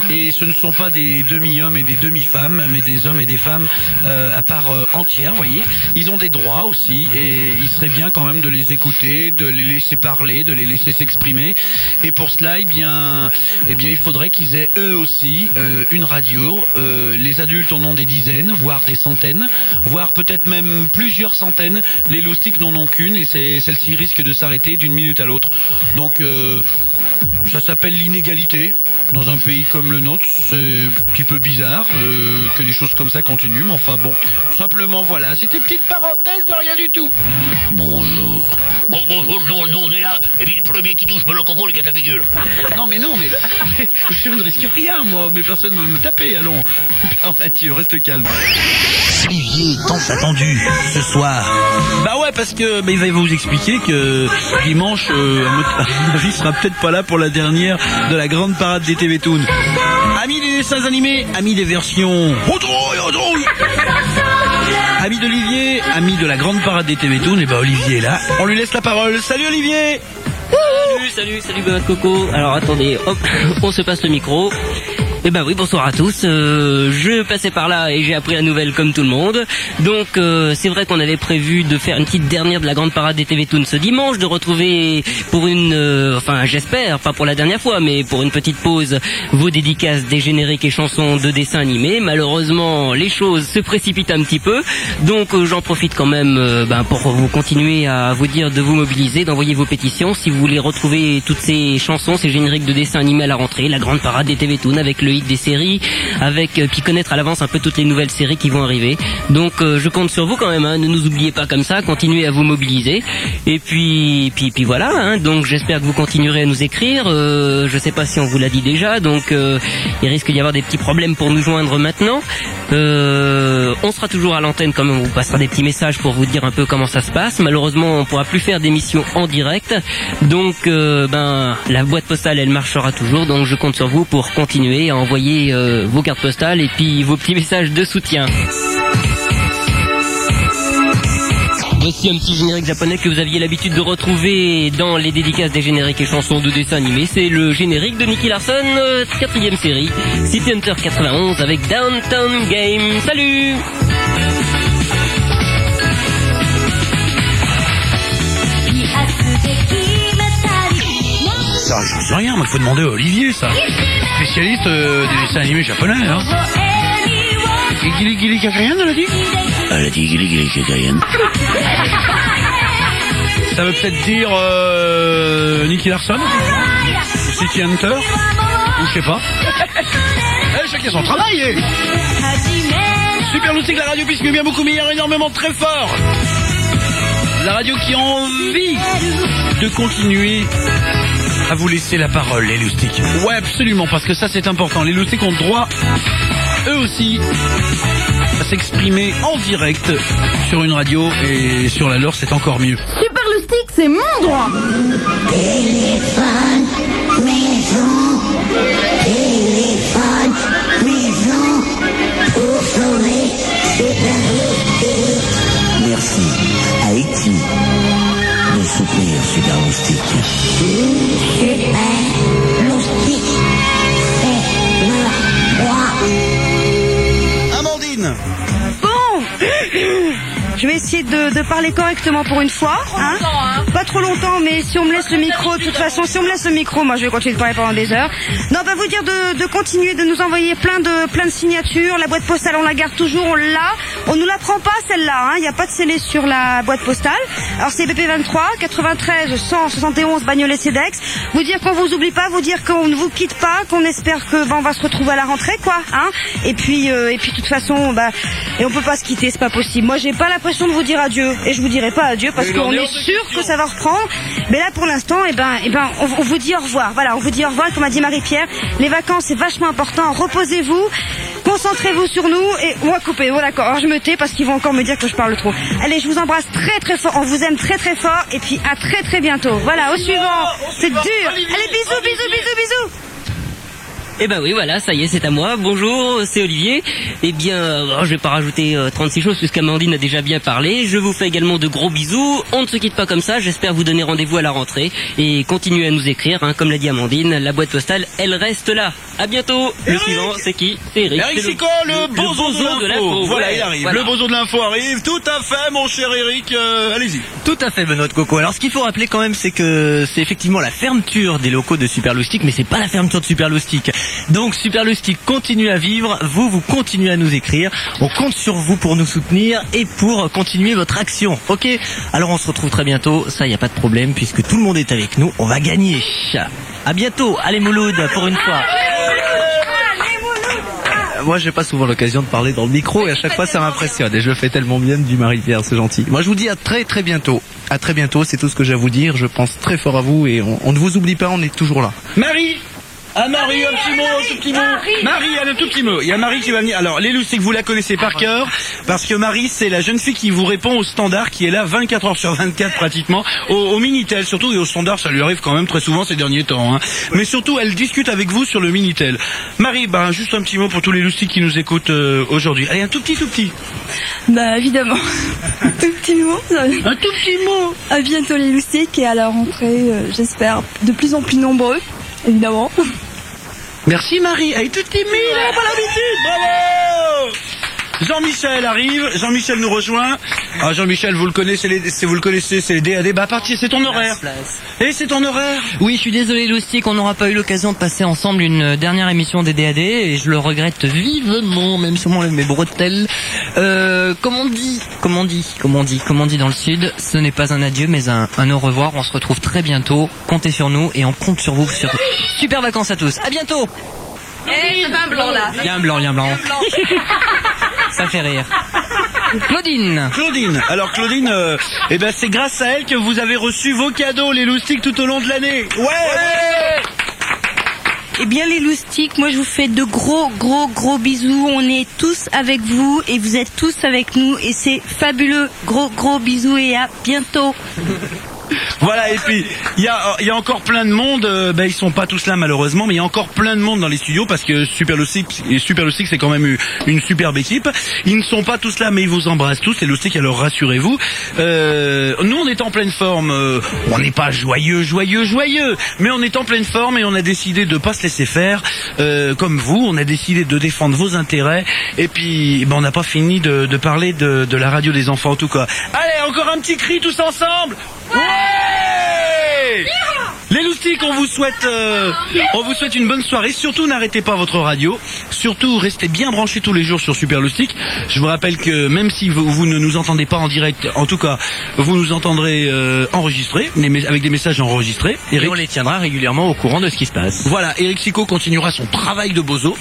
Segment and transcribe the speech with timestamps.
[0.10, 3.38] Et ce ne sont pas des demi-hommes et des demi-femmes, mais des hommes et des
[3.38, 3.70] femmes
[4.06, 5.32] euh, à part euh, entière.
[5.32, 5.64] Vous voyez,
[5.96, 9.48] ils ont des droits aussi et il serait bien quand même de les écouter, de
[9.48, 11.56] les laisser parler, de les laisser s'exprimer.
[12.04, 13.32] Et pour cela, eh bien,
[13.68, 16.64] eh bien, il faudrait qu'ils aient eux aussi euh, une radio.
[16.78, 19.48] Euh, les adultes en ont des dizaines, voire des centaines,
[19.86, 21.82] voire peut-être même plusieurs centaines.
[22.10, 25.50] Les loustiques n'en ont qu'une et celle-ci risque de s'arrêter d'une minute à l'autre.
[25.96, 26.62] Donc euh,
[27.52, 28.76] ça s'appelle l'inégalité.
[29.12, 32.96] Dans un pays comme le nôtre, c'est un petit peu bizarre euh, que des choses
[32.96, 34.14] comme ça continuent, mais enfin bon,
[34.58, 37.12] simplement voilà, c'était une petite parenthèse de rien du tout.
[37.74, 38.50] Bonjour.
[38.90, 40.20] Bon, bonjour, nous, nous, on est là.
[40.40, 42.24] Et puis le premier qui touche me le coco, il casse la figure.
[42.76, 43.30] Non mais non mais,
[43.78, 46.64] mais je ne risque rien moi, mais personne ne va me taper, allons.
[47.40, 48.28] Mathieu, reste calme.
[49.26, 50.60] Olivier, tant attendu
[50.94, 51.44] ce soir.
[52.04, 54.28] Bah ouais parce que bah, il va vous expliquer que
[54.66, 55.46] dimanche, euh,
[55.78, 57.78] à mon avis, il sera peut-être pas là pour la dernière
[58.10, 59.46] de la grande parade des TV Toons.
[60.24, 62.36] Amis des dessins animés, amis des versions
[65.00, 68.20] Amis d'Olivier, amis de la grande parade des TV Toons, et bah Olivier est là.
[68.40, 69.22] On lui laisse la parole.
[69.22, 70.00] Salut Olivier
[70.96, 72.28] Salut, salut, salut Benoît de Coco.
[72.34, 73.18] Alors attendez, hop,
[73.64, 74.52] on se passe le micro.
[75.26, 76.24] Eh ben oui, bonsoir à tous.
[76.26, 79.46] Euh, je passais par là et j'ai appris la nouvelle comme tout le monde.
[79.80, 82.92] Donc euh, c'est vrai qu'on avait prévu de faire une petite dernière de la grande
[82.92, 85.02] parade des TV Toons ce dimanche, de retrouver
[85.32, 89.00] pour une, euh, enfin j'espère, pas pour la dernière fois, mais pour une petite pause,
[89.32, 92.02] vos dédicaces des génériques et chansons de dessins animés.
[92.02, 94.62] Malheureusement, les choses se précipitent un petit peu,
[95.04, 98.60] donc euh, j'en profite quand même euh, ben, pour vous continuer à vous dire de
[98.60, 102.74] vous mobiliser, d'envoyer vos pétitions si vous voulez retrouver toutes ces chansons, ces génériques de
[102.74, 105.80] dessins animés à la rentrée, la grande parade des TV Toons avec le des séries,
[106.22, 108.98] avec euh, puis connaître à l'avance un peu toutes les nouvelles séries qui vont arriver.
[109.30, 111.82] Donc euh, je compte sur vous quand même, hein, ne nous oubliez pas comme ça,
[111.82, 113.04] continuez à vous mobiliser.
[113.46, 117.06] Et puis puis puis voilà, hein, donc j'espère que vous continuerez à nous écrire.
[117.08, 119.60] Euh, je sais pas si on vous l'a dit déjà, donc euh,
[120.02, 122.22] il risque d'y avoir des petits problèmes pour nous joindre maintenant.
[122.72, 126.44] On sera toujours à l'antenne comme on vous passera des petits messages pour vous dire
[126.44, 127.40] un peu comment ça se passe.
[127.40, 129.76] Malheureusement, on pourra plus faire d'émissions en direct.
[130.24, 133.26] Donc ben la boîte postale elle marchera toujours.
[133.26, 137.04] Donc je compte sur vous pour continuer à envoyer euh, vos cartes postales et puis
[137.04, 138.26] vos petits messages de soutien.
[141.82, 145.62] Voici un petit générique japonais que vous aviez l'habitude de retrouver dans les dédicaces des
[145.62, 147.06] génériques et chansons de dessins animés.
[147.06, 149.90] C'est le générique de Nicky Larson, euh, quatrième série,
[150.26, 153.02] City Hunter 91 avec Downtown Game.
[153.06, 153.56] Salut
[161.58, 163.50] Ça, j'en sais rien, mais il faut demander à Olivier, ça.
[164.24, 166.20] Spécialiste euh, des dessins animés japonais, hein.
[167.98, 169.06] Gili Gili elle a dit?
[169.70, 170.96] Elle a dit Gili Gili Kakayan.
[173.54, 176.18] Ça veut peut-être dire euh, Nicky Larson?
[177.34, 177.96] City Hunter?
[178.82, 179.20] Ou je sais pas.
[180.64, 181.56] Eh, chacun son travail, eh.
[183.34, 185.90] Super Loustic, la radio puisque bien beaucoup meilleur, énormément très fort.
[187.44, 188.78] La radio qui a envie
[189.62, 190.46] de continuer
[191.50, 193.02] à vous laisser la parole, les loustiques.
[193.28, 194.84] Ouais, absolument, parce que ça c'est important.
[194.84, 195.68] Les loustiques ont droit,
[196.68, 197.20] eux aussi,
[198.40, 199.92] à s'exprimer en direct
[200.50, 202.78] sur une radio et sur la leur c'est encore mieux.
[203.00, 204.50] Super Lustig, c'est mon droit
[205.30, 206.66] Téléphone,
[207.24, 208.22] maison,
[209.04, 210.13] téléphone,
[219.72, 219.94] c'est.
[227.60, 228.16] Amandine.
[228.82, 230.24] Bon
[230.64, 232.80] Je vais essayer de, de parler correctement pour une fois.
[232.98, 233.18] hein.
[233.74, 236.22] Pas trop longtemps, mais si on me laisse le micro, de toute façon, si on
[236.22, 238.10] me laisse le micro, moi je vais continuer de parler pendant des heures.
[238.50, 241.98] Non, bah vous dire de, de continuer de nous envoyer plein de plein de signatures.
[241.98, 243.74] La boîte postale, on la garde toujours, on l'a.
[244.08, 245.32] On nous la prend pas celle-là.
[245.32, 245.34] hein.
[245.36, 247.12] Il n'y a pas de scellé sur la boîte postale.
[247.58, 251.02] Alors c'est BP23 93 171 Bagnolet Cedex.
[251.34, 254.26] Vous dire qu'on vous oublie pas, vous dire qu'on ne vous quitte pas, qu'on espère
[254.28, 255.80] que bah, on va se retrouver à la rentrée, quoi.
[255.92, 256.10] Hein
[256.46, 258.12] et puis euh, et puis de toute façon, bah
[258.62, 259.86] et on peut pas se quitter, c'est pas possible.
[259.88, 262.52] Moi j'ai pas l'impression de vous dire adieu et je vous dirai pas adieu parce
[262.52, 264.08] qu'on est sûr que ça va reprendre.
[264.52, 266.94] Mais là pour l'instant, eh ben eh ben on, on vous dit au revoir.
[266.94, 268.46] Voilà, on vous dit au revoir comme a dit Marie-Pierre.
[268.80, 270.12] Les vacances c'est vachement important.
[270.12, 270.86] Reposez-vous.
[271.44, 273.32] Concentrez-vous sur nous et on va couper.
[273.32, 275.36] Bon d'accord, alors je me tais parce qu'ils vont encore me dire que je parle
[275.38, 275.54] trop.
[275.82, 277.14] Allez, je vous embrasse très très fort.
[277.16, 279.56] On vous aime très très fort et puis à très très bientôt.
[279.64, 280.46] Voilà, au suivant.
[280.80, 281.30] C'est dur.
[281.30, 283.13] Allez, bisous, bisous, bisous, bisous.
[284.26, 285.58] Eh ben oui, voilà, ça y est, c'est à moi.
[285.58, 286.82] Bonjour, c'est Olivier.
[287.24, 290.88] Eh bien, euh, je vais pas rajouter euh, 36 choses puisqu'Amandine a déjà bien parlé.
[290.88, 292.42] Je vous fais également de gros bisous.
[292.54, 293.42] On ne se quitte pas comme ça.
[293.42, 296.40] J'espère vous donner rendez-vous à la rentrée et continuez à nous écrire.
[296.42, 296.54] hein.
[296.54, 298.94] Comme l'a dit Amandine, la boîte postale, elle reste là.
[299.20, 299.74] À bientôt.
[299.86, 300.78] Le suivant, c'est qui?
[300.94, 301.20] C'est Eric.
[301.20, 302.50] Eric C'est Sico, le, bozo
[302.80, 303.26] de l'info.
[303.26, 303.90] Voilà, il arrive.
[303.92, 305.02] Le bozo de l'info arrive.
[305.04, 306.50] Tout à fait, mon cher Eric.
[306.54, 307.20] Euh, Allez-y.
[307.44, 308.38] Tout à fait, Benoît de Coco.
[308.38, 311.76] Alors, ce qu'il faut rappeler quand même, c'est que c'est effectivement la fermeture des locaux
[311.76, 313.92] de Super Loustic, mais c'est pas la fermeture de Super Loustic.
[314.30, 314.84] Donc, Super
[315.26, 316.20] continue à vivre.
[316.24, 317.72] Vous, vous continuez à nous écrire.
[318.02, 321.38] On compte sur vous pour nous soutenir et pour continuer votre action.
[321.50, 321.68] Ok?
[322.12, 323.30] Alors, on se retrouve très bientôt.
[323.30, 325.34] Ça, y a pas de problème puisque tout le monde est avec nous.
[325.40, 326.04] On va gagner.
[326.86, 327.38] À bientôt.
[327.44, 328.62] Allez, Mouloud, pour une fois.
[331.24, 333.60] Moi, j'ai pas souvent l'occasion de parler dans le micro et à chaque fois, ça
[333.60, 334.14] m'impressionne.
[334.14, 336.06] Et je le fais tellement bien du Marie-Pierre, c'est gentil.
[336.10, 337.42] Moi, je vous dis à très très bientôt.
[337.70, 339.16] À très bientôt, c'est tout ce que j'ai à vous dire.
[339.16, 341.56] Je pense très fort à vous et on, on ne vous oublie pas, on est
[341.56, 341.94] toujours là.
[342.18, 342.58] Marie
[343.16, 344.60] ah Marie, un petit mot, un tout petit mot.
[345.04, 346.02] Marie, un tout petit mot.
[346.02, 346.78] Il y a Marie qui va venir.
[346.80, 348.48] Alors, les loustiques, vous la connaissez par cœur,
[348.88, 351.64] parce que Marie, c'est la jeune fille qui vous répond au standard, qui est là
[351.64, 355.42] 24 heures sur 24 pratiquement, au, au Minitel, surtout, et au standard, ça lui arrive
[355.42, 356.74] quand même très souvent ces derniers temps.
[356.76, 356.80] hein.
[357.12, 359.20] Mais surtout, elle discute avec vous sur le Minitel.
[359.60, 362.68] Marie, bah, juste un petit mot pour tous les loustiques qui nous écoutent euh, aujourd'hui.
[362.70, 363.52] Allez, un tout petit, tout petit.
[364.28, 364.98] Bah évidemment.
[365.62, 366.40] Un tout petit mot.
[366.52, 367.76] Un tout petit mot.
[367.92, 371.80] À bientôt les loustiques et à la rentrée, euh, j'espère, de plus en plus nombreux,
[372.28, 372.72] évidemment.
[373.88, 377.53] Merci Marie, elle est toute timide, elle n'a pas l'habitude, bravo
[378.02, 380.18] Jean-Michel arrive, Jean-Michel nous rejoint.
[380.62, 383.14] Ah Jean-Michel, vous le connaissez, les, vous le connaissez, c'est les DAD.
[383.14, 384.16] Bah parti, c'est ton horaire.
[384.80, 385.62] Et c'est ton horaire.
[385.80, 389.10] Oui, je suis désolé, Loustic, on n'aura pas eu l'occasion de passer ensemble une dernière
[389.10, 393.08] émission des DAD et je le regrette vivement, même si on m'enlève mes bretelles.
[393.58, 396.54] Euh, comme on dit, comme on dit, comme on dit, comme on dit dans le
[396.54, 398.92] sud, ce n'est pas un adieu, mais un, un au revoir.
[398.96, 400.10] On se retrouve très bientôt.
[400.28, 401.90] Comptez sur nous et on compte sur vous sur
[402.40, 403.20] super vacances à tous.
[403.26, 403.68] À bientôt.
[404.48, 405.52] Eh, ça fait un blanc là.
[405.60, 406.30] Il y a un blanc, il y a un blanc.
[407.92, 408.46] Ça fait rire.
[409.48, 410.10] Claudine.
[410.14, 410.62] Claudine.
[410.68, 411.58] Alors Claudine, euh,
[411.92, 415.00] eh ben c'est grâce à elle que vous avez reçu vos cadeaux, les loustiques, tout
[415.00, 415.68] au long de l'année.
[415.78, 416.82] Ouais.
[418.22, 421.48] Eh bien les loustiques, moi je vous fais de gros gros gros bisous.
[421.52, 425.50] On est tous avec vous et vous êtes tous avec nous et c'est fabuleux.
[425.66, 427.56] Gros gros bisous et à bientôt.
[428.80, 429.46] Voilà, et puis
[429.78, 432.26] il y a, y a encore plein de monde, euh, ben, ils sont pas tous
[432.26, 434.66] là malheureusement, mais il y a encore plein de monde dans les studios parce que
[434.66, 437.70] Super Loustic et Super c'est quand même une, superbe équipe.
[438.06, 440.98] Ils ne sont pas tous là, mais ils vous embrassent tous, les Loustic, alors rassurez-vous.
[441.40, 446.10] Euh, nous on est en pleine forme, euh, on n'est pas joyeux, joyeux, joyeux, mais
[446.12, 448.64] on est en pleine forme et on a décidé de pas se laisser faire,
[449.00, 451.66] euh, comme vous, on a décidé de défendre vos intérêts,
[451.98, 455.10] et puis ben, on n'a pas fini de, de parler de, de la radio des
[455.10, 455.68] enfants en tout cas.
[455.94, 457.76] Allez, encore un petit cri tous ensemble
[458.12, 459.86] Ouais
[460.54, 462.12] les loustiques, on vous souhaite, euh,
[462.54, 463.52] on vous souhaite une bonne soirée.
[463.52, 465.00] Surtout, n'arrêtez pas votre radio.
[465.32, 467.76] Surtout, restez bien branchés tous les jours sur Super Loustique.
[468.10, 471.06] Je vous rappelle que même si vous, vous ne nous entendez pas en direct, en
[471.06, 471.38] tout cas,
[471.78, 473.72] vous nous entendrez euh, enregistrés,
[474.08, 475.18] avec des messages enregistrés.
[475.32, 477.48] Et Eric- on les tiendra régulièrement au courant de ce qui se passe.
[477.48, 479.76] voilà, Eric Sico continuera son travail de bozo.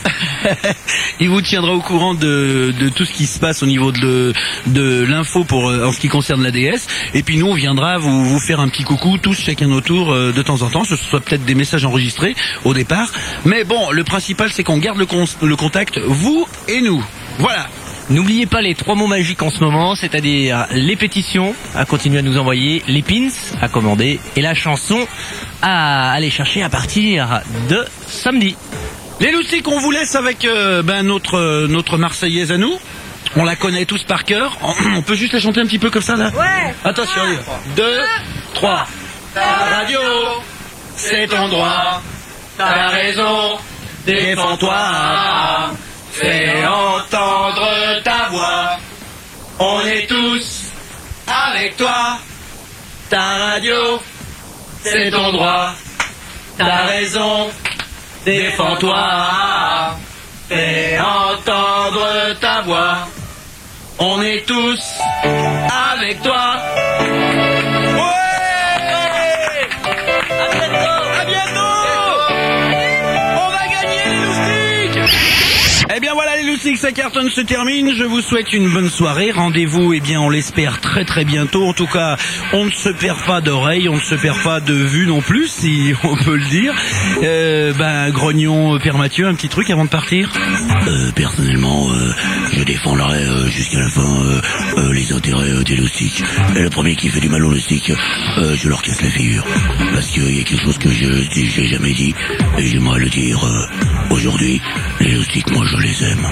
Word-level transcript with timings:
Il 1.21 1.29
vous 1.29 1.43
tiendra 1.43 1.73
au 1.73 1.81
courant 1.81 2.15
de, 2.15 2.73
de 2.79 2.89
tout 2.89 3.05
ce 3.05 3.13
qui 3.13 3.27
se 3.27 3.39
passe 3.39 3.63
au 3.63 3.67
niveau 3.67 3.93
de, 3.93 4.33
l'info 5.07 5.45
pour 5.45 5.69
euh, 5.69 5.87
en 5.87 5.93
ce 5.93 6.01
qui 6.01 6.09
concerne 6.09 6.43
la 6.43 6.51
DS. 6.51 6.87
Et 7.15 7.23
puis 7.23 7.37
nous, 7.37 7.47
on 7.47 7.55
viendra 7.55 7.99
vous, 7.99 8.25
vous 8.25 8.39
faire 8.41 8.61
un 8.61 8.69
petit 8.69 8.85
coucou 8.85 9.19
tous 9.19 9.39
chacun 9.39 9.67
notre 9.69 9.87
tour 9.87 10.13
euh, 10.13 10.33
de 10.33 10.43
temps 10.43 10.62
en 10.63 10.71
temps. 10.71 10.85
Ce 10.85 10.97
soit 10.97 11.21
peut-être 11.21 11.45
des 11.45 11.55
messages 11.55 11.85
enregistrés 11.85 12.35
au 12.65 12.75
départ. 12.75 13.09
Mais 13.45 13.65
bon, 13.65 13.91
le 13.91 14.05
principal 14.05 14.51
c'est 14.53 14.65
qu'on 14.65 14.79
garde 14.79 14.99
le, 14.99 15.07
con- 15.07 15.25
le 15.43 15.57
contact, 15.57 15.99
vous 15.99 16.47
et 16.69 16.81
nous. 16.81 17.05
Voilà. 17.39 17.67
N'oubliez 18.11 18.47
pas 18.47 18.61
les 18.61 18.75
trois 18.75 18.95
mots 18.97 19.07
magiques 19.07 19.43
en 19.43 19.51
ce 19.51 19.61
moment, 19.61 19.95
c'est-à-dire 19.95 20.67
les 20.73 20.97
pétitions 20.97 21.55
à 21.75 21.85
continuer 21.85 22.19
à 22.19 22.23
nous 22.23 22.37
envoyer, 22.37 22.83
les 22.89 23.01
pins 23.01 23.29
à 23.63 23.69
commander 23.69 24.19
et 24.37 24.41
la 24.43 24.55
chanson 24.55 24.99
à 25.63 26.11
aller 26.11 26.29
chercher 26.29 26.63
à 26.63 26.69
partir 26.69 27.41
de 27.69 27.85
samedi. 28.09 28.57
Les 29.21 29.31
loustiques, 29.31 29.69
on 29.69 29.79
vous 29.79 29.93
laisse 29.93 30.17
avec 30.17 30.45
euh, 30.45 30.83
ben, 30.83 31.05
notre, 31.05 31.37
euh, 31.37 31.69
notre 31.69 31.97
Marseillaise 31.97 32.51
à 32.51 32.59
nous. 32.59 32.75
On 33.37 33.45
la 33.45 33.55
connaît 33.57 33.85
tous 33.87 34.03
par 34.03 34.25
cœur. 34.25 34.59
On 34.97 35.03
peut 35.03 35.15
juste 35.15 35.33
la 35.33 35.41
chanter 35.41 35.61
un 35.61 35.67
petit 35.67 35.79
peu 35.79 35.89
comme 35.89 36.03
ça 36.03 36.17
là? 36.17 36.31
Ouais. 36.37 36.75
Attention, 36.85 37.23
deux, 37.77 38.01
trois. 38.53 38.87
Ta 39.33 39.41
radio, 39.77 40.01
c'est 41.03 41.27
ton 41.27 41.49
droit. 41.49 42.01
T'as 42.57 42.89
raison, 42.89 43.59
défends-toi. 44.07 44.77
Fais 46.13 46.65
entendre 46.65 48.03
ta 48.05 48.29
voix. 48.31 48.77
On 49.59 49.81
est 49.81 50.07
tous 50.07 50.63
avec 51.27 51.77
toi. 51.77 52.19
Ta 53.11 53.21
radio, 53.21 54.01
c'est 54.83 55.11
ton 55.11 55.33
droit. 55.33 55.71
T'as 56.57 56.87
raison, 56.87 57.51
défends-toi. 58.25 59.97
Fais 60.49 60.99
entendre 61.01 62.35
ta 62.41 62.61
voix. 62.63 63.09
On 63.99 64.23
est 64.23 64.47
tous 64.47 64.83
avec 65.95 66.23
toi. 66.23 66.57
Loustiques, 76.73 76.79
ça 76.79 76.93
cartonne 76.93 77.31
se 77.31 77.41
termine. 77.41 77.95
Je 77.95 78.05
vous 78.05 78.21
souhaite 78.21 78.53
une 78.53 78.69
bonne 78.69 78.91
soirée. 78.91 79.31
Rendez-vous, 79.31 79.93
eh 79.93 80.01
bien 80.01 80.21
on 80.21 80.31
l'espère 80.31 80.81
très 80.81 81.05
très 81.05 81.25
bientôt. 81.25 81.67
En 81.67 81.73
tout 81.73 81.87
cas, 81.87 82.17
on 82.53 82.67
ne 82.67 82.71
se 82.71 82.89
perd 82.89 83.19
pas 83.21 83.41
d'oreille, 83.41 83.89
on 83.89 83.97
ne 83.97 84.01
se 84.01 84.15
perd 84.15 84.41
pas 84.43 84.61
de 84.61 84.75
vue 84.75 85.07
non 85.07 85.21
plus, 85.21 85.49
si 85.49 85.93
on 86.05 86.17
peut 86.17 86.37
le 86.37 86.45
dire. 86.45 86.75
Euh, 87.23 87.73
ben 87.73 88.11
Grognon, 88.11 88.75
euh, 88.75 88.79
Père 88.79 88.99
Mathieu, 88.99 89.27
un 89.27 89.35
petit 89.35 89.49
truc 89.49 89.71
avant 89.71 89.85
de 89.85 89.91
partir? 89.91 90.31
Euh, 90.89 91.11
personnellement, 91.15 91.91
euh, 91.91 92.13
je 92.53 92.63
défendrai 92.65 93.25
jusqu'à 93.51 93.81
la 93.81 93.89
fin 93.89 94.03
les 94.93 95.13
intérêts 95.13 95.65
des 95.65 95.77
loustiques. 95.77 96.23
Et 96.57 96.63
le 96.63 96.71
premier 96.71 96.97
qui 96.97 97.09
fait 97.09 97.21
du 97.21 97.29
mal 97.29 97.45
aux 97.45 97.51
loustiques, 97.51 97.93
je 98.55 98.69
leur 98.69 98.83
casse 98.83 99.03
la 99.03 99.11
figure. 99.11 99.45
Parce 99.93 100.07
qu'il 100.09 100.37
y 100.37 100.41
a 100.41 100.45
quelque 100.45 100.63
chose 100.63 100.79
que 100.79 100.91
je 100.91 101.07
j'ai 101.33 101.67
jamais 101.67 101.93
dit, 101.93 102.15
et 102.59 102.67
j'aimerais 102.67 103.01
le 103.01 103.09
dire 103.09 103.41
aujourd'hui. 104.11 104.61
Les 105.01 105.13
loustiques, 105.13 105.51
moi 105.51 105.65
je 105.67 105.77
les 105.79 106.05
aime. 106.05 106.27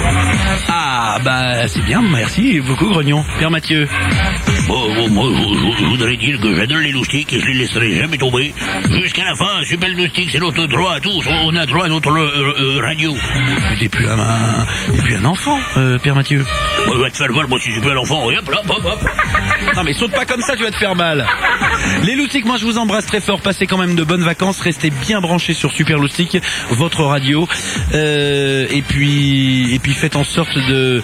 Ah 0.68 1.18
bah 1.24 1.66
c'est 1.68 1.83
bien, 1.85 2.01
merci 2.03 2.61
beaucoup 2.61 2.87
Grognon. 2.89 3.24
Père 3.39 3.51
Mathieu. 3.51 3.89
Bon, 4.68 4.95
bon, 4.95 5.09
moi, 5.09 5.24
je, 5.78 5.85
voudrais 5.85 6.16
dire 6.16 6.41
que 6.41 6.55
j'adore 6.55 6.78
les 6.78 6.93
loustiques 6.93 7.33
et 7.33 7.41
je 7.41 7.47
les 7.47 7.55
laisserai 7.55 7.97
jamais 7.97 8.18
tomber. 8.18 8.55
Jusqu'à 9.03 9.24
la 9.24 9.35
fin, 9.35 9.64
Super 9.64 9.89
Loustique, 9.91 10.28
c'est 10.31 10.39
notre 10.39 10.66
droit 10.66 10.95
à 10.95 11.01
tous. 11.01 11.24
On 11.45 11.55
a 11.57 11.66
droit 11.66 11.87
à 11.87 11.89
notre 11.89 12.11
euh, 12.11 12.55
euh, 12.61 12.81
radio. 12.81 13.14
T'es 13.81 13.89
plus 13.89 14.07
un, 14.07 14.18
un- 14.18 14.66
t'es 14.95 15.03
plus 15.03 15.16
un 15.16 15.24
enfant, 15.24 15.59
euh, 15.76 15.99
Père 15.99 16.14
Mathieu. 16.14 16.45
Moi, 16.87 16.99
va 16.99 17.11
te 17.11 17.16
faire 17.16 17.33
voir, 17.33 17.49
moi, 17.49 17.59
si 17.61 17.72
suis 17.72 17.81
plus 17.81 17.91
un 17.91 17.97
enfant. 17.97 18.26
Hop, 18.26 18.35
hop, 18.49 18.70
hop, 18.70 18.85
hop. 18.85 19.09
Non 19.76 19.83
mais 19.85 19.93
saute 19.93 20.12
pas 20.12 20.24
comme 20.24 20.41
ça, 20.41 20.57
tu 20.57 20.62
vas 20.62 20.70
te 20.70 20.76
faire 20.76 20.95
mal. 20.95 21.26
Les 22.05 22.14
loustiques, 22.14 22.45
moi 22.45 22.57
je 22.57 22.64
vous 22.64 22.78
embrasse 22.78 23.07
très 23.07 23.20
fort. 23.20 23.41
Passez 23.41 23.66
quand 23.66 23.76
même 23.78 23.95
de 23.95 24.05
bonnes 24.05 24.22
vacances. 24.22 24.61
Restez 24.61 24.91
bien 24.91 25.20
branchés 25.20 25.53
sur 25.55 25.70
Super 25.70 25.99
Loustique, 25.99 26.39
votre 26.70 27.03
radio. 27.05 27.47
Et 27.93 28.83
puis, 28.87 29.74
et 29.74 29.78
puis 29.78 29.93
faites 29.93 30.16
en 30.16 30.19
sorte 30.24 30.56
de, 30.56 31.02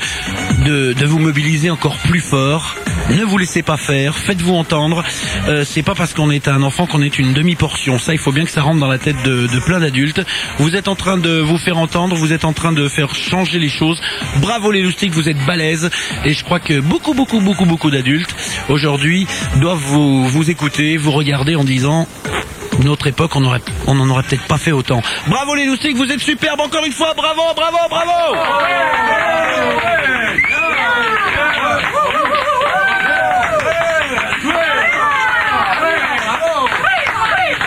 de, 0.65 1.07
vous 1.07 1.19
mobiliser 1.19 1.71
encore 1.71 1.97
plus 1.99 2.21
fort. 2.21 2.77
Ne 3.11 3.25
vous 3.25 3.39
laissez 3.39 3.63
pas 3.63 3.77
faire. 3.77 4.17
Faites-vous 4.17 4.55
entendre. 4.55 5.05
Euh, 5.49 5.65
c'est 5.65 5.83
pas 5.83 5.95
parce 5.95 6.15
qu'on 6.15 6.31
est 6.31 6.49
un 6.49 6.63
enfant 6.63 6.87
qu'on 6.87 7.03
est 7.03 7.19
une 7.19 7.33
demi-portion. 7.33 7.99
Ça, 7.99 8.13
il 8.13 8.19
faut 8.19 8.33
bien 8.33 8.45
que 8.45 8.51
ça 8.51 8.63
rentre 8.63 8.81
dans 8.81 8.89
la 8.89 8.99
tête 8.99 9.23
de, 9.25 9.47
de 9.47 9.59
plein 9.61 9.81
d'adultes. 9.81 10.23
Vous 10.59 10.75
êtes 10.75 10.89
en 10.89 10.97
train 10.97 11.17
de 11.17 11.41
vous 11.41 11.59
faire 11.59 11.79
entendre. 11.79 12.17
Vous 12.17 12.33
êtes 12.33 12.45
en 12.45 12.53
train 12.53 12.73
de 12.73 12.89
faire 12.89 13.15
changer 13.15 13.59
les 13.59 13.69
choses. 13.69 14.01
Bravo 14.41 14.71
les 14.71 14.83
loustiques, 14.83 15.13
vous 15.13 15.29
êtes 15.29 15.45
balèzes. 15.47 15.91
Et 16.25 16.33
je 16.33 16.45
crois 16.45 16.61
que 16.61 16.81
beaucoup, 16.81 17.15
beaucoup, 17.15 17.41
beaucoup, 17.41 17.67
beaucoup 17.67 17.91
d'adultes 17.91 18.35
aujourd'hui 18.69 19.27
doivent 19.57 19.79
vous, 19.79 20.27
vous 20.27 20.51
écouter, 20.51 20.97
vous 20.97 21.13
regarder 21.13 21.57
en 21.57 21.65
disant 21.65 22.07
notre 22.83 23.07
époque, 23.07 23.35
on 23.37 23.45
aurait, 23.45 23.61
on 23.87 23.95
n'en 23.95 24.09
aurait 24.11 24.23
peut-être 24.23 24.47
pas 24.47 24.59
fait 24.59 24.73
autant. 24.73 25.03
Bravo 25.27 25.55
les 25.55 25.67
loustiques, 25.67 25.97
vous 25.97 26.11
êtes 26.11 26.21
superbes 26.21 26.61
encore 26.61 26.85
une 26.85 26.93
fois. 26.93 27.15
Bravo, 27.17 27.43
bravo, 27.55 27.79
bravo. 27.89 28.37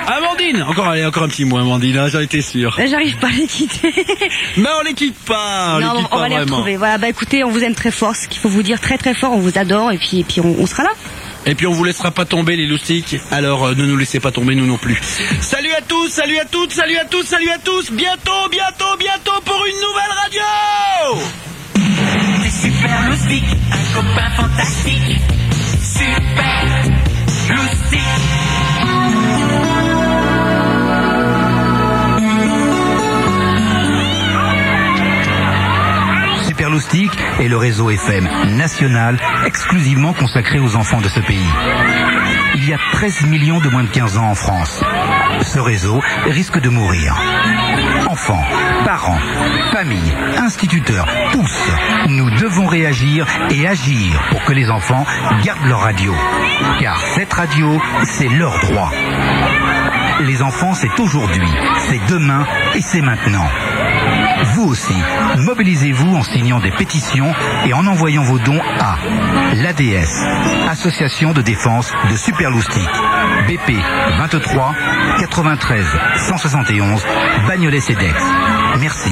Amandine, 0.08 0.64
encore, 0.64 0.88
allez, 0.88 1.06
encore 1.06 1.24
un 1.24 1.28
petit 1.28 1.46
mot, 1.46 1.58
Amandine. 1.58 1.98
hein, 1.98 2.08
J'en 2.10 2.20
étais 2.20 2.42
sûr. 2.42 2.76
Là, 2.78 2.88
J'arrive 2.88 3.18
pas 3.18 3.28
à 3.28 3.32
les 3.32 3.46
quitter. 3.48 3.94
Mais 4.58 4.70
on 4.80 4.84
les 4.84 4.94
quitte 4.94 5.18
pas. 5.20 5.76
On 5.78 5.80
non, 5.82 5.94
les 5.94 6.00
quitte 6.00 6.08
on 6.12 6.16
pas 6.16 6.22
va 6.22 6.30
les 6.30 6.38
retrouver. 6.40 6.78
Voilà, 6.78 6.98
bah 6.98 7.08
écoutez, 7.10 7.44
on 7.44 7.52
vous 7.52 7.64
aime 7.64 7.76
très 7.76 7.92
fort. 7.92 8.16
Ce 8.16 8.28
qu'il 8.28 8.40
faut 8.42 8.50
vous 8.50 8.64
dire 8.64 8.80
très 8.82 8.98
très 8.98 9.14
fort, 9.14 9.32
on 9.34 9.40
vous 9.40 9.58
adore 9.58 9.92
et 9.92 9.98
puis, 9.98 10.20
et 10.20 10.24
puis 10.24 10.42
on, 10.42 10.56
on 10.60 10.66
sera 10.66 10.84
là. 10.84 10.90
Et 11.46 11.56
puis 11.56 11.68
on 11.68 11.72
vous 11.72 11.84
laissera 11.84 12.12
pas 12.12 12.26
tomber 12.26 12.56
les 12.56 12.68
loustiques. 12.68 13.18
Alors 13.32 13.66
euh, 13.66 13.76
ne 13.76 13.86
nous 13.86 13.98
laissez 13.98 14.20
pas 14.20 14.32
tomber 14.32 14.56
nous 14.56 14.66
non 14.66 14.78
plus. 14.78 15.00
Salut 15.42 15.72
à 15.72 15.82
tous, 15.82 16.10
salut 16.10 16.38
à 16.38 16.46
toutes, 16.46 16.72
salut 16.72 16.98
à 16.98 17.06
tous, 17.06 17.24
salut 17.24 17.50
à 17.50 17.58
tous. 17.58 17.92
Bientôt, 17.92 18.50
bientôt, 18.52 18.98
bientôt 19.00 19.42
pour 19.46 19.66
une 19.66 19.76
nouvelle 19.76 20.14
radio. 20.24 21.24
Super 22.52 23.00
un 23.02 23.94
copain 23.94 24.30
fantastique. 24.36 25.39
Loustic 36.80 37.12
est 37.42 37.50
le 37.50 37.58
réseau 37.58 37.90
FM 37.90 38.30
national 38.56 39.20
exclusivement 39.46 40.14
consacré 40.14 40.60
aux 40.60 40.78
enfants 40.78 41.02
de 41.02 41.10
ce 41.10 41.20
pays. 41.20 41.50
Il 42.56 42.70
y 42.70 42.74
a 42.74 42.78
13 42.94 43.26
millions 43.26 43.60
de 43.60 43.68
moins 43.68 43.84
de 43.84 43.90
15 43.90 44.18
ans 44.18 44.30
en 44.30 44.34
France. 44.34 44.82
Ce 45.42 45.60
réseau 45.60 46.00
risque 46.28 46.58
de 46.58 46.70
mourir. 46.70 47.20
En 48.08 48.14
Enfants, 48.14 48.42
parents, 48.86 49.20
familles, 49.74 50.16
instituteurs, 50.38 51.06
tous, 51.34 51.70
nous 52.08 52.30
devons 52.32 52.66
réagir 52.66 53.28
et 53.52 53.68
agir 53.68 54.24
pour 54.32 54.42
que 54.46 54.54
les 54.54 54.70
enfants 54.70 55.06
gardent 55.44 55.68
leur 55.68 55.82
radio. 55.82 56.16
Car 56.80 56.98
cette 57.02 57.34
radio, 57.34 57.78
c'est 58.06 58.30
leur 58.30 58.58
droit. 58.60 58.90
Les 60.22 60.42
enfants, 60.42 60.74
c'est 60.74 60.98
aujourd'hui, 60.98 61.50
c'est 61.78 62.00
demain 62.08 62.46
et 62.74 62.82
c'est 62.82 63.02
maintenant. 63.02 63.48
Vous 64.44 64.64
aussi, 64.64 64.96
mobilisez-vous 65.38 66.16
en 66.16 66.24
signant 66.24 66.60
des 66.60 66.72
pétitions 66.72 67.32
et 67.66 67.74
en 67.74 67.86
envoyant 67.88 68.24
vos 68.24 68.40
dons 68.40 68.60
à 68.80 68.98
l'ADS, 69.56 70.26
Association 70.70 71.34
de 71.34 71.42
défense 71.42 71.92
de 72.10 72.16
Superloustic, 72.16 72.90
BP 73.48 73.74
23 74.18 74.76
93 75.20 75.86
171 76.16 77.04
Bagnolet 77.48 77.82
Cedex. 77.82 78.24
Merci. 78.80 79.12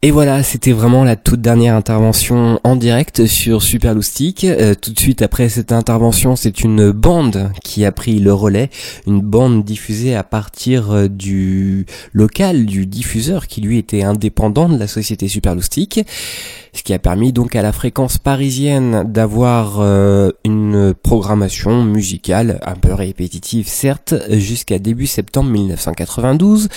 Et 0.00 0.12
voilà, 0.12 0.44
c'était 0.44 0.70
vraiment 0.70 1.02
la 1.02 1.16
toute 1.16 1.40
dernière 1.40 1.74
intervention 1.74 2.60
en 2.62 2.76
direct 2.76 3.26
sur 3.26 3.64
Superloustic. 3.64 4.44
Euh, 4.44 4.76
tout 4.80 4.92
de 4.92 5.00
suite 5.00 5.22
après 5.22 5.48
cette 5.48 5.72
intervention, 5.72 6.36
c'est 6.36 6.60
une 6.62 6.92
bande 6.92 7.50
qui 7.64 7.84
a 7.84 7.90
pris 7.90 8.20
le 8.20 8.32
relais, 8.32 8.70
une 9.08 9.20
bande 9.20 9.64
diffusée 9.64 10.14
à 10.14 10.22
partir 10.22 10.92
euh, 10.92 11.08
du 11.08 11.84
local 12.12 12.64
du 12.64 12.86
diffuseur 12.86 13.48
qui 13.48 13.60
lui 13.60 13.76
était 13.76 14.04
indépendant 14.04 14.68
de 14.68 14.78
la 14.78 14.86
société 14.86 15.26
Superloustic, 15.26 16.06
ce 16.72 16.84
qui 16.84 16.94
a 16.94 17.00
permis 17.00 17.32
donc 17.32 17.56
à 17.56 17.62
la 17.62 17.72
fréquence 17.72 18.18
parisienne 18.18 19.02
d'avoir 19.04 19.80
euh, 19.80 20.30
une 20.44 20.94
programmation 20.94 21.82
musicale 21.82 22.60
un 22.64 22.76
peu 22.76 22.94
répétitive 22.94 23.66
certes 23.66 24.14
jusqu'à 24.30 24.78
début 24.78 25.08
septembre 25.08 25.50
1992 25.50 26.68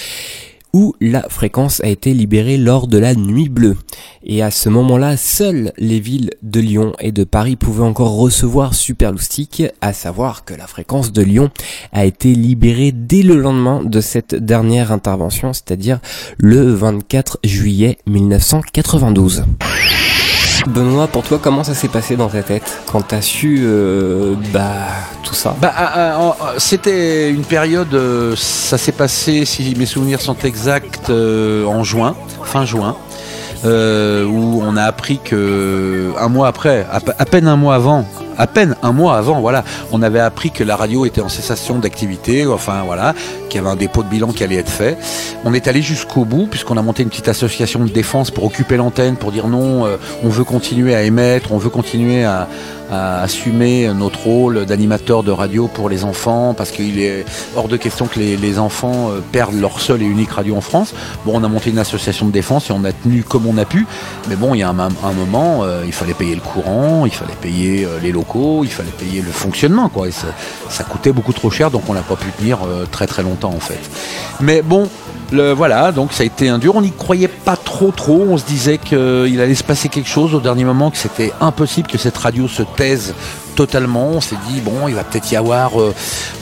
où 0.74 0.95
la 1.01 1.24
fréquence 1.30 1.82
a 1.82 1.88
été 1.88 2.13
libérée 2.13 2.57
lors 2.57 2.88
de 2.88 2.97
la 2.97 3.15
nuit 3.15 3.49
bleue. 3.49 3.78
Et 4.24 4.41
à 4.41 4.51
ce 4.51 4.69
moment-là, 4.69 5.17
seules 5.17 5.74
les 5.78 5.99
villes 5.99 6.32
de 6.41 6.59
Lyon 6.59 6.93
et 6.99 7.11
de 7.11 7.24
Paris 7.24 7.55
pouvaient 7.55 7.84
encore 7.84 8.15
recevoir 8.15 8.74
Superloustic, 8.74 9.63
à 9.82 9.93
savoir 9.93 10.45
que 10.45 10.53
la 10.53 10.67
fréquence 10.67 11.11
de 11.11 11.22
Lyon 11.22 11.49
a 11.91 12.05
été 12.05 12.34
libérée 12.34 12.91
dès 12.91 13.24
le 13.24 13.36
lendemain 13.36 13.84
de 13.84 14.01
cette 14.01 14.36
dernière 14.36 14.91
intervention, 14.91 15.53
c'est-à-dire 15.53 15.99
le 16.38 16.74
24 16.74 17.39
juillet 17.43 17.97
1992. 18.05 19.43
Benoît, 20.68 21.07
pour 21.07 21.24
toi, 21.24 21.39
comment 21.41 21.64
ça 21.64 21.74
s'est 21.74 21.88
passé 21.88 22.16
dans 22.16 22.30
ta 22.30 22.43
tête 22.43 22.82
quand 22.91 23.01
t'as 23.01 23.22
su 23.22 23.62
euh, 23.64 24.36
bah 24.53 24.88
tout 25.24 25.34
ça? 25.34 25.55
Bah, 25.62 25.74
ah, 25.76 25.91
ah, 25.95 26.36
ah, 26.39 26.53
c'était 26.57 27.30
une 27.30 27.43
période, 27.43 27.93
euh, 27.93 28.36
ça 28.36 28.78
s'est 28.78 28.91
passé, 28.91 29.45
si 29.45 29.76
mes 29.78 29.86
souvenirs 29.86 30.22
sont 30.22 30.38
exacts, 30.43 31.09
euh, 31.09 31.66
en 31.66 31.84
juin, 31.84 32.16
fin 32.43 32.66
juin, 32.66 32.95
euh, 33.66 34.26
où 34.26 34.62
on 34.64 34.76
a 34.78 34.84
appris 34.84 35.20
que 35.24 36.12
un 36.20 36.30
mois 36.30 36.47
après, 36.47 36.86
à, 36.91 36.99
pe- 36.99 37.12
à 37.18 37.26
peine 37.26 37.47
un 37.47 37.55
mois 37.57 37.76
avant, 37.76 38.05
à 38.38 38.47
peine 38.47 38.76
un 38.82 38.91
mois 38.91 39.18
avant, 39.18 39.39
voilà, 39.41 39.64
on 39.91 40.01
avait 40.01 40.20
appris 40.20 40.49
que 40.51 40.64
la 40.64 40.76
radio 40.76 41.05
était 41.05 41.22
en 41.22 41.30
cessation 41.30 41.78
d'activité, 41.80 42.47
enfin 42.47 42.82
voilà, 42.86 43.14
qu'il 43.49 43.59
y 43.62 43.64
avait 43.64 43.72
un 43.72 43.76
dépôt 43.76 44.01
de 44.03 44.07
bilan 44.09 44.30
qui 44.32 44.43
allait 44.43 44.55
être 44.55 44.70
fait. 44.70 44.97
On 45.45 45.53
est 45.53 45.68
allé 45.68 45.82
jusqu'au 45.82 46.26
bout 46.26 46.47
puisqu'on 46.47 46.78
a 46.78 46.82
monté 46.82 47.03
une 47.03 47.09
petite 47.09 47.28
association 47.28 47.84
de 47.84 47.89
défense 47.89 48.32
pour 48.32 48.45
occuper 48.45 48.78
l'antenne, 48.78 49.16
pour 49.16 49.32
dire 49.32 49.47
non, 49.47 49.86
euh, 49.86 49.97
on 50.24 50.30
veut 50.30 50.43
continuer 50.43 50.95
à 50.95 51.03
émettre, 51.03 51.51
on 51.51 51.57
veut 51.57 51.70
continuer 51.70 52.24
à, 52.24 52.47
assumer 52.93 53.89
notre 53.93 54.22
rôle 54.26 54.66
d'animateur 54.66 55.24
de 55.24 55.32
radio 55.32 55.70
pour 55.70 55.88
les 55.88 56.03
enfants 56.03 56.53
parce 56.53 56.72
qu'il 56.72 56.99
est 56.99 57.24
hors 57.55 57.70
de 57.70 57.78
question 57.78 58.05
que 58.05 58.20
les, 58.20 58.36
les 58.36 58.59
enfants 58.59 59.12
euh, 59.12 59.22
perdent 59.32 59.55
leur 59.55 59.80
seule 59.80 60.01
et 60.01 60.05
unique 60.05 60.32
radio 60.32 60.57
en 60.57 60.62
France. 60.62 60.93
Bon, 61.26 61.32
on 61.39 61.43
a 61.45 61.47
monté 61.47 61.70
une 61.70 61.80
association 61.80 62.26
de 62.26 62.34
défense 62.34 62.70
et 62.70 62.74
on 62.74 62.84
a 62.84 62.91
tenu 62.91 63.24
comme 63.24 63.47
on 63.47 63.51
a 63.58 63.66
pu, 63.66 63.86
mais 64.30 64.36
bon, 64.36 64.54
il 64.54 64.60
y 64.60 64.64
a 64.64 64.70
un, 64.70 64.74
moment, 65.14 65.64
euh, 65.64 65.84
il 65.86 65.93
fallait 65.93 66.14
payer 66.14 66.36
le 66.36 66.41
courant, 66.41 67.06
il 67.06 67.12
fallait 67.12 67.36
payer 67.41 67.86
euh, 67.86 67.99
les 68.02 68.12
locaux, 68.12 68.64
il 68.64 68.70
fallait 68.70 68.91
payer 68.91 69.22
le 69.22 69.32
fonctionnement, 69.32 69.89
quoi. 69.89 70.08
Ça 70.12 70.84
coûtait 70.84 71.12
beaucoup 71.12 71.34
trop 71.34 71.49
cher, 71.49 71.72
donc 71.72 71.84
on 71.88 71.93
n'a 71.93 72.02
pas 72.02 72.16
pu 72.16 72.32
tenir 72.32 72.60
euh, 72.66 72.86
très 72.89 73.08
très 73.08 73.24
longtemps 73.24 73.54
en 73.56 73.60
fait. 73.60 73.80
Mais 74.39 74.62
bon, 74.62 74.89
voilà, 75.32 75.91
donc 75.91 76.13
ça 76.13 76.23
a 76.23 76.25
été 76.25 76.49
un 76.49 76.57
dur. 76.57 76.75
On 76.75 76.82
n'y 76.82 76.91
croyait 76.91 77.27
pas 77.27 77.55
trop 77.55 77.91
trop. 77.91 78.25
On 78.29 78.38
se 78.38 78.45
disait 78.45 78.77
qu'il 78.77 79.41
allait 79.41 79.55
se 79.55 79.63
passer 79.63 79.89
quelque 79.89 80.09
chose 80.09 80.34
au 80.36 80.39
dernier 80.39 80.65
moment, 80.65 80.91
que 80.91 80.97
c'était 80.97 81.32
impossible 81.39 81.88
que 81.88 81.97
cette 81.97 82.17
radio 82.17 82.47
se 82.47 82.63
taise 82.63 83.13
totalement. 83.55 84.07
On 84.07 84.21
s'est 84.21 84.38
dit 84.49 84.59
bon, 84.61 84.88
il 84.88 84.95
va 84.95 85.03
peut-être 85.03 85.32
y 85.32 85.36
avoir, 85.36 85.79
euh, 85.79 85.93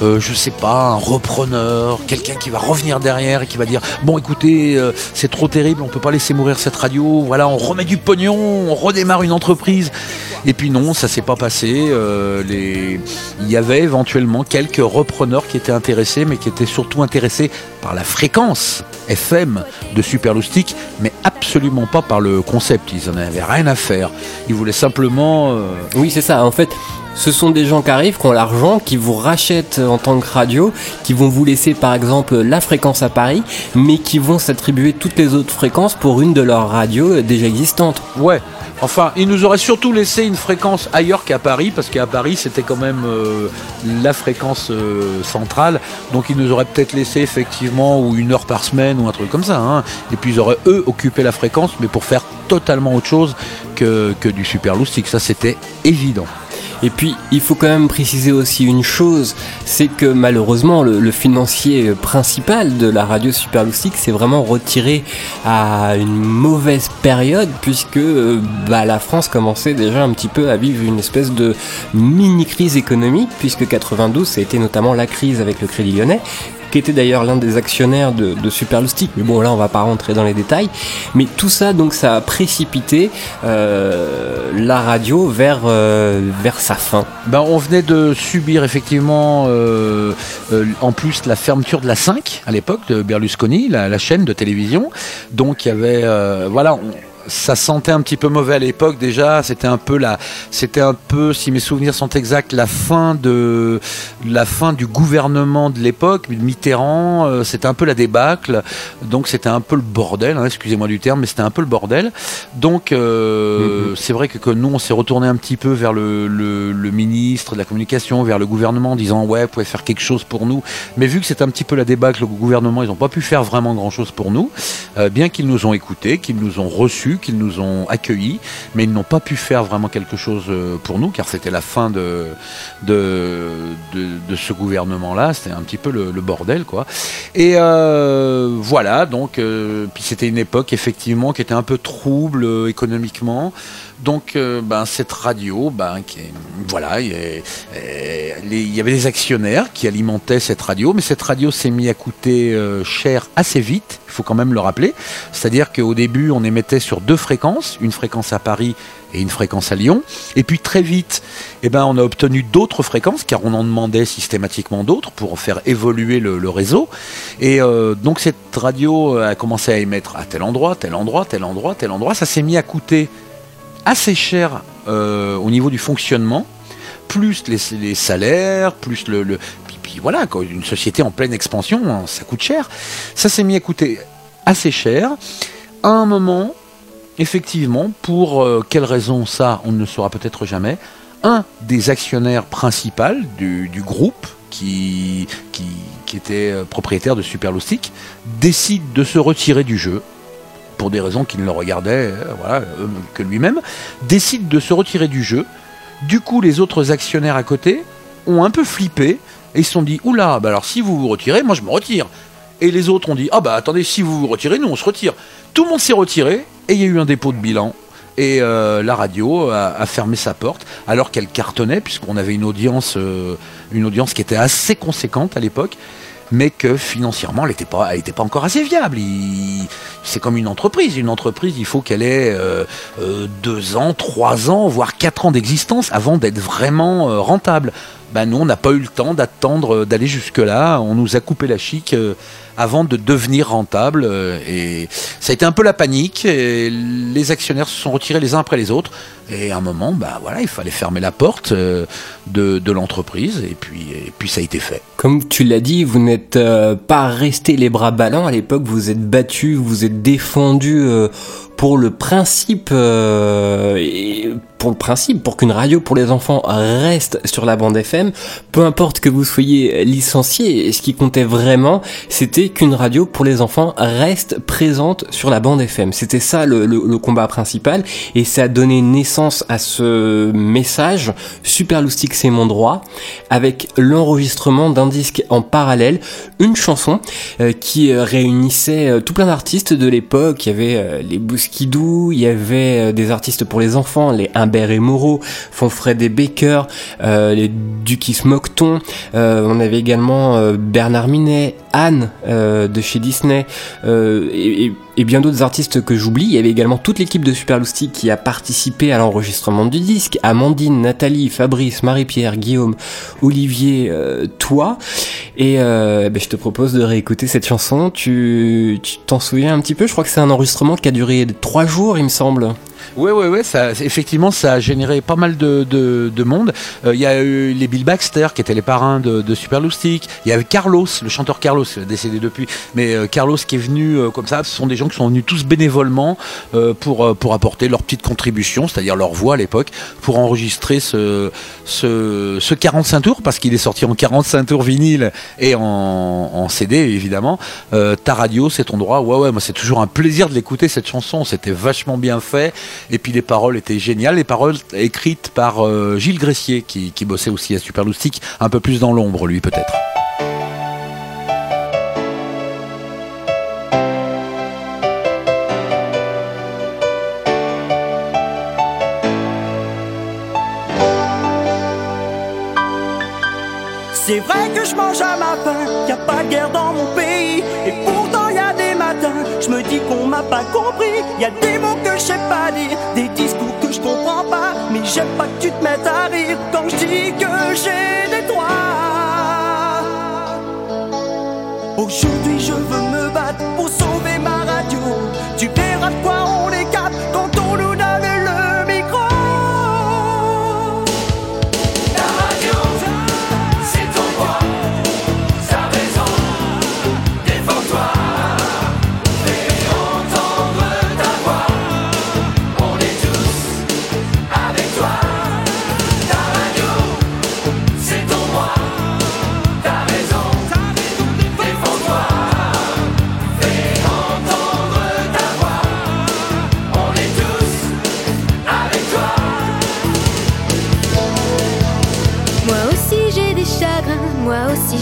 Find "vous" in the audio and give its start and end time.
28.95-29.16, 31.28-31.43, 119.43-119.49, 210.80-210.97, 210.97-211.09, 214.01-214.21, 214.21-214.27, 255.86-255.99, 258.66-258.89, 259.55-259.86, 269.10-269.26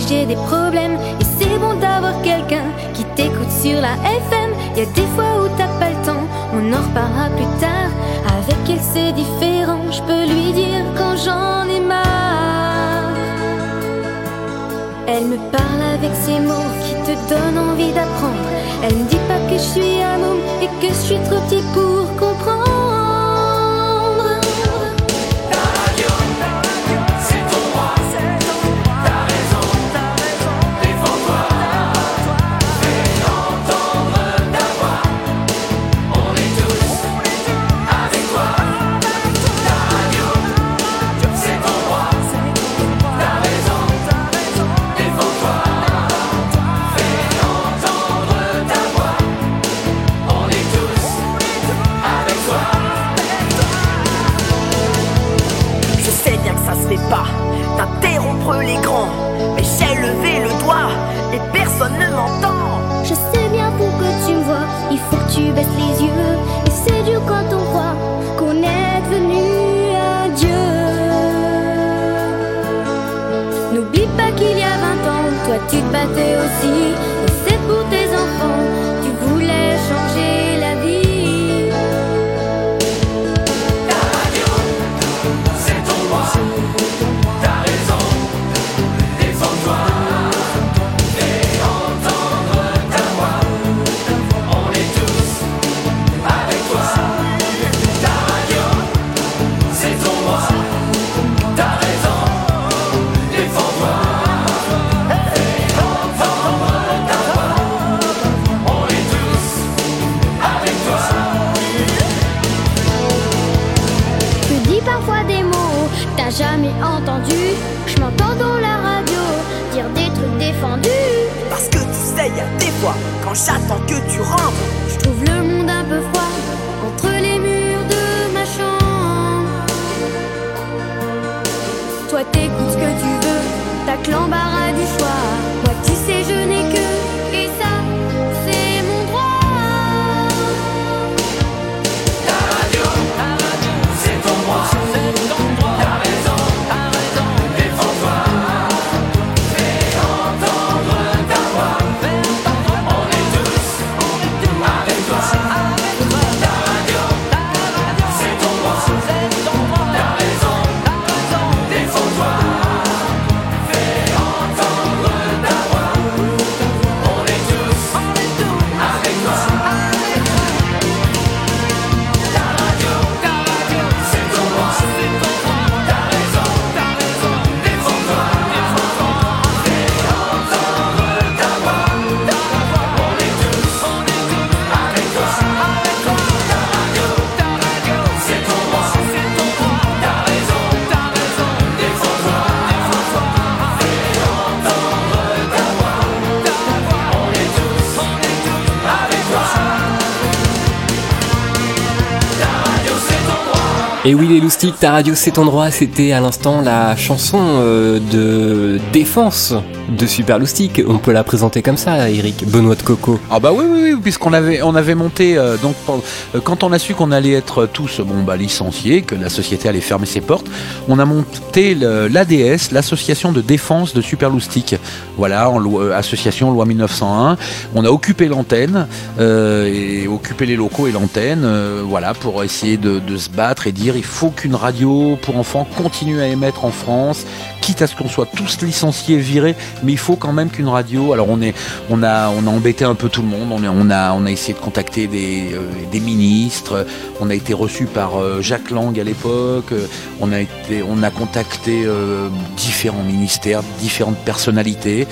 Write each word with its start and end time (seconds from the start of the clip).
j'ai 0.07 0.25
des 0.25 0.35
problèmes 0.35 0.97
et 1.19 1.25
c'est 1.37 1.59
bon 1.59 1.73
d'avoir 1.79 2.21
quelqu'un 2.21 2.67
qui 2.93 3.03
t'écoute 3.15 3.51
sur 3.51 3.79
la 3.81 3.93
FM. 4.21 4.51
Y 4.75 4.81
a 4.81 4.85
des 4.85 5.07
fois 5.15 5.31
où 5.41 5.47
t'as 5.57 5.67
pas 5.79 5.89
le 5.89 6.05
temps, 6.05 6.25
on 6.53 6.71
en 6.71 6.81
reparlera 6.87 7.29
plus 7.35 7.51
tard. 7.59 7.91
Avec 8.37 8.69
elle 8.69 8.85
c'est 8.93 9.11
différent, 9.11 9.81
je 9.91 10.01
peux 10.03 10.25
lui 10.33 10.53
dire 10.53 10.83
quand 10.97 11.15
j'en 11.17 11.67
ai 11.69 11.79
marre. 11.79 13.11
Elle 15.07 15.25
me 15.25 15.37
parle 15.51 15.83
avec 15.95 16.11
ces 16.23 16.39
mots 16.39 16.69
qui 16.83 16.93
te 17.05 17.13
donnent 17.29 17.71
envie 17.71 17.91
d'apprendre. 17.91 18.47
Elle 18.83 18.95
me 18.95 19.05
dit 19.09 19.23
pas 19.27 19.39
que 19.49 19.57
je 19.57 19.69
suis 19.73 20.01
un 20.03 20.21
homme 20.21 20.43
et 20.61 20.67
que 20.81 20.93
je 20.93 21.01
suis 21.07 21.19
trop 21.27 21.41
petit 21.47 21.63
pour 21.73 21.86
Et 204.07 204.15
oui 204.15 204.29
les 204.29 204.39
loustiques, 204.39 204.79
ta 204.79 204.91
radio 204.91 205.15
c'est 205.15 205.31
ton 205.31 205.43
droit, 205.43 205.69
c'était 205.69 206.13
à 206.13 206.21
l'instant 206.21 206.61
la 206.61 206.95
chanson 206.95 207.41
euh, 207.41 207.99
de 207.99 208.79
défense 208.93 209.53
de 209.89 210.05
Super 210.05 210.39
Loustique. 210.39 210.81
On 210.87 210.97
peut 210.97 211.11
la 211.11 211.25
présenter 211.25 211.61
comme 211.61 211.75
ça, 211.75 212.09
Eric, 212.09 212.45
Benoît 212.47 212.75
de 212.75 212.83
Coco. 212.83 213.19
Ah 213.29 213.41
bah 213.41 213.51
oui 213.53 213.65
oui 213.69 213.79
oui 213.83 213.99
puisqu'on 214.01 214.31
avait 214.31 214.61
on 214.61 214.75
avait 214.75 214.95
monté 214.95 215.37
euh, 215.37 215.57
donc 215.57 215.75
euh, 215.89 216.39
quand 216.41 216.63
on 216.63 216.71
a 216.71 216.79
su 216.79 216.93
qu'on 216.93 217.11
allait 217.11 217.33
être 217.33 217.65
tous 217.65 217.99
bon 217.99 218.23
bah 218.23 218.37
licenciés 218.37 219.01
que 219.01 219.15
la 219.15 219.27
société 219.27 219.67
allait 219.67 219.81
fermer 219.81 220.05
ses 220.05 220.21
portes 220.21 220.47
on 220.87 220.99
a 220.99 221.05
monté 221.05 221.75
l'ADS 221.75 222.71
l'association 222.71 223.31
de 223.31 223.41
défense 223.41 223.93
de 223.93 224.01
Superloustic 224.01 224.75
voilà 225.17 225.49
en 225.49 225.59
association 225.91 226.51
loi 226.51 226.65
1901 226.65 227.37
on 227.75 227.83
a 227.83 227.89
occupé 227.89 228.27
l'antenne 228.27 228.87
et 229.19 230.07
occupé 230.07 230.45
les 230.45 230.55
locaux 230.55 230.87
et 230.87 230.91
l'antenne 230.91 231.47
voilà 231.83 232.13
pour 232.13 232.43
essayer 232.43 232.77
de 232.77 233.17
se 233.17 233.29
battre 233.29 233.67
et 233.67 233.71
dire 233.71 233.96
il 233.97 234.03
faut 234.03 234.29
qu'une 234.29 234.55
radio 234.55 235.17
pour 235.21 235.37
enfants 235.37 235.67
continue 235.77 236.21
à 236.21 236.27
émettre 236.27 236.65
en 236.65 236.71
France 236.71 237.25
quitte 237.61 237.81
à 237.81 237.87
ce 237.87 237.95
qu'on 237.95 238.07
soit 238.07 238.27
tous 238.27 238.61
licenciés 238.61 239.17
virés 239.17 239.55
mais 239.83 239.91
il 239.91 239.97
faut 239.97 240.15
quand 240.15 240.33
même 240.33 240.49
qu'une 240.49 240.67
radio 240.67 241.13
alors 241.13 241.27
on 241.29 241.41
est 241.41 241.53
on 241.89 242.03
a 242.03 242.29
on 242.29 242.47
a 242.47 242.49
embêté 242.49 242.85
un 242.85 242.95
peu 242.95 243.09
tout 243.09 243.21
le 243.21 243.27
monde 243.27 243.51
on, 243.51 243.89
a 243.89 244.13
on 244.13 244.25
a 244.25 244.31
essayé 244.31 244.53
de 244.53 244.59
contacter 244.59 245.07
des, 245.07 245.53
euh, 245.53 245.99
ministres 245.99 246.85
on 247.19 247.29
a 247.29 247.33
été 247.33 247.53
reçu 247.53 247.85
par 247.85 248.17
euh, 248.17 248.41
Jacques 248.41 248.69
Lang 248.71 248.97
à 248.99 249.03
l'époque 249.03 249.71
euh, 249.71 249.87
on 250.21 250.31
a 250.31 250.39
été 250.39 250.83
on 250.87 251.03
a 251.03 251.09
contacté 251.09 251.85
différents 252.55 253.03
ministères 253.03 253.61
différentes 253.79 254.17
personnalités 254.17 255.07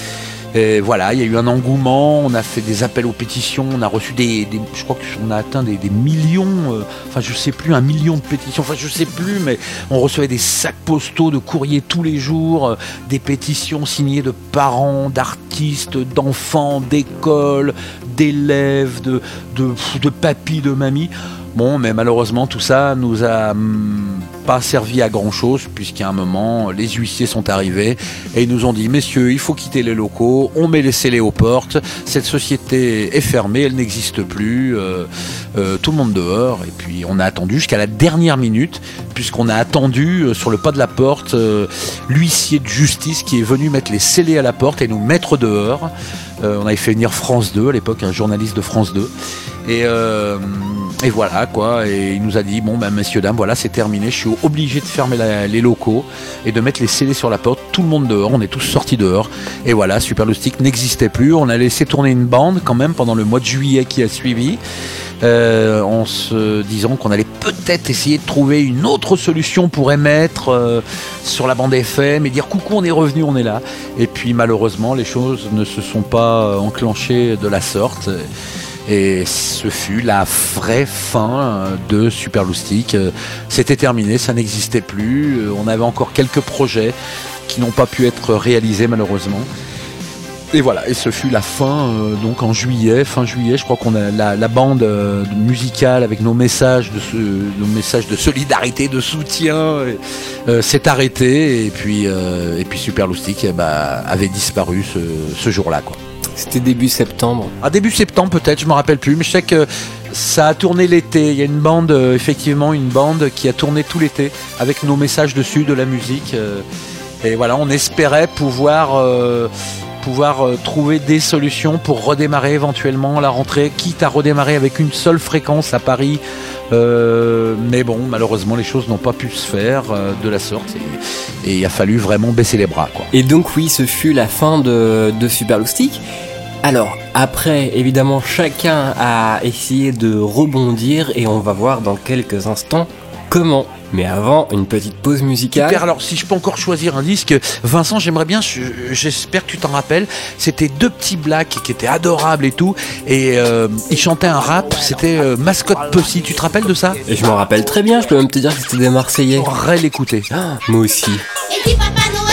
voilà, 0.82 1.14
il 1.14 1.20
y 1.20 1.24
a 1.24 1.26
eu 1.26 1.36
un 1.36 1.48
engouement, 1.48 2.22
on 2.22 2.34
a 2.34 2.42
fait 2.42 2.62
des 2.62 2.84
appels 2.84 3.06
aux 3.06 3.12
pétitions, 3.12 3.66
on 3.74 3.82
a 3.82 3.88
reçu 3.88 4.14
des, 4.14 4.48
je 4.74 4.84
crois 4.86 4.96
qu'on 4.96 5.30
a 5.30 5.36
atteint 5.36 5.64
des, 5.64 5.78
millions, 5.90 6.74
euh, 6.74 6.84
enfin 7.10 7.20
je 7.20 7.34
sais 7.34 7.52
plus, 7.52 7.74
un 7.74 7.82
million 7.82 8.16
de 8.16 8.22
pétitions, 8.22 8.64
enfin 8.64 8.76
je 8.78 8.88
sais 8.88 9.06
plus, 9.06 9.40
mais 9.40 9.60
on 9.92 10.00
recevait 10.00 10.30
des 10.30 10.38
sacs 10.38 10.76
postaux 10.86 11.30
de 11.30 11.40
courriers 11.40 11.82
tous 11.82 12.04
les 12.04 12.18
jours, 12.18 12.68
euh, 12.68 12.76
des 13.10 13.20
pétitions 13.20 13.86
signées 13.86 14.22
de 14.22 14.32
parents, 14.32 15.10
d'artistes, 15.10 15.98
d'enfants, 15.98 16.80
d'écoles, 16.80 17.74
d'élèves, 18.16 19.02
de, 19.02 19.22
de, 19.58 19.74
de 20.02 20.10
papis, 20.10 20.62
de 20.62 20.72
mamies. 20.72 21.10
Bon, 21.56 21.78
mais 21.78 21.94
malheureusement 21.94 22.48
tout 22.48 22.62
ça 22.62 22.96
nous 22.96 23.26
a 23.26 23.52
hum, 23.52 24.22
pas 24.46 24.62
servi 24.62 25.02
à 25.02 25.10
grand 25.10 25.32
chose 25.32 25.64
puisqu'à 25.74 26.08
un 26.08 26.12
moment 26.12 26.70
les 26.70 26.88
huissiers 26.88 27.26
sont 27.26 27.50
arrivés 27.50 27.98
et 28.36 28.44
ils 28.44 28.50
nous 28.50 28.66
ont 28.66 28.74
dit 28.74 28.90
messieurs 28.90 29.32
il 29.32 29.40
faut 29.40 29.54
quitter 29.54 29.82
les 29.82 29.96
locaux, 29.96 30.52
on 30.56 30.68
met 30.68 30.82
les 30.82 30.92
scellés 30.92 31.20
aux 31.20 31.32
portes, 31.32 31.78
cette 32.06 32.26
société 32.26 33.16
est 33.16 33.22
fermée, 33.22 33.62
elle 33.62 33.76
n'existe 33.76 34.22
plus, 34.22 34.78
euh, 34.78 35.06
euh, 35.58 35.78
tout 35.78 35.92
le 35.92 35.98
monde 35.98 36.14
dehors 36.14 36.60
et 36.68 36.72
puis 36.78 37.04
on 37.08 37.20
a 37.20 37.26
attendu 37.26 37.56
jusqu'à 37.56 37.78
la 37.78 37.88
dernière 37.88 38.38
minute 38.38 38.82
puisqu'on 39.16 39.50
a 39.50 39.56
attendu 39.56 40.22
euh, 40.22 40.34
sur 40.34 40.52
le 40.52 40.58
pas 40.58 40.72
de 40.72 40.78
la 40.78 40.88
porte 40.88 41.36
l'huissier 42.08 42.60
de 42.60 42.68
justice 42.68 43.24
qui 43.24 43.40
est 43.40 43.44
venu 43.44 43.70
mettre 43.70 43.92
les 43.92 44.00
scellés 44.00 44.38
à 44.38 44.42
la 44.42 44.54
porte 44.54 44.82
et 44.82 44.88
nous 44.88 45.04
mettre 45.04 45.38
dehors. 45.38 45.90
On 46.44 46.68
avait 46.68 46.76
fait 46.76 46.94
venir 46.94 47.14
France 47.14 47.54
2 47.54 47.70
à 47.70 47.72
l'époque, 47.72 48.04
un 48.04 48.12
journaliste 48.12 48.56
de 48.56 48.62
France 48.62 48.94
2. 48.94 49.10
Et, 49.68 49.84
et 51.06 51.12
voilà 51.12 51.46
quoi, 51.46 51.88
et 51.88 52.14
il 52.16 52.24
nous 52.24 52.36
a 52.36 52.42
dit 52.42 52.62
bon 52.62 52.78
ben 52.78 52.90
messieurs 52.90 53.22
dames 53.22 53.36
voilà 53.36 53.54
c'est 53.54 53.70
terminé, 53.70 54.08
je 54.10 54.16
suis 54.16 54.30
obligé 54.42 54.80
de 54.80 54.86
fermer 54.86 55.18
les 55.48 55.62
locaux 55.62 56.04
et 56.48 56.52
de 56.52 56.60
mettre 56.62 56.82
les 56.82 56.88
scellés 56.88 57.14
sur 57.14 57.30
la 57.30 57.38
porte, 57.38 57.60
tout 57.72 57.84
le 57.84 57.88
monde 57.88 58.08
dehors, 58.08 58.32
on 58.34 58.42
est 58.42 58.48
tous 58.48 58.62
sortis 58.62 58.98
dehors. 58.98 59.30
Et 59.68 59.74
voilà 59.74 60.00
Super 60.00 60.26
n'existait 60.26 61.10
plus, 61.10 61.32
on 61.34 61.48
a 61.48 61.58
laissé 61.58 61.86
tourner 61.86 62.10
une 62.10 62.26
bande 62.26 62.62
quand 62.64 62.74
même 62.74 62.96
pendant 62.96 63.14
le 63.14 63.24
mois 63.24 63.40
de 63.40 63.46
juillet 63.46 63.86
qui 63.86 64.02
a 64.02 64.08
suivi. 64.08 64.58
euh, 65.24 65.82
en 65.82 66.06
se 66.06 66.62
disant 66.64 66.96
qu'on 66.96 67.12
allait 67.12 67.26
peut-être 67.40 67.90
essayer 67.90 68.18
de 68.18 68.26
trouver 68.26 68.62
une 68.62 68.86
autre 68.86 69.16
solution 69.16 69.70
pour 69.70 69.92
émettre 69.92 70.50
euh, 70.50 70.82
sur 71.24 71.48
la 71.48 71.56
bande 71.56 71.74
FM 71.74 72.26
et 72.26 72.30
dire 72.30 72.48
coucou 72.48 72.74
on 72.76 72.84
est 72.84 72.92
revenu 72.92 73.24
on 73.24 73.36
est 73.36 73.44
là. 73.44 73.62
Et 73.98 74.08
puis 74.08 74.34
malheureusement 74.34 74.94
les 74.94 75.06
choses 75.06 75.50
ne 75.54 75.64
se 75.64 75.82
sont 75.82 76.02
pas 76.02 76.46
euh, 76.46 76.58
enclenchées 76.58 77.38
de 77.38 77.48
la 77.48 77.62
sorte 77.62 78.10
et 78.88 79.24
ce 79.26 79.70
fut 79.70 80.02
la 80.02 80.26
vraie 80.56 80.86
fin 80.86 81.40
euh, 81.40 81.76
de 81.90 82.10
Super. 82.10 82.44
Euh, 82.44 83.12
C'était 83.50 83.76
terminé, 83.76 84.18
ça 84.18 84.34
n'existait 84.34 84.82
plus. 84.82 85.40
Euh, 85.40 85.54
On 85.58 85.68
avait 85.68 85.84
encore 85.84 86.14
quelques 86.14 86.42
projets 86.42 86.94
qui 87.48 87.62
n'ont 87.62 87.72
pas 87.72 87.86
pu 87.86 88.06
être 88.06 88.34
réalisés 88.36 88.88
malheureusement. 88.88 89.40
Et 90.54 90.62
voilà, 90.62 90.88
et 90.88 90.94
ce 90.94 91.10
fut 91.10 91.30
la 91.30 91.42
fin, 91.42 91.92
donc 92.22 92.42
en 92.42 92.54
juillet, 92.54 93.04
fin 93.04 93.26
juillet, 93.26 93.58
je 93.58 93.64
crois 93.66 93.76
qu'on 93.76 93.96
a 93.96 94.12
la, 94.12 94.48
bande 94.48 94.88
musicale 95.36 96.04
avec 96.04 96.22
nos 96.22 96.34
messages 96.36 96.92
de 96.92 97.00
ce- 97.00 97.18
nos 97.18 97.66
messages 97.66 98.08
de 98.08 98.16
solidarité, 98.16 98.88
de 98.88 99.02
soutien, 99.02 99.80
s'est 100.62 100.88
arrêtée 100.88 101.66
et 101.66 101.72
puis 101.72 102.06
et 102.06 102.64
puis 102.64 102.80
Super 102.80 103.08
Loustic 103.08 103.44
eh 103.44 103.52
ben, 103.52 103.66
avait 104.08 104.30
disparu 104.30 104.84
ce, 104.84 105.00
ce 105.36 105.50
jour-là 105.50 105.82
quoi. 105.82 105.98
C'était 106.36 106.60
début 106.60 106.90
septembre. 106.90 107.50
Ah 107.64 107.70
début 107.70 107.92
septembre 107.92 108.30
peut-être, 108.30 108.60
je 108.60 108.66
me 108.66 108.74
rappelle 108.74 108.98
plus, 108.98 109.16
mais 109.16 109.24
je 109.24 109.32
sais 109.32 109.42
que 109.42 109.66
ça 110.12 110.48
a 110.48 110.54
tourné 110.54 110.88
l'été. 110.88 111.32
Il 111.32 111.38
y 111.38 111.42
a 111.42 111.46
une 111.46 111.60
bande, 111.60 111.92
euh, 111.92 112.14
effectivement, 112.14 112.74
une 112.74 112.90
bande 112.90 113.30
qui 113.34 113.48
a 113.48 113.54
tourné 113.54 113.84
tout 113.84 114.00
l'été 114.00 114.32
avec 114.60 114.84
nos 114.84 114.96
messages 114.96 115.34
dessus, 115.34 115.64
de 115.64 115.74
la 115.74 115.86
musique. 115.86 116.34
euh, 116.34 116.62
et 117.24 117.36
voilà, 117.36 117.56
on 117.56 117.70
espérait 117.70 118.28
pouvoir 118.28 118.96
euh, 118.96 119.48
pouvoir 120.04 120.46
trouver 120.64 121.00
des 121.00 121.20
solutions 121.20 121.80
pour 121.80 122.06
redémarrer 122.06 122.54
éventuellement 122.54 123.20
la 123.20 123.30
rentrée, 123.30 123.72
quitte 123.76 124.04
à 124.04 124.08
redémarrer 124.08 124.56
avec 124.56 124.78
une 124.78 124.92
seule 124.92 125.18
fréquence 125.18 125.74
à 125.74 125.80
Paris. 125.80 126.20
Euh, 126.72 127.56
mais 127.72 127.84
bon, 127.84 128.00
malheureusement, 128.10 128.56
les 128.56 128.64
choses 128.64 128.88
n'ont 128.88 128.98
pas 128.98 129.14
pu 129.14 129.30
se 129.30 129.46
faire 129.46 129.84
euh, 129.92 130.14
de 130.24 130.30
la 130.30 130.40
sorte 130.40 130.76
et, 131.46 131.58
il 131.58 131.66
a 131.66 131.70
fallu 131.70 131.98
vraiment 131.98 132.32
baisser 132.32 132.58
les 132.58 132.66
bras. 132.66 132.90
Et 133.14 133.22
donc 133.22 133.56
oui, 133.56 133.70
ce 133.70 133.86
fut 133.86 134.14
la 134.14 134.28
fin 134.28 134.58
de, 134.58 135.14
de. 135.20 135.28
Alors, 136.64 136.98
après, 137.14 137.72
évidemment, 137.78 138.20
chacun 138.20 138.94
a 138.98 139.40
essayé 139.44 139.92
de 139.92 140.18
rebondir 140.18 141.12
et 141.16 141.28
on 141.28 141.40
va 141.40 141.54
voir 141.54 141.82
dans 141.82 141.96
quelques 141.96 142.48
instants 142.48 142.88
comment. 143.30 143.68
Mais 143.96 144.06
avant, 144.06 144.48
une 144.52 144.66
petite 144.66 144.96
pause 144.96 145.22
musicale. 145.22 145.70
Super, 145.70 145.84
alors 145.84 146.02
si 146.02 146.18
je 146.18 146.26
peux 146.26 146.36
encore 146.36 146.58
choisir 146.58 146.98
un 146.98 147.02
disque, 147.02 147.34
Vincent, 147.64 147.98
j'aimerais 147.98 148.26
bien, 148.26 148.42
je- 148.42 148.62
j'espère 148.92 149.46
que 149.46 149.52
tu 149.52 149.58
t'en 149.58 149.70
rappelles, 149.70 150.06
c'était 150.38 150.68
deux 150.68 150.90
petits 150.90 151.16
blacks 151.16 151.48
qui 151.64 151.72
étaient 151.72 151.88
adorables 151.88 152.44
et 152.46 152.52
tout, 152.52 152.76
et 153.08 153.38
euh, 153.38 153.70
ils 153.92 153.98
chantaient 153.98 154.28
un 154.28 154.40
rap, 154.40 154.76
c'était 154.82 155.18
euh, 155.18 155.38
Mascotte 155.38 155.92
Pussy, 155.92 156.22
tu 156.22 156.34
te 156.34 156.42
rappelles 156.42 156.66
de 156.66 156.74
ça? 156.74 156.94
Et 157.08 157.16
je 157.16 157.26
m'en 157.26 157.36
rappelle 157.38 157.64
très 157.64 157.84
bien, 157.84 158.02
je 158.02 158.08
peux 158.08 158.18
même 158.18 158.30
te 158.30 158.40
dire 158.40 158.54
que 158.54 158.62
c'était 158.62 158.78
des 158.78 158.90
Marseillais. 158.90 159.38
J'aurais 159.38 159.78
l'écouter. 159.78 160.24
moi 160.68 160.82
aussi. 160.82 161.12
Et 161.52 161.70
dis 161.70 161.76
Papa 161.76 162.02
Noël. 162.14 162.25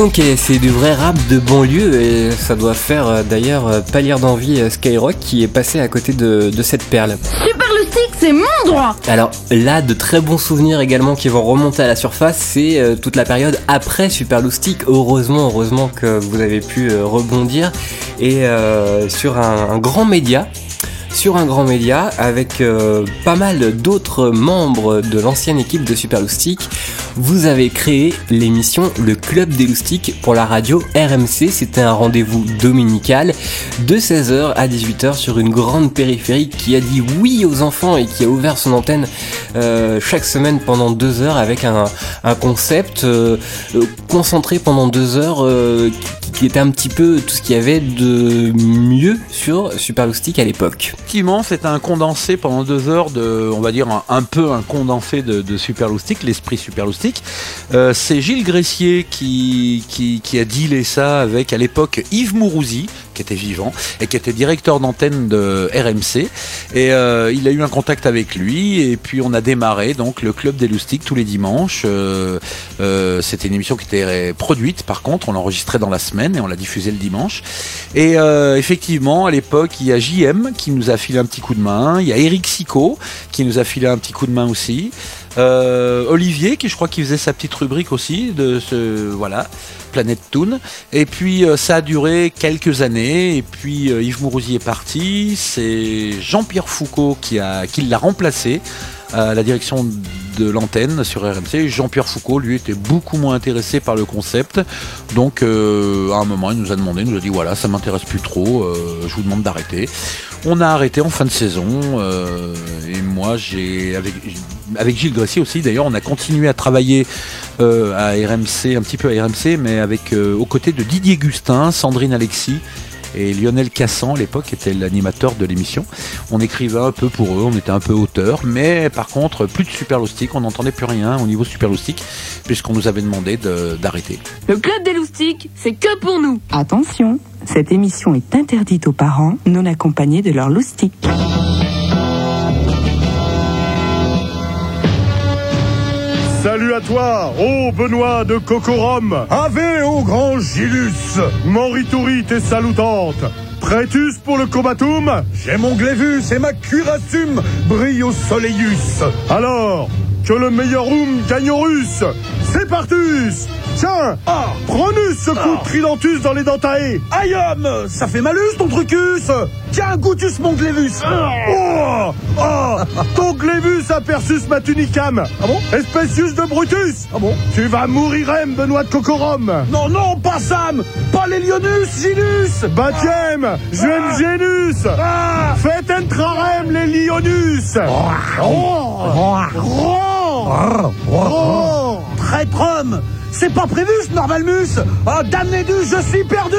Donc, 0.00 0.18
c'est 0.38 0.58
du 0.58 0.70
vrai 0.70 0.94
rap 0.94 1.14
de 1.28 1.38
banlieue 1.38 2.00
et 2.00 2.30
ça 2.30 2.56
doit 2.56 2.72
faire 2.72 3.06
euh, 3.06 3.22
d'ailleurs 3.22 3.68
euh, 3.68 3.80
pas 3.82 4.00
lire 4.00 4.18
d'envie 4.18 4.58
euh, 4.58 4.70
Skyrock 4.70 5.16
qui 5.20 5.42
est 5.42 5.46
passé 5.46 5.78
à 5.78 5.88
côté 5.88 6.14
de, 6.14 6.48
de 6.48 6.62
cette 6.62 6.84
perle. 6.84 7.18
Super 7.46 7.66
c'est 8.18 8.32
mon 8.32 8.44
droit 8.64 8.96
Alors 9.08 9.30
là, 9.50 9.82
de 9.82 9.92
très 9.92 10.22
bons 10.22 10.38
souvenirs 10.38 10.80
également 10.80 11.14
qui 11.16 11.28
vont 11.28 11.42
remonter 11.42 11.82
à 11.82 11.86
la 11.86 11.96
surface, 11.96 12.38
c'est 12.38 12.96
toute 13.00 13.16
la 13.16 13.24
période 13.24 13.58
après 13.66 14.10
Super 14.10 14.40
Loustic. 14.40 14.84
Heureusement, 14.86 15.46
heureusement 15.46 15.88
que 15.88 16.18
vous 16.18 16.40
avez 16.40 16.60
pu 16.60 16.94
rebondir 16.94 17.72
et 18.18 18.46
euh, 18.46 19.08
sur 19.08 19.38
un, 19.38 19.70
un 19.70 19.78
grand 19.78 20.04
média. 20.04 20.46
Sur 21.12 21.36
un 21.36 21.44
grand 21.44 21.64
média 21.64 22.10
avec 22.18 22.60
euh, 22.60 23.04
pas 23.24 23.34
mal 23.34 23.76
d'autres 23.76 24.30
membres 24.30 25.00
de 25.00 25.20
l'ancienne 25.20 25.58
équipe 25.58 25.84
de 25.84 25.94
Super 25.94 26.20
Loustic, 26.20 26.60
vous 27.16 27.46
avez 27.46 27.68
créé 27.68 28.14
l'émission 28.30 28.90
Le 28.98 29.14
Club 29.14 29.50
des 29.50 29.66
Loustiques 29.66 30.16
pour 30.22 30.34
la 30.34 30.46
radio 30.46 30.82
RMC. 30.94 31.50
C'était 31.50 31.80
un 31.80 31.92
rendez-vous 31.92 32.44
dominical 32.60 33.32
de 33.86 33.96
16h 33.96 34.52
à 34.54 34.68
18h 34.68 35.14
sur 35.14 35.38
une 35.38 35.50
grande 35.50 35.92
périphérique 35.92 36.56
qui 36.56 36.76
a 36.76 36.80
dit 36.80 37.02
oui 37.20 37.44
aux 37.44 37.62
enfants 37.62 37.96
et 37.96 38.06
qui 38.06 38.24
a 38.24 38.28
ouvert 38.28 38.58
son 38.58 38.72
antenne 38.72 39.06
euh, 39.56 40.00
chaque 40.00 40.24
semaine 40.24 40.60
pendant 40.60 40.90
deux 40.90 41.20
heures 41.22 41.36
avec 41.36 41.64
un, 41.64 41.84
un 42.24 42.34
concept 42.34 43.04
euh, 43.04 43.36
euh, 43.74 43.84
concentré 44.08 44.58
pendant 44.58 44.86
deux 44.86 45.16
heures 45.16 45.44
euh, 45.44 45.90
qui, 46.32 46.46
était 46.46 46.58
un 46.58 46.70
petit 46.70 46.88
peu 46.88 47.20
tout 47.20 47.34
ce 47.34 47.42
qu'il 47.42 47.56
y 47.56 47.58
avait 47.58 47.80
de 47.80 48.52
mieux 48.52 49.18
sur 49.28 49.72
Super 49.72 50.06
Loustic 50.06 50.38
à 50.38 50.44
l'époque. 50.44 50.92
Effectivement, 50.94 51.42
c'est 51.42 51.64
un 51.64 51.78
condensé 51.78 52.36
pendant 52.36 52.64
deux 52.64 52.88
heures 52.88 53.10
de, 53.10 53.50
on 53.52 53.60
va 53.60 53.72
dire 53.72 53.86
un, 54.08 54.22
peu 54.22 54.52
un 54.52 54.62
condensé 54.62 55.22
de, 55.22 55.42
de 55.42 55.56
l'esprit 56.24 56.56
Super 56.56 56.86
Loustic. 56.86 57.22
Euh, 57.74 57.92
c'est 57.94 58.20
Gilles 58.20 58.44
Gressier 58.44 59.06
qui, 59.08 59.84
qui, 59.88 60.20
qui 60.20 60.38
a 60.38 60.44
dealé 60.44 60.84
ça 60.84 61.20
avec 61.20 61.52
à 61.52 61.58
l'époque 61.58 62.02
Yves 62.10 62.34
Mourouzi, 62.34 62.86
qui 63.20 63.34
était 63.34 63.40
vivant 63.40 63.72
et 64.00 64.06
qui 64.06 64.16
était 64.16 64.32
directeur 64.32 64.80
d'antenne 64.80 65.28
de 65.28 65.70
RMC. 65.74 66.28
Et 66.74 66.92
euh, 66.92 67.30
il 67.32 67.46
a 67.46 67.50
eu 67.50 67.62
un 67.62 67.68
contact 67.68 68.06
avec 68.06 68.34
lui 68.34 68.80
et 68.80 68.96
puis 68.96 69.20
on 69.20 69.34
a 69.34 69.42
démarré 69.42 69.92
donc 69.92 70.22
le 70.22 70.32
club 70.32 70.56
des 70.56 70.68
Loustiques 70.68 71.04
tous 71.04 71.14
les 71.14 71.24
dimanches. 71.24 71.82
Euh, 71.84 72.38
euh, 72.80 73.20
C'était 73.20 73.48
une 73.48 73.54
émission 73.54 73.76
qui 73.76 73.84
était 73.84 74.32
produite 74.32 74.84
par 74.84 75.02
contre, 75.02 75.28
on 75.28 75.32
l'enregistrait 75.32 75.78
dans 75.78 75.90
la 75.90 75.98
semaine 75.98 76.34
et 76.34 76.40
on 76.40 76.46
l'a 76.46 76.56
diffusée 76.56 76.90
le 76.90 76.96
dimanche. 76.96 77.42
Et 77.94 78.14
effectivement, 78.56 79.26
à 79.26 79.30
l'époque, 79.30 79.72
il 79.80 79.86
y 79.86 79.92
a 79.92 79.98
JM 79.98 80.52
qui 80.56 80.70
nous 80.70 80.90
a 80.90 80.96
filé 80.96 81.18
un 81.18 81.24
petit 81.24 81.40
coup 81.40 81.54
de 81.54 81.60
main, 81.60 82.00
il 82.00 82.08
y 82.08 82.12
a 82.12 82.16
Eric 82.16 82.46
Sico 82.46 82.98
qui 83.32 83.44
nous 83.44 83.58
a 83.58 83.64
filé 83.64 83.86
un 83.86 83.98
petit 83.98 84.12
coup 84.12 84.26
de 84.26 84.32
main 84.32 84.48
aussi. 84.48 84.90
Euh, 85.38 86.06
Olivier 86.08 86.56
qui 86.56 86.68
je 86.68 86.74
crois 86.74 86.88
qu'il 86.88 87.04
faisait 87.04 87.16
sa 87.16 87.32
petite 87.32 87.54
rubrique 87.54 87.92
aussi 87.92 88.32
de 88.32 88.58
ce 88.58 89.08
voilà 89.10 89.46
Planète 89.92 90.18
Toon 90.32 90.58
et 90.92 91.06
puis 91.06 91.44
euh, 91.44 91.56
ça 91.56 91.76
a 91.76 91.80
duré 91.82 92.32
quelques 92.36 92.82
années 92.82 93.36
et 93.36 93.42
puis 93.42 93.92
euh, 93.92 94.02
Yves 94.02 94.22
Mourouzi 94.22 94.56
est 94.56 94.64
parti 94.64 95.36
c'est 95.36 96.20
Jean-Pierre 96.20 96.68
Foucault 96.68 97.16
qui 97.20 97.38
qui 97.72 97.82
l'a 97.82 97.98
remplacé 97.98 98.60
à 99.12 99.34
la 99.34 99.42
direction 99.44 99.86
de 100.38 100.48
l'antenne 100.48 101.02
sur 101.02 101.22
RMC. 101.22 101.66
Jean-Pierre 101.66 102.06
Foucault, 102.06 102.38
lui, 102.38 102.54
était 102.54 102.74
beaucoup 102.74 103.16
moins 103.16 103.34
intéressé 103.34 103.80
par 103.80 103.96
le 103.96 104.04
concept. 104.04 104.60
Donc, 105.16 105.42
à 105.42 105.46
un 105.46 106.24
moment, 106.24 106.52
il 106.52 106.58
nous 106.58 106.70
a 106.70 106.76
demandé, 106.76 107.02
il 107.02 107.10
nous 107.10 107.16
a 107.16 107.20
dit 107.20 107.28
voilà, 107.28 107.56
ça 107.56 107.66
m'intéresse 107.66 108.04
plus 108.04 108.20
trop, 108.20 108.72
je 109.04 109.12
vous 109.12 109.22
demande 109.22 109.42
d'arrêter. 109.42 109.88
On 110.46 110.60
a 110.60 110.68
arrêté 110.68 111.00
en 111.00 111.10
fin 111.10 111.24
de 111.24 111.30
saison. 111.30 111.80
et 112.88 113.02
moi, 113.02 113.36
j'ai 113.36 113.96
avec, 114.76 114.96
Gilles 114.96 115.12
Gressier 115.12 115.40
aussi, 115.42 115.60
d'ailleurs, 115.60 115.86
on 115.86 115.94
a 115.94 116.00
continué 116.00 116.48
à 116.48 116.54
travailler 116.54 117.06
euh, 117.60 117.94
à 117.96 118.10
RMC, 118.12 118.76
un 118.76 118.82
petit 118.82 118.96
peu 118.96 119.08
à 119.16 119.24
RMC, 119.24 119.56
mais 119.58 119.78
avec 119.78 120.12
euh, 120.12 120.34
aux 120.36 120.44
côtés 120.46 120.72
de 120.72 120.82
Didier 120.82 121.16
Gustin, 121.16 121.70
Sandrine 121.72 122.12
Alexis 122.12 122.56
et 123.16 123.34
Lionel 123.34 123.70
Cassan 123.70 124.14
à 124.14 124.18
l'époque 124.18 124.52
était 124.52 124.72
l'animateur 124.72 125.34
de 125.34 125.44
l'émission. 125.44 125.84
On 126.30 126.38
écrivait 126.38 126.78
un 126.78 126.92
peu 126.92 127.08
pour 127.08 127.26
eux, 127.32 127.42
on 127.44 127.50
était 127.56 127.72
un 127.72 127.80
peu 127.80 127.92
auteur, 127.92 128.42
mais 128.44 128.88
par 128.88 129.08
contre 129.08 129.46
plus 129.46 129.64
de 129.64 129.68
Super 129.70 129.98
Loustic, 129.98 130.32
on 130.36 130.42
n'entendait 130.42 130.70
plus 130.70 130.84
rien 130.86 131.18
au 131.18 131.26
niveau 131.26 131.42
Super 131.42 131.68
Loustic 131.68 132.00
puisqu'on 132.44 132.72
nous 132.72 132.86
avait 132.86 133.02
demandé 133.02 133.36
de- 133.36 133.76
d'arrêter. 133.82 134.20
Le 134.46 134.58
Club 134.58 134.84
des 134.84 134.92
Loustiques, 134.92 135.50
c'est 135.56 135.72
que 135.72 135.98
pour 135.98 136.20
nous 136.20 136.40
Attention, 136.52 137.18
cette 137.46 137.72
émission 137.72 138.14
est 138.14 138.32
interdite 138.36 138.86
aux 138.86 138.92
parents 138.92 139.38
non 139.44 139.66
accompagnés 139.66 140.22
de 140.22 140.30
leur 140.30 140.48
loustic. 140.48 140.92
Salut 146.42 146.72
à 146.72 146.80
toi, 146.80 147.34
ô 147.38 147.70
Benoît 147.70 148.24
de 148.24 148.38
Cocorum. 148.38 149.26
Ave 149.28 149.84
au 149.84 150.00
grand 150.02 150.38
Gilus. 150.38 151.20
Morituri 151.44 152.24
t'es 152.24 152.40
salutante 152.40 153.22
Prêtus 153.60 154.14
pour 154.24 154.38
le 154.38 154.46
combatum 154.46 155.22
J'ai 155.34 155.58
mon 155.58 155.74
glévus 155.74 156.22
et 156.32 156.38
ma 156.38 156.54
cuirassum 156.54 157.42
brille 157.68 158.02
au 158.02 158.12
soleilus. 158.12 159.04
Alors, 159.28 159.90
que 160.30 160.34
le 160.34 160.50
meilleur 160.50 160.84
room 160.84 161.22
gagne 161.28 161.50
au 161.50 161.56
russe. 161.58 162.04
C'est 162.52 162.68
partus 162.68 163.48
Tiens, 163.74 164.16
prenus 164.68 165.18
ce 165.18 165.32
coup 165.32 165.56
de 165.56 165.64
tridentus 165.64 166.22
dans 166.22 166.34
les 166.34 166.44
dentae 166.44 167.00
Aïe 167.10 167.34
homme, 167.34 167.88
ça 167.88 168.06
fait 168.06 168.20
malus 168.20 168.56
ton 168.56 168.68
trucus. 168.68 169.28
Tiens, 169.72 169.96
goûtus 169.96 170.38
mon 170.38 170.52
glévus 170.52 170.92
Oh, 171.04 172.14
oh 172.38 172.76
Ton 173.16 173.32
glévus 173.32 173.90
aperçus 173.90 174.42
ma 174.48 174.60
tunicam 174.60 175.18
Ah 175.18 175.46
bon 175.48 175.58
Espècius 175.76 176.34
de 176.36 176.42
Brutus. 176.42 177.08
Ah 177.12 177.18
bon 177.18 177.34
Tu 177.54 177.62
vas 177.62 177.88
mourir, 177.88 178.30
M, 178.30 178.54
Benoît 178.54 178.84
de 178.84 178.88
Cocorum. 178.88 179.52
Non, 179.72 179.88
non, 179.88 180.16
pas 180.16 180.38
Sam 180.38 180.84
Pas 181.12 181.26
les 181.26 181.40
Lionus, 181.40 181.88
Gilus 182.00 182.68
Baptême 182.76 183.58
Jeune 183.72 184.16
Génus 184.16 184.86
Faites 185.56 185.90
entrarem 185.90 186.70
les 186.70 186.86
Lionus. 186.86 187.78
Oh, 188.40 189.40
oh, 190.48 191.98
Traître 192.16 192.60
homme 192.60 193.00
C'est 193.32 193.52
pas 193.52 193.66
prévu, 193.66 193.90
ce 194.08 194.14
Normalmus 194.14 194.78
Oh, 195.06 195.22
damnédus, 195.30 195.72
je 195.90 196.00
suis 196.02 196.24
perdus 196.24 196.56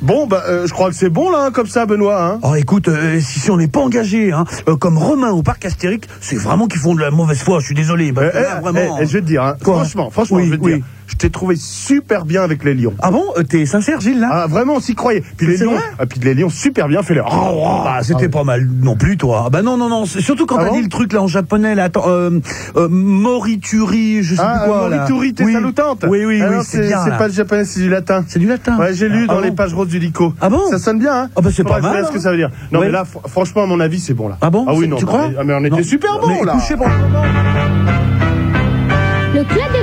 Bon, 0.00 0.26
bah, 0.26 0.42
euh, 0.48 0.66
je 0.66 0.72
crois 0.72 0.88
que 0.88 0.96
c'est 0.96 1.10
bon, 1.10 1.30
là, 1.30 1.44
hein, 1.46 1.50
comme 1.52 1.68
ça, 1.68 1.86
Benoît. 1.86 2.20
Hein. 2.24 2.40
Oh, 2.42 2.56
écoute, 2.56 2.88
euh, 2.88 3.20
si, 3.20 3.38
si 3.38 3.50
on 3.52 3.56
n'est 3.56 3.68
pas 3.68 3.78
engagé, 3.78 4.32
hein, 4.32 4.44
euh, 4.68 4.74
comme 4.74 4.98
Romain 4.98 5.30
au 5.30 5.44
parc 5.44 5.64
Astérique, 5.64 6.08
c'est 6.20 6.34
vraiment 6.34 6.66
qu'ils 6.66 6.80
font 6.80 6.96
de 6.96 7.00
la 7.00 7.12
mauvaise 7.12 7.40
foi. 7.40 7.60
Je 7.60 7.66
suis 7.66 7.74
désolé. 7.76 8.10
là, 8.10 8.58
vraiment. 8.60 8.98
eh, 9.00 9.06
je 9.06 9.12
vais 9.12 9.20
te 9.20 9.26
dire, 9.26 9.44
hein, 9.44 9.54
franchement, 9.60 10.10
franchement, 10.10 10.38
Oui, 10.38 10.46
je 10.46 10.50
vais 10.50 10.58
te 10.58 10.62
oui. 10.64 10.74
dire, 10.78 10.84
je 11.12 11.16
t'ai 11.18 11.30
trouvé 11.30 11.56
super 11.56 12.24
bien 12.24 12.42
avec 12.42 12.64
les 12.64 12.74
lions. 12.74 12.94
Ah 13.00 13.10
bon 13.10 13.22
Euh, 13.36 13.42
T'es 13.42 13.66
sincère, 13.66 14.00
Gilles, 14.00 14.20
là? 14.20 14.28
Ah, 14.32 14.46
vraiment, 14.46 14.74
on 14.76 14.80
s'y 14.80 14.94
croyait. 14.94 15.22
Puis 15.36 15.46
les 15.46 15.56
lions, 15.58 15.72
ah, 15.98 16.06
puis 16.06 16.18
les 16.20 16.34
lions, 16.34 16.48
super 16.48 16.88
bien, 16.88 17.02
fais-le. 17.02 17.22
Bah, 17.22 17.98
c'était 18.02 18.28
pas 18.28 18.44
mal 18.44 18.66
non 18.82 18.96
plus, 18.96 19.16
toi. 19.16 19.44
Ah, 19.46 19.50
bah 19.50 19.62
non, 19.62 19.76
non, 19.76 19.88
non. 19.88 20.06
c'est- 20.06 20.20
Surtout 20.22 20.46
quand 20.46 20.56
Ah 20.58 20.64
t'as 20.64 20.70
bon? 20.70 20.76
dit 20.76 20.82
le 20.82 20.88
truc 20.88 21.12
là 21.12 21.22
en 21.22 21.26
japonais, 21.26 21.74
là. 21.74 21.84
Attends, 21.84 22.04
euh, 22.08 22.30
euh, 22.76 22.88
Morituri, 22.88 24.22
je 24.22 24.34
sais 24.36 24.40
Ah, 24.42 24.60
plus 24.64 24.70
quoi. 24.72 24.88
là. 24.88 24.96
Morituri, 24.96 25.34
t'es 25.34 25.44
Oui. 25.44 25.52
salutante. 25.52 26.04
Oui, 26.08 26.24
oui, 26.24 26.40
Ah 26.42 26.48
oui, 26.50 26.56
non, 26.56 26.62
c'est 26.64 26.80
bien. 26.86 27.02
C'est 27.04 27.10
là. 27.10 27.16
pas 27.18 27.26
le 27.28 27.32
japonais, 27.34 27.64
c'est 27.64 27.80
du 27.80 27.88
latin. 27.90 28.24
C'est 28.26 28.38
du 28.38 28.46
latin. 28.46 28.78
Ouais, 28.78 28.94
j'ai 28.94 29.08
lu 29.08 29.24
Ah 29.24 29.34
dans 29.34 29.40
bon 29.40 29.40
les 29.42 29.52
pages 29.52 29.74
roses 29.74 29.88
du 29.88 29.98
Lico. 29.98 30.32
Ah 30.40 30.48
bon? 30.48 30.60
Ça 30.70 30.78
sonne 30.78 30.98
bien, 30.98 31.14
hein? 31.14 31.28
Ah 31.36 31.40
bah, 31.42 31.50
c'est 31.54 31.62
pas 31.64 31.76
que 31.80 31.86
je 31.86 31.88
mal, 31.92 32.06
ce 32.06 32.10
que 32.10 32.16
hein. 32.16 32.20
ça 32.20 32.30
veut 32.30 32.36
dire. 32.38 32.50
Non, 32.72 32.80
Ouais. 32.80 32.86
mais 32.86 32.92
là, 32.92 33.02
fr- 33.04 33.28
franchement, 33.28 33.64
à 33.64 33.66
mon 33.66 33.80
avis, 33.80 34.00
c'est 34.00 34.14
bon, 34.14 34.28
là. 34.28 34.38
Ah 34.40 34.48
bon? 34.50 34.64
Ah 34.66 34.72
oui, 34.72 34.80
C'est- 34.82 34.86
non. 34.86 34.96
tu 34.96 35.04
mais- 35.04 35.08
crois 35.12 35.30
ah, 35.38 35.42
mais 35.44 35.54
on 35.54 35.64
était 35.64 35.76
Non. 35.76 35.82
super 35.82 36.10
Mais 36.26 36.34
bon, 36.38 36.44
là. 36.44 36.54
Le 39.34 39.44
Club 39.44 39.72
des 39.72 39.81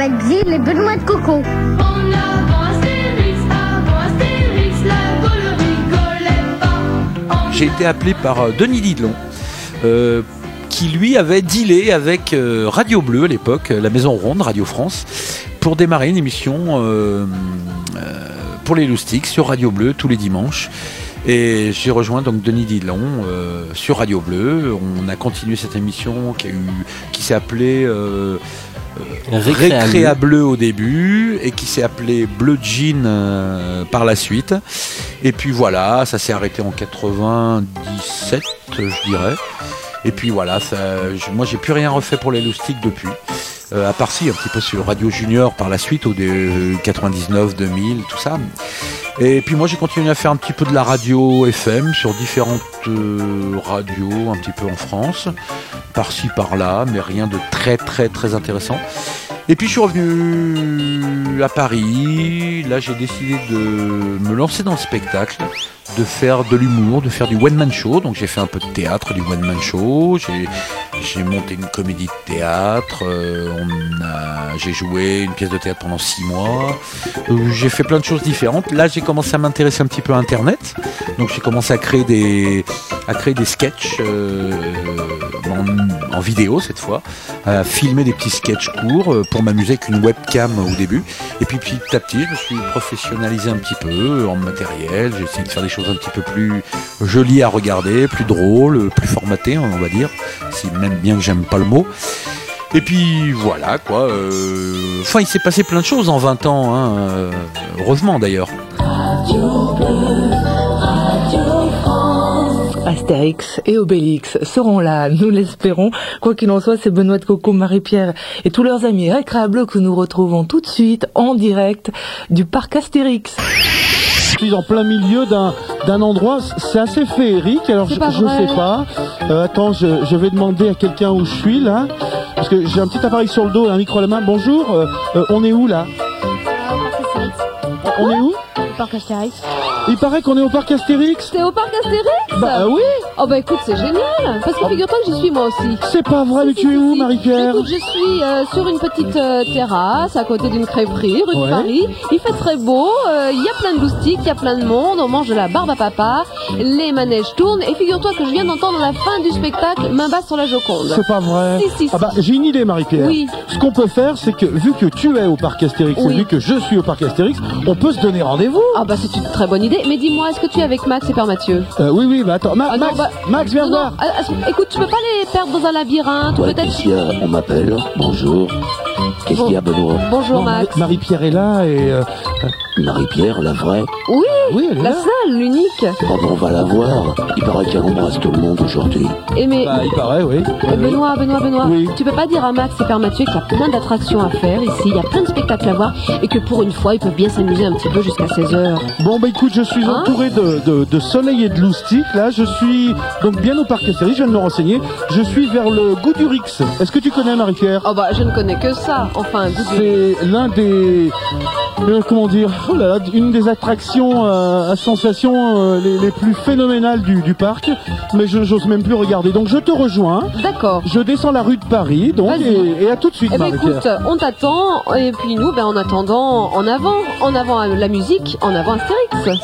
Gilles 0.00 0.52
et 0.54 0.58
Benoît 0.58 0.96
de 0.96 1.02
Coco. 1.04 1.32
En 1.32 1.40
avant 1.40 2.62
Astérix, 2.70 3.38
avant 3.50 3.98
Astérix, 3.98 4.76
la 4.86 5.20
boule 5.20 5.48
rigolait 5.58 6.58
pas. 6.60 7.34
En 7.34 7.52
J'ai 7.52 7.66
été 7.66 7.84
appelé 7.84 8.14
par 8.14 8.40
euh, 8.40 8.52
Denis 8.58 8.80
Didelon. 8.80 9.12
euh, 9.84 10.22
qui 10.70 10.88
lui 10.88 11.18
avait 11.18 11.42
dealé 11.42 11.92
avec 11.92 12.32
euh, 12.32 12.64
Radio 12.68 13.02
Bleu 13.02 13.24
à 13.24 13.28
l'époque, 13.28 13.68
la 13.68 13.90
Maison 13.90 14.12
Ronde, 14.12 14.40
Radio 14.40 14.64
France, 14.64 15.04
pour 15.60 15.76
démarrer 15.76 16.08
une 16.08 16.16
émission 16.16 16.54
euh, 16.80 17.26
euh, 17.96 18.28
pour 18.64 18.74
les 18.76 18.86
loustiques 18.86 19.26
sur 19.26 19.48
Radio 19.48 19.70
Bleu 19.70 19.92
tous 19.92 20.08
les 20.08 20.16
dimanches. 20.16 20.70
Et 21.26 21.70
j'ai 21.72 21.90
rejoint 21.90 22.22
donc 22.22 22.40
Denis 22.42 22.64
Dillon 22.64 22.98
euh, 23.28 23.66
sur 23.74 23.98
Radio 23.98 24.20
Bleu. 24.20 24.74
On 24.74 25.08
a 25.10 25.14
continué 25.16 25.54
cette 25.56 25.76
émission 25.76 26.32
qui, 26.32 26.46
a 26.46 26.50
eu, 26.50 26.56
qui 27.12 27.22
s'est 27.22 27.34
appelée 27.34 27.84
euh, 27.84 28.38
Récréa 29.30 29.84
Récréa 29.84 30.14
Bleu 30.14 30.44
au 30.44 30.56
début 30.56 31.38
et 31.42 31.50
qui 31.50 31.66
s'est 31.66 31.82
appelée 31.82 32.26
Bleu 32.26 32.58
Jean 32.62 33.04
euh, 33.04 33.84
par 33.84 34.04
la 34.04 34.16
suite. 34.16 34.54
Et 35.22 35.32
puis 35.32 35.50
voilà, 35.50 36.04
ça 36.06 36.18
s'est 36.18 36.32
arrêté 36.32 36.62
en 36.62 36.70
97, 36.70 38.42
je 38.76 39.08
dirais. 39.08 39.34
Et 40.04 40.10
puis 40.10 40.30
voilà, 40.30 40.58
ça, 40.60 40.76
moi 41.32 41.46
j'ai 41.46 41.58
plus 41.58 41.72
rien 41.72 41.90
refait 41.90 42.16
pour 42.16 42.32
les 42.32 42.40
loustiques 42.40 42.80
depuis. 42.82 43.08
Euh, 43.74 43.88
à 43.88 43.92
part 43.92 44.10
si, 44.10 44.28
un 44.28 44.32
petit 44.32 44.50
peu 44.50 44.60
sur 44.60 44.86
Radio 44.86 45.08
Junior 45.08 45.54
par 45.54 45.68
la 45.68 45.78
suite, 45.78 46.06
au 46.06 46.12
des 46.12 46.76
99, 46.82 47.56
2000, 47.56 48.02
tout 48.08 48.18
ça. 48.18 48.38
Et 49.18 49.40
puis 49.40 49.54
moi 49.56 49.66
j'ai 49.66 49.76
continué 49.76 50.10
à 50.10 50.14
faire 50.14 50.30
un 50.30 50.36
petit 50.36 50.52
peu 50.52 50.64
de 50.64 50.72
la 50.72 50.82
radio 50.82 51.46
FM 51.46 51.92
sur 51.94 52.14
différentes 52.14 52.60
euh, 52.88 53.56
radios, 53.64 54.30
un 54.30 54.36
petit 54.36 54.52
peu 54.52 54.66
en 54.66 54.76
France, 54.76 55.28
par-ci 55.94 56.28
par-là, 56.34 56.84
mais 56.90 57.00
rien 57.00 57.26
de 57.26 57.38
très 57.50 57.76
très 57.76 58.08
très 58.08 58.34
intéressant. 58.34 58.78
Et 59.48 59.56
puis 59.56 59.66
je 59.66 59.72
suis 59.72 59.80
revenu 59.80 61.42
à 61.42 61.48
Paris. 61.48 62.62
Là, 62.62 62.78
j'ai 62.78 62.94
décidé 62.94 63.38
de 63.50 63.56
me 63.56 64.34
lancer 64.34 64.62
dans 64.62 64.70
le 64.70 64.76
spectacle, 64.76 65.36
de 65.98 66.04
faire 66.04 66.44
de 66.44 66.56
l'humour, 66.56 67.02
de 67.02 67.08
faire 67.08 67.26
du 67.26 67.36
one 67.36 67.54
man 67.54 67.72
show. 67.72 68.00
Donc 68.00 68.14
j'ai 68.14 68.28
fait 68.28 68.40
un 68.40 68.46
peu 68.46 68.60
de 68.60 68.66
théâtre, 68.66 69.12
du 69.14 69.20
one 69.20 69.44
man 69.44 69.60
show. 69.60 70.16
J'ai 70.18 71.24
monté 71.24 71.54
une 71.54 71.66
comédie 71.66 72.06
de 72.06 72.32
théâtre. 72.32 73.02
euh, 73.04 73.61
j'ai 74.58 74.72
joué 74.72 75.20
une 75.20 75.32
pièce 75.32 75.50
de 75.50 75.58
théâtre 75.58 75.80
pendant 75.80 75.98
six 75.98 76.24
mois. 76.24 76.78
Euh, 77.30 77.50
j'ai 77.52 77.68
fait 77.68 77.84
plein 77.84 77.98
de 77.98 78.04
choses 78.04 78.22
différentes. 78.22 78.70
Là, 78.70 78.88
j'ai 78.88 79.00
commencé 79.00 79.34
à 79.34 79.38
m'intéresser 79.38 79.82
un 79.82 79.86
petit 79.86 80.02
peu 80.02 80.12
à 80.12 80.16
Internet. 80.16 80.74
Donc 81.18 81.30
j'ai 81.34 81.40
commencé 81.40 81.72
à 81.72 81.78
créer 81.78 82.04
des 82.04 82.64
à 83.08 83.14
créer 83.14 83.34
des 83.34 83.44
sketchs 83.44 83.96
euh, 84.00 84.52
en, 85.50 86.16
en 86.16 86.20
vidéo 86.20 86.60
cette 86.60 86.78
fois, 86.78 87.02
à 87.44 87.64
filmer 87.64 88.04
des 88.04 88.12
petits 88.12 88.30
sketchs 88.30 88.68
courts 88.68 89.12
euh, 89.12 89.24
pour 89.30 89.42
m'amuser 89.42 89.72
avec 89.72 89.88
une 89.88 90.04
webcam 90.04 90.58
au 90.58 90.74
début. 90.76 91.02
Et 91.40 91.44
puis 91.44 91.58
petit 91.58 91.96
à 91.96 92.00
petit, 92.00 92.24
je 92.24 92.30
me 92.30 92.36
suis 92.36 92.56
professionnalisé 92.70 93.50
un 93.50 93.56
petit 93.56 93.74
peu 93.80 94.26
en 94.28 94.36
matériel. 94.36 95.12
J'ai 95.18 95.24
essayé 95.24 95.42
de 95.44 95.48
faire 95.48 95.62
des 95.62 95.68
choses 95.68 95.88
un 95.88 95.94
petit 95.94 96.10
peu 96.10 96.22
plus 96.22 96.62
jolies 97.00 97.42
à 97.42 97.48
regarder, 97.48 98.06
plus 98.06 98.24
drôles, 98.24 98.90
plus 98.90 99.08
formatées, 99.08 99.58
on 99.58 99.78
va 99.78 99.88
dire. 99.88 100.10
Si 100.52 100.70
même 100.70 100.94
bien 100.96 101.16
que 101.16 101.22
j'aime 101.22 101.44
pas 101.44 101.58
le 101.58 101.64
mot. 101.64 101.86
Et 102.74 102.80
puis 102.80 103.32
voilà 103.32 103.78
quoi. 103.78 104.02
euh, 104.08 105.00
Enfin, 105.02 105.20
il 105.20 105.26
s'est 105.26 105.40
passé 105.40 105.62
plein 105.62 105.80
de 105.80 105.84
choses 105.84 106.08
en 106.08 106.16
20 106.18 106.46
ans, 106.46 106.74
hein, 106.74 106.92
euh, 106.98 107.30
heureusement 107.80 108.18
d'ailleurs. 108.18 108.48
Astérix 112.86 113.60
et 113.66 113.78
Obélix 113.78 114.38
seront 114.42 114.80
là, 114.80 115.08
nous 115.08 115.30
l'espérons. 115.30 115.90
Quoi 116.20 116.34
qu'il 116.34 116.50
en 116.50 116.60
soit, 116.60 116.76
c'est 116.76 116.90
Benoît 116.90 117.18
de 117.18 117.24
Coco, 117.24 117.52
Marie-Pierre 117.52 118.12
et 118.44 118.50
tous 118.50 118.62
leurs 118.62 118.84
amis 118.84 119.10
récréables 119.12 119.66
que 119.66 119.78
nous 119.78 119.94
retrouvons 119.94 120.44
tout 120.44 120.60
de 120.60 120.66
suite 120.66 121.06
en 121.14 121.34
direct 121.34 121.90
du 122.30 122.44
parc 122.44 122.76
Astérix. 122.76 123.36
Je 124.32 124.38
suis 124.46 124.54
en 124.54 124.62
plein 124.62 124.82
milieu 124.82 125.26
d'un 125.26 125.54
d'un 125.86 126.00
endroit, 126.00 126.38
c'est 126.58 126.78
assez 126.78 127.04
féerique, 127.06 127.68
alors 127.68 127.88
je, 127.88 127.94
je 127.94 127.98
sais 128.26 128.54
pas. 128.54 128.86
Euh, 129.30 129.44
attends, 129.44 129.72
je, 129.72 130.04
je 130.04 130.16
vais 130.16 130.30
demander 130.30 130.68
à 130.70 130.74
quelqu'un 130.74 131.10
où 131.10 131.24
je 131.24 131.34
suis 131.34 131.60
là, 131.60 131.86
parce 132.42 132.50
que 132.50 132.66
j'ai 132.66 132.80
un 132.80 132.88
petit 132.88 132.98
appareil 133.06 133.28
sur 133.28 133.44
le 133.44 133.52
dos 133.52 133.68
et 133.68 133.70
un 133.70 133.76
micro 133.76 133.98
à 133.98 134.00
la 134.00 134.08
main. 134.08 134.20
Bonjour, 134.20 134.68
euh, 134.72 134.88
euh, 135.14 135.24
on 135.28 135.44
est 135.44 135.52
où 135.52 135.68
là 135.68 135.86
On 138.00 138.10
est 138.10 138.18
où 138.18 138.34
Parc 138.82 138.94
Astérix. 138.94 139.40
Il 139.86 139.96
paraît 139.96 140.22
qu'on 140.22 140.36
est 140.36 140.40
au 140.42 140.48
parc 140.48 140.72
Astérix. 140.72 141.30
T'es 141.30 141.40
au 141.44 141.52
parc 141.52 141.68
Astérix 141.72 142.40
Bah 142.40 142.66
oui 142.66 142.80
Oh 143.16 143.26
bah 143.28 143.38
écoute, 143.38 143.58
c'est 143.64 143.76
génial 143.76 144.40
Parce 144.44 144.56
que 144.56 144.66
figure-toi 144.66 144.98
que 145.06 145.12
j'y 145.12 145.18
suis 145.20 145.30
moi 145.30 145.46
aussi. 145.46 145.76
C'est 145.92 146.02
pas 146.02 146.24
vrai, 146.24 146.46
mais 146.46 146.54
tu 146.54 146.72
es 146.74 146.76
où 146.76 146.96
Marie-Pierre 146.96 147.50
Écoute, 147.50 147.66
je 147.68 147.76
suis 147.78 148.22
euh, 148.24 148.44
sur 148.52 148.66
une 148.66 148.80
petite 148.80 149.14
euh, 149.14 149.44
terrasse 149.54 150.16
à 150.16 150.24
côté 150.24 150.48
d'une 150.48 150.66
crêperie, 150.66 151.22
rue 151.24 151.36
Ouais. 151.38 151.46
de 151.46 151.50
Paris. 151.50 151.86
Il 152.10 152.18
fait 152.18 152.32
très 152.32 152.56
beau, 152.56 152.88
euh, 153.08 153.30
il 153.32 153.40
y 153.40 153.48
a 153.48 153.52
plein 153.60 153.74
de 153.76 153.80
loustiques, 153.82 154.18
il 154.22 154.26
y 154.26 154.30
a 154.30 154.34
plein 154.34 154.58
de 154.58 154.64
monde, 154.64 154.98
on 154.98 155.06
mange 155.06 155.28
de 155.28 155.34
la 155.34 155.46
barbe 155.46 155.70
à 155.70 155.76
papa, 155.76 156.24
les 156.58 156.90
manèges 156.90 157.32
tournent 157.36 157.62
et 157.62 157.74
figure-toi 157.76 158.10
que 158.18 158.24
je 158.24 158.30
viens 158.30 158.44
d'entendre 158.44 158.80
la 158.80 158.92
fin 158.92 159.20
du 159.22 159.30
spectacle 159.30 159.90
Main 159.92 160.08
basse 160.08 160.26
sur 160.26 160.36
la 160.36 160.46
Joconde. 160.46 160.88
C'est 160.92 161.06
pas 161.06 161.20
vrai. 161.20 161.60
Si, 161.60 161.70
si, 161.70 161.76
si. 161.88 161.90
Ah 161.92 161.98
bah, 161.98 162.10
j'ai 162.18 162.34
une 162.34 162.44
idée, 162.46 162.64
Marie-Pierre. 162.64 163.06
Oui. 163.06 163.28
Ce 163.46 163.58
qu'on 163.58 163.70
peut 163.70 163.86
faire, 163.86 164.18
c'est 164.18 164.32
que 164.36 164.46
vu 164.46 164.72
que 164.72 164.86
tu 164.86 165.16
es 165.18 165.26
au 165.26 165.36
parc 165.36 165.62
Astérix 165.62 166.00
Oui. 166.02 166.14
et 166.14 166.16
vu 166.16 166.24
que 166.24 166.40
je 166.40 166.58
suis 166.58 166.78
au 166.78 166.82
parc 166.82 167.02
Astérix, 167.02 167.38
on 167.66 167.76
peut 167.76 167.92
se 167.92 168.00
donner 168.00 168.22
rendez-vous. 168.22 168.60
Ah 168.74 168.84
bah 168.84 168.94
c'est 168.96 169.14
une 169.16 169.24
très 169.24 169.46
bonne 169.46 169.62
idée. 169.62 169.82
Mais 169.86 169.96
dis-moi, 169.98 170.30
est-ce 170.30 170.40
que 170.40 170.46
tu 170.46 170.58
es 170.60 170.62
avec 170.62 170.86
Max 170.86 171.08
et 171.08 171.12
Père 171.12 171.26
Mathieu 171.26 171.64
Euh, 171.78 171.90
oui, 171.90 172.06
oui, 172.06 172.22
bah 172.24 172.34
attends, 172.34 172.56
Ma- 172.56 172.68
Ah 172.72 172.76
non, 172.78 172.86
Max, 172.86 172.96
bah- 172.98 173.10
Max, 173.28 173.52
viens 173.52 173.64
Non, 173.64 173.70
voir. 173.70 173.92
ah, 173.98 174.04
écoute, 174.48 174.68
tu 174.70 174.78
peux 174.78 174.86
pas 174.86 174.96
les 175.20 175.26
perdre 175.30 175.58
dans 175.58 175.66
un 175.66 175.72
labyrinthe 175.72 176.38
ou 176.38 176.42
Ouais, 176.42 176.54
peut-être? 176.54 176.72
On 177.22 177.28
m'appelle. 177.28 177.76
Bonjour. 177.96 178.48
Qu'est-ce 179.26 179.42
qu'il 179.42 179.52
y 179.52 179.56
a, 179.56 179.60
Benoît 179.60 179.94
Bonjour 180.10 180.38
Bon, 180.38 180.42
Max. 180.44 180.76
Marie- 180.76 180.80
Marie-Pierre 180.98 181.22
est 181.22 181.30
là 181.30 181.64
et... 181.64 181.92
euh, 181.92 182.02
Marie-Pierre, 182.78 183.40
la 183.42 183.52
vraie 183.52 183.84
Oui, 184.08 184.24
Oui, 184.54 184.68
elle 184.70 184.78
est 184.78 184.82
la 184.82 184.90
là. 184.90 184.96
seule, 184.96 185.36
l'unique. 185.38 185.68
Oh, 185.84 186.16
ben, 186.22 186.28
on 186.30 186.34
va 186.34 186.50
la 186.50 186.62
voir. 186.62 187.14
Il 187.36 187.44
paraît 187.44 187.66
qu'elle 187.66 187.82
embrasse 187.82 188.18
tout 188.18 188.30
le 188.32 188.38
monde 188.40 188.60
aujourd'hui. 188.62 189.06
Et 189.36 189.46
mais 189.46 189.66
Bah, 189.66 189.80
il 189.84 189.90
paraît, 189.92 190.22
oui. 190.22 190.42
Euh, 190.64 190.76
Benoît, 190.76 191.14
Benoît, 191.16 191.40
Benoît, 191.40 191.66
Oui. 191.68 191.86
tu 191.96 192.02
peux 192.04 192.12
pas 192.12 192.26
dire 192.26 192.42
à 192.44 192.52
Max 192.52 192.74
et 192.80 192.84
Père 192.84 192.98
Mathieu 192.98 193.26
qu'il 193.26 193.34
y 193.34 193.38
a 193.38 193.42
plein 193.42 193.68
d'attractions 193.68 194.22
à 194.22 194.30
faire 194.30 194.62
ici, 194.62 194.72
il 194.86 194.94
y 194.96 194.98
a 194.98 195.02
plein 195.02 195.20
de 195.22 195.26
spectacles 195.28 195.68
à 195.68 195.74
voir 195.74 195.92
et 196.22 196.28
que 196.28 196.38
pour 196.38 196.62
une 196.62 196.72
fois 196.72 196.94
ils 196.94 196.98
peuvent 196.98 197.14
bien 197.14 197.28
s'amuser 197.28 197.66
un 197.66 197.74
petit 197.74 197.90
peu 197.90 198.00
jusqu'à 198.00 198.24
16h. 198.24 198.78
Bon, 199.04 199.20
bah 199.20 199.28
écoute, 199.28 199.52
je 199.54 199.62
suis 199.62 199.84
Hein 199.84 200.00
entouré 200.02 200.30
de, 200.30 200.60
de, 200.64 200.84
de 200.84 201.00
soleil 201.00 201.44
et 201.44 201.48
de 201.50 201.60
loustiques. 201.60 202.04
Là, 202.14 202.30
je 202.30 202.44
suis 202.44 202.94
donc 203.22 203.38
bien 203.42 203.56
au 203.58 203.64
parc 203.64 203.82
Astérix, 203.84 204.16
je 204.16 204.22
viens 204.24 204.26
de 204.32 204.36
me 204.36 204.42
renseigner. 204.42 204.80
Je 205.10 205.20
suis 205.22 205.46
vers 205.46 205.68
le 205.68 205.94
Goudurix. 206.02 206.62
Est-ce 206.80 206.90
que 206.90 206.98
tu 206.98 207.10
connais 207.10 207.36
Marie-Pierre? 207.36 207.82
Oh 207.84 207.92
bah 207.94 208.08
je 208.16 208.22
ne 208.22 208.30
connais 208.34 208.58
que 208.58 208.72
ça, 208.72 209.08
enfin, 209.14 209.48
C'est 209.76 210.16
l'un 210.26 210.48
des... 210.48 211.10
euh, 211.80 212.00
comment 212.08 212.28
dire 212.28 212.50
oh 212.70 212.74
là 212.76 212.88
là, 212.88 212.98
Une 213.12 213.32
des 213.32 213.48
attractions 213.48 214.24
euh, 214.26 214.72
à 214.72 214.76
sensation 214.76 215.32
euh, 215.34 215.80
les, 215.80 215.98
les 215.98 216.10
plus 216.10 216.34
phénoménales 216.34 217.02
du, 217.02 217.22
du 217.22 217.34
parc. 217.34 217.70
Mais 218.14 218.26
je 218.26 218.42
j'ose 218.42 218.66
même 218.66 218.82
plus 218.82 218.94
regarder. 218.94 219.32
Donc 219.32 219.48
je 219.48 219.58
te 219.58 219.70
rejoins. 219.72 220.24
D'accord. 220.42 220.82
Je 220.86 221.00
descends 221.00 221.32
la 221.32 221.42
rue 221.42 221.56
de 221.56 221.64
Paris, 221.64 222.12
donc, 222.12 222.30
et, 222.40 222.84
et 222.84 222.90
à 222.90 222.96
tout 222.96 223.10
de 223.10 223.14
suite, 223.14 223.32
Eh 223.34 223.38
ben 223.38 223.46
écoute, 223.54 223.86
on 224.08 224.16
t'attend 224.16 224.82
et 224.96 225.12
puis 225.12 225.34
nous, 225.34 225.52
ben 225.52 225.64
en 225.64 225.76
attendant, 225.76 226.50
en 226.54 226.66
avant, 226.66 226.94
en 227.20 227.34
avant 227.34 227.64
la 227.64 227.88
musique, 227.88 228.36
en 228.40 228.54
avant 228.54 228.74
Astérix. 228.74 229.40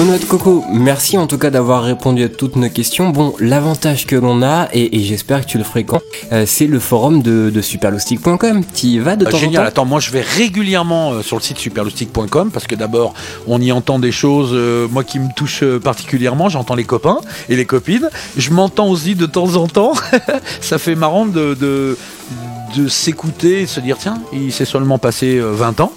Benoît 0.00 0.16
Coco, 0.26 0.64
merci 0.72 1.18
en 1.18 1.26
tout 1.26 1.36
cas 1.36 1.50
d'avoir 1.50 1.82
répondu 1.82 2.24
à 2.24 2.30
toutes 2.30 2.56
nos 2.56 2.70
questions. 2.70 3.10
Bon, 3.10 3.34
l'avantage 3.38 4.06
que 4.06 4.16
l'on 4.16 4.42
a, 4.42 4.70
et, 4.72 4.96
et 4.96 5.00
j'espère 5.02 5.42
que 5.42 5.46
tu 5.50 5.58
le 5.58 5.64
fréquentes, 5.64 6.02
euh, 6.32 6.44
c'est 6.46 6.66
le 6.66 6.78
forum 6.78 7.20
de, 7.20 7.50
de 7.50 7.60
superloustic.com. 7.60 8.62
Tu 8.74 8.86
y 8.86 8.98
vas 8.98 9.16
de 9.16 9.26
Ah, 9.26 9.30
temps 9.30 9.36
génial. 9.36 9.60
en 9.60 9.64
temps 9.64 9.68
Attends, 9.68 9.84
moi 9.84 10.00
je 10.00 10.10
vais 10.10 10.22
régulièrement 10.22 11.12
euh, 11.12 11.22
sur 11.22 11.36
le 11.36 11.42
site 11.42 11.58
superloustic.com 11.58 12.50
parce 12.50 12.66
que 12.66 12.76
d'abord 12.76 13.12
on 13.46 13.60
y 13.60 13.72
entend 13.72 13.98
des 13.98 14.10
choses, 14.10 14.52
euh, 14.54 14.88
moi 14.88 15.04
qui 15.04 15.18
me 15.18 15.28
touchent 15.36 15.64
euh, 15.64 15.78
particulièrement. 15.78 16.48
J'entends 16.48 16.76
les 16.76 16.84
copains 16.84 17.18
et 17.50 17.56
les 17.56 17.66
copines. 17.66 18.08
Je 18.38 18.52
m'entends 18.52 18.88
aussi 18.88 19.14
de 19.16 19.26
temps 19.26 19.56
en 19.56 19.66
temps. 19.68 19.92
Ça 20.62 20.78
fait 20.78 20.94
marrant 20.94 21.26
de, 21.26 21.52
de, 21.52 21.98
de 22.76 22.88
s'écouter 22.88 23.62
de 23.62 23.66
se 23.66 23.80
dire 23.80 23.96
tiens, 23.98 24.20
il 24.32 24.52
s'est 24.52 24.64
seulement 24.64 24.98
passé 24.98 25.38
euh, 25.38 25.52
20 25.52 25.80
ans. 25.80 25.92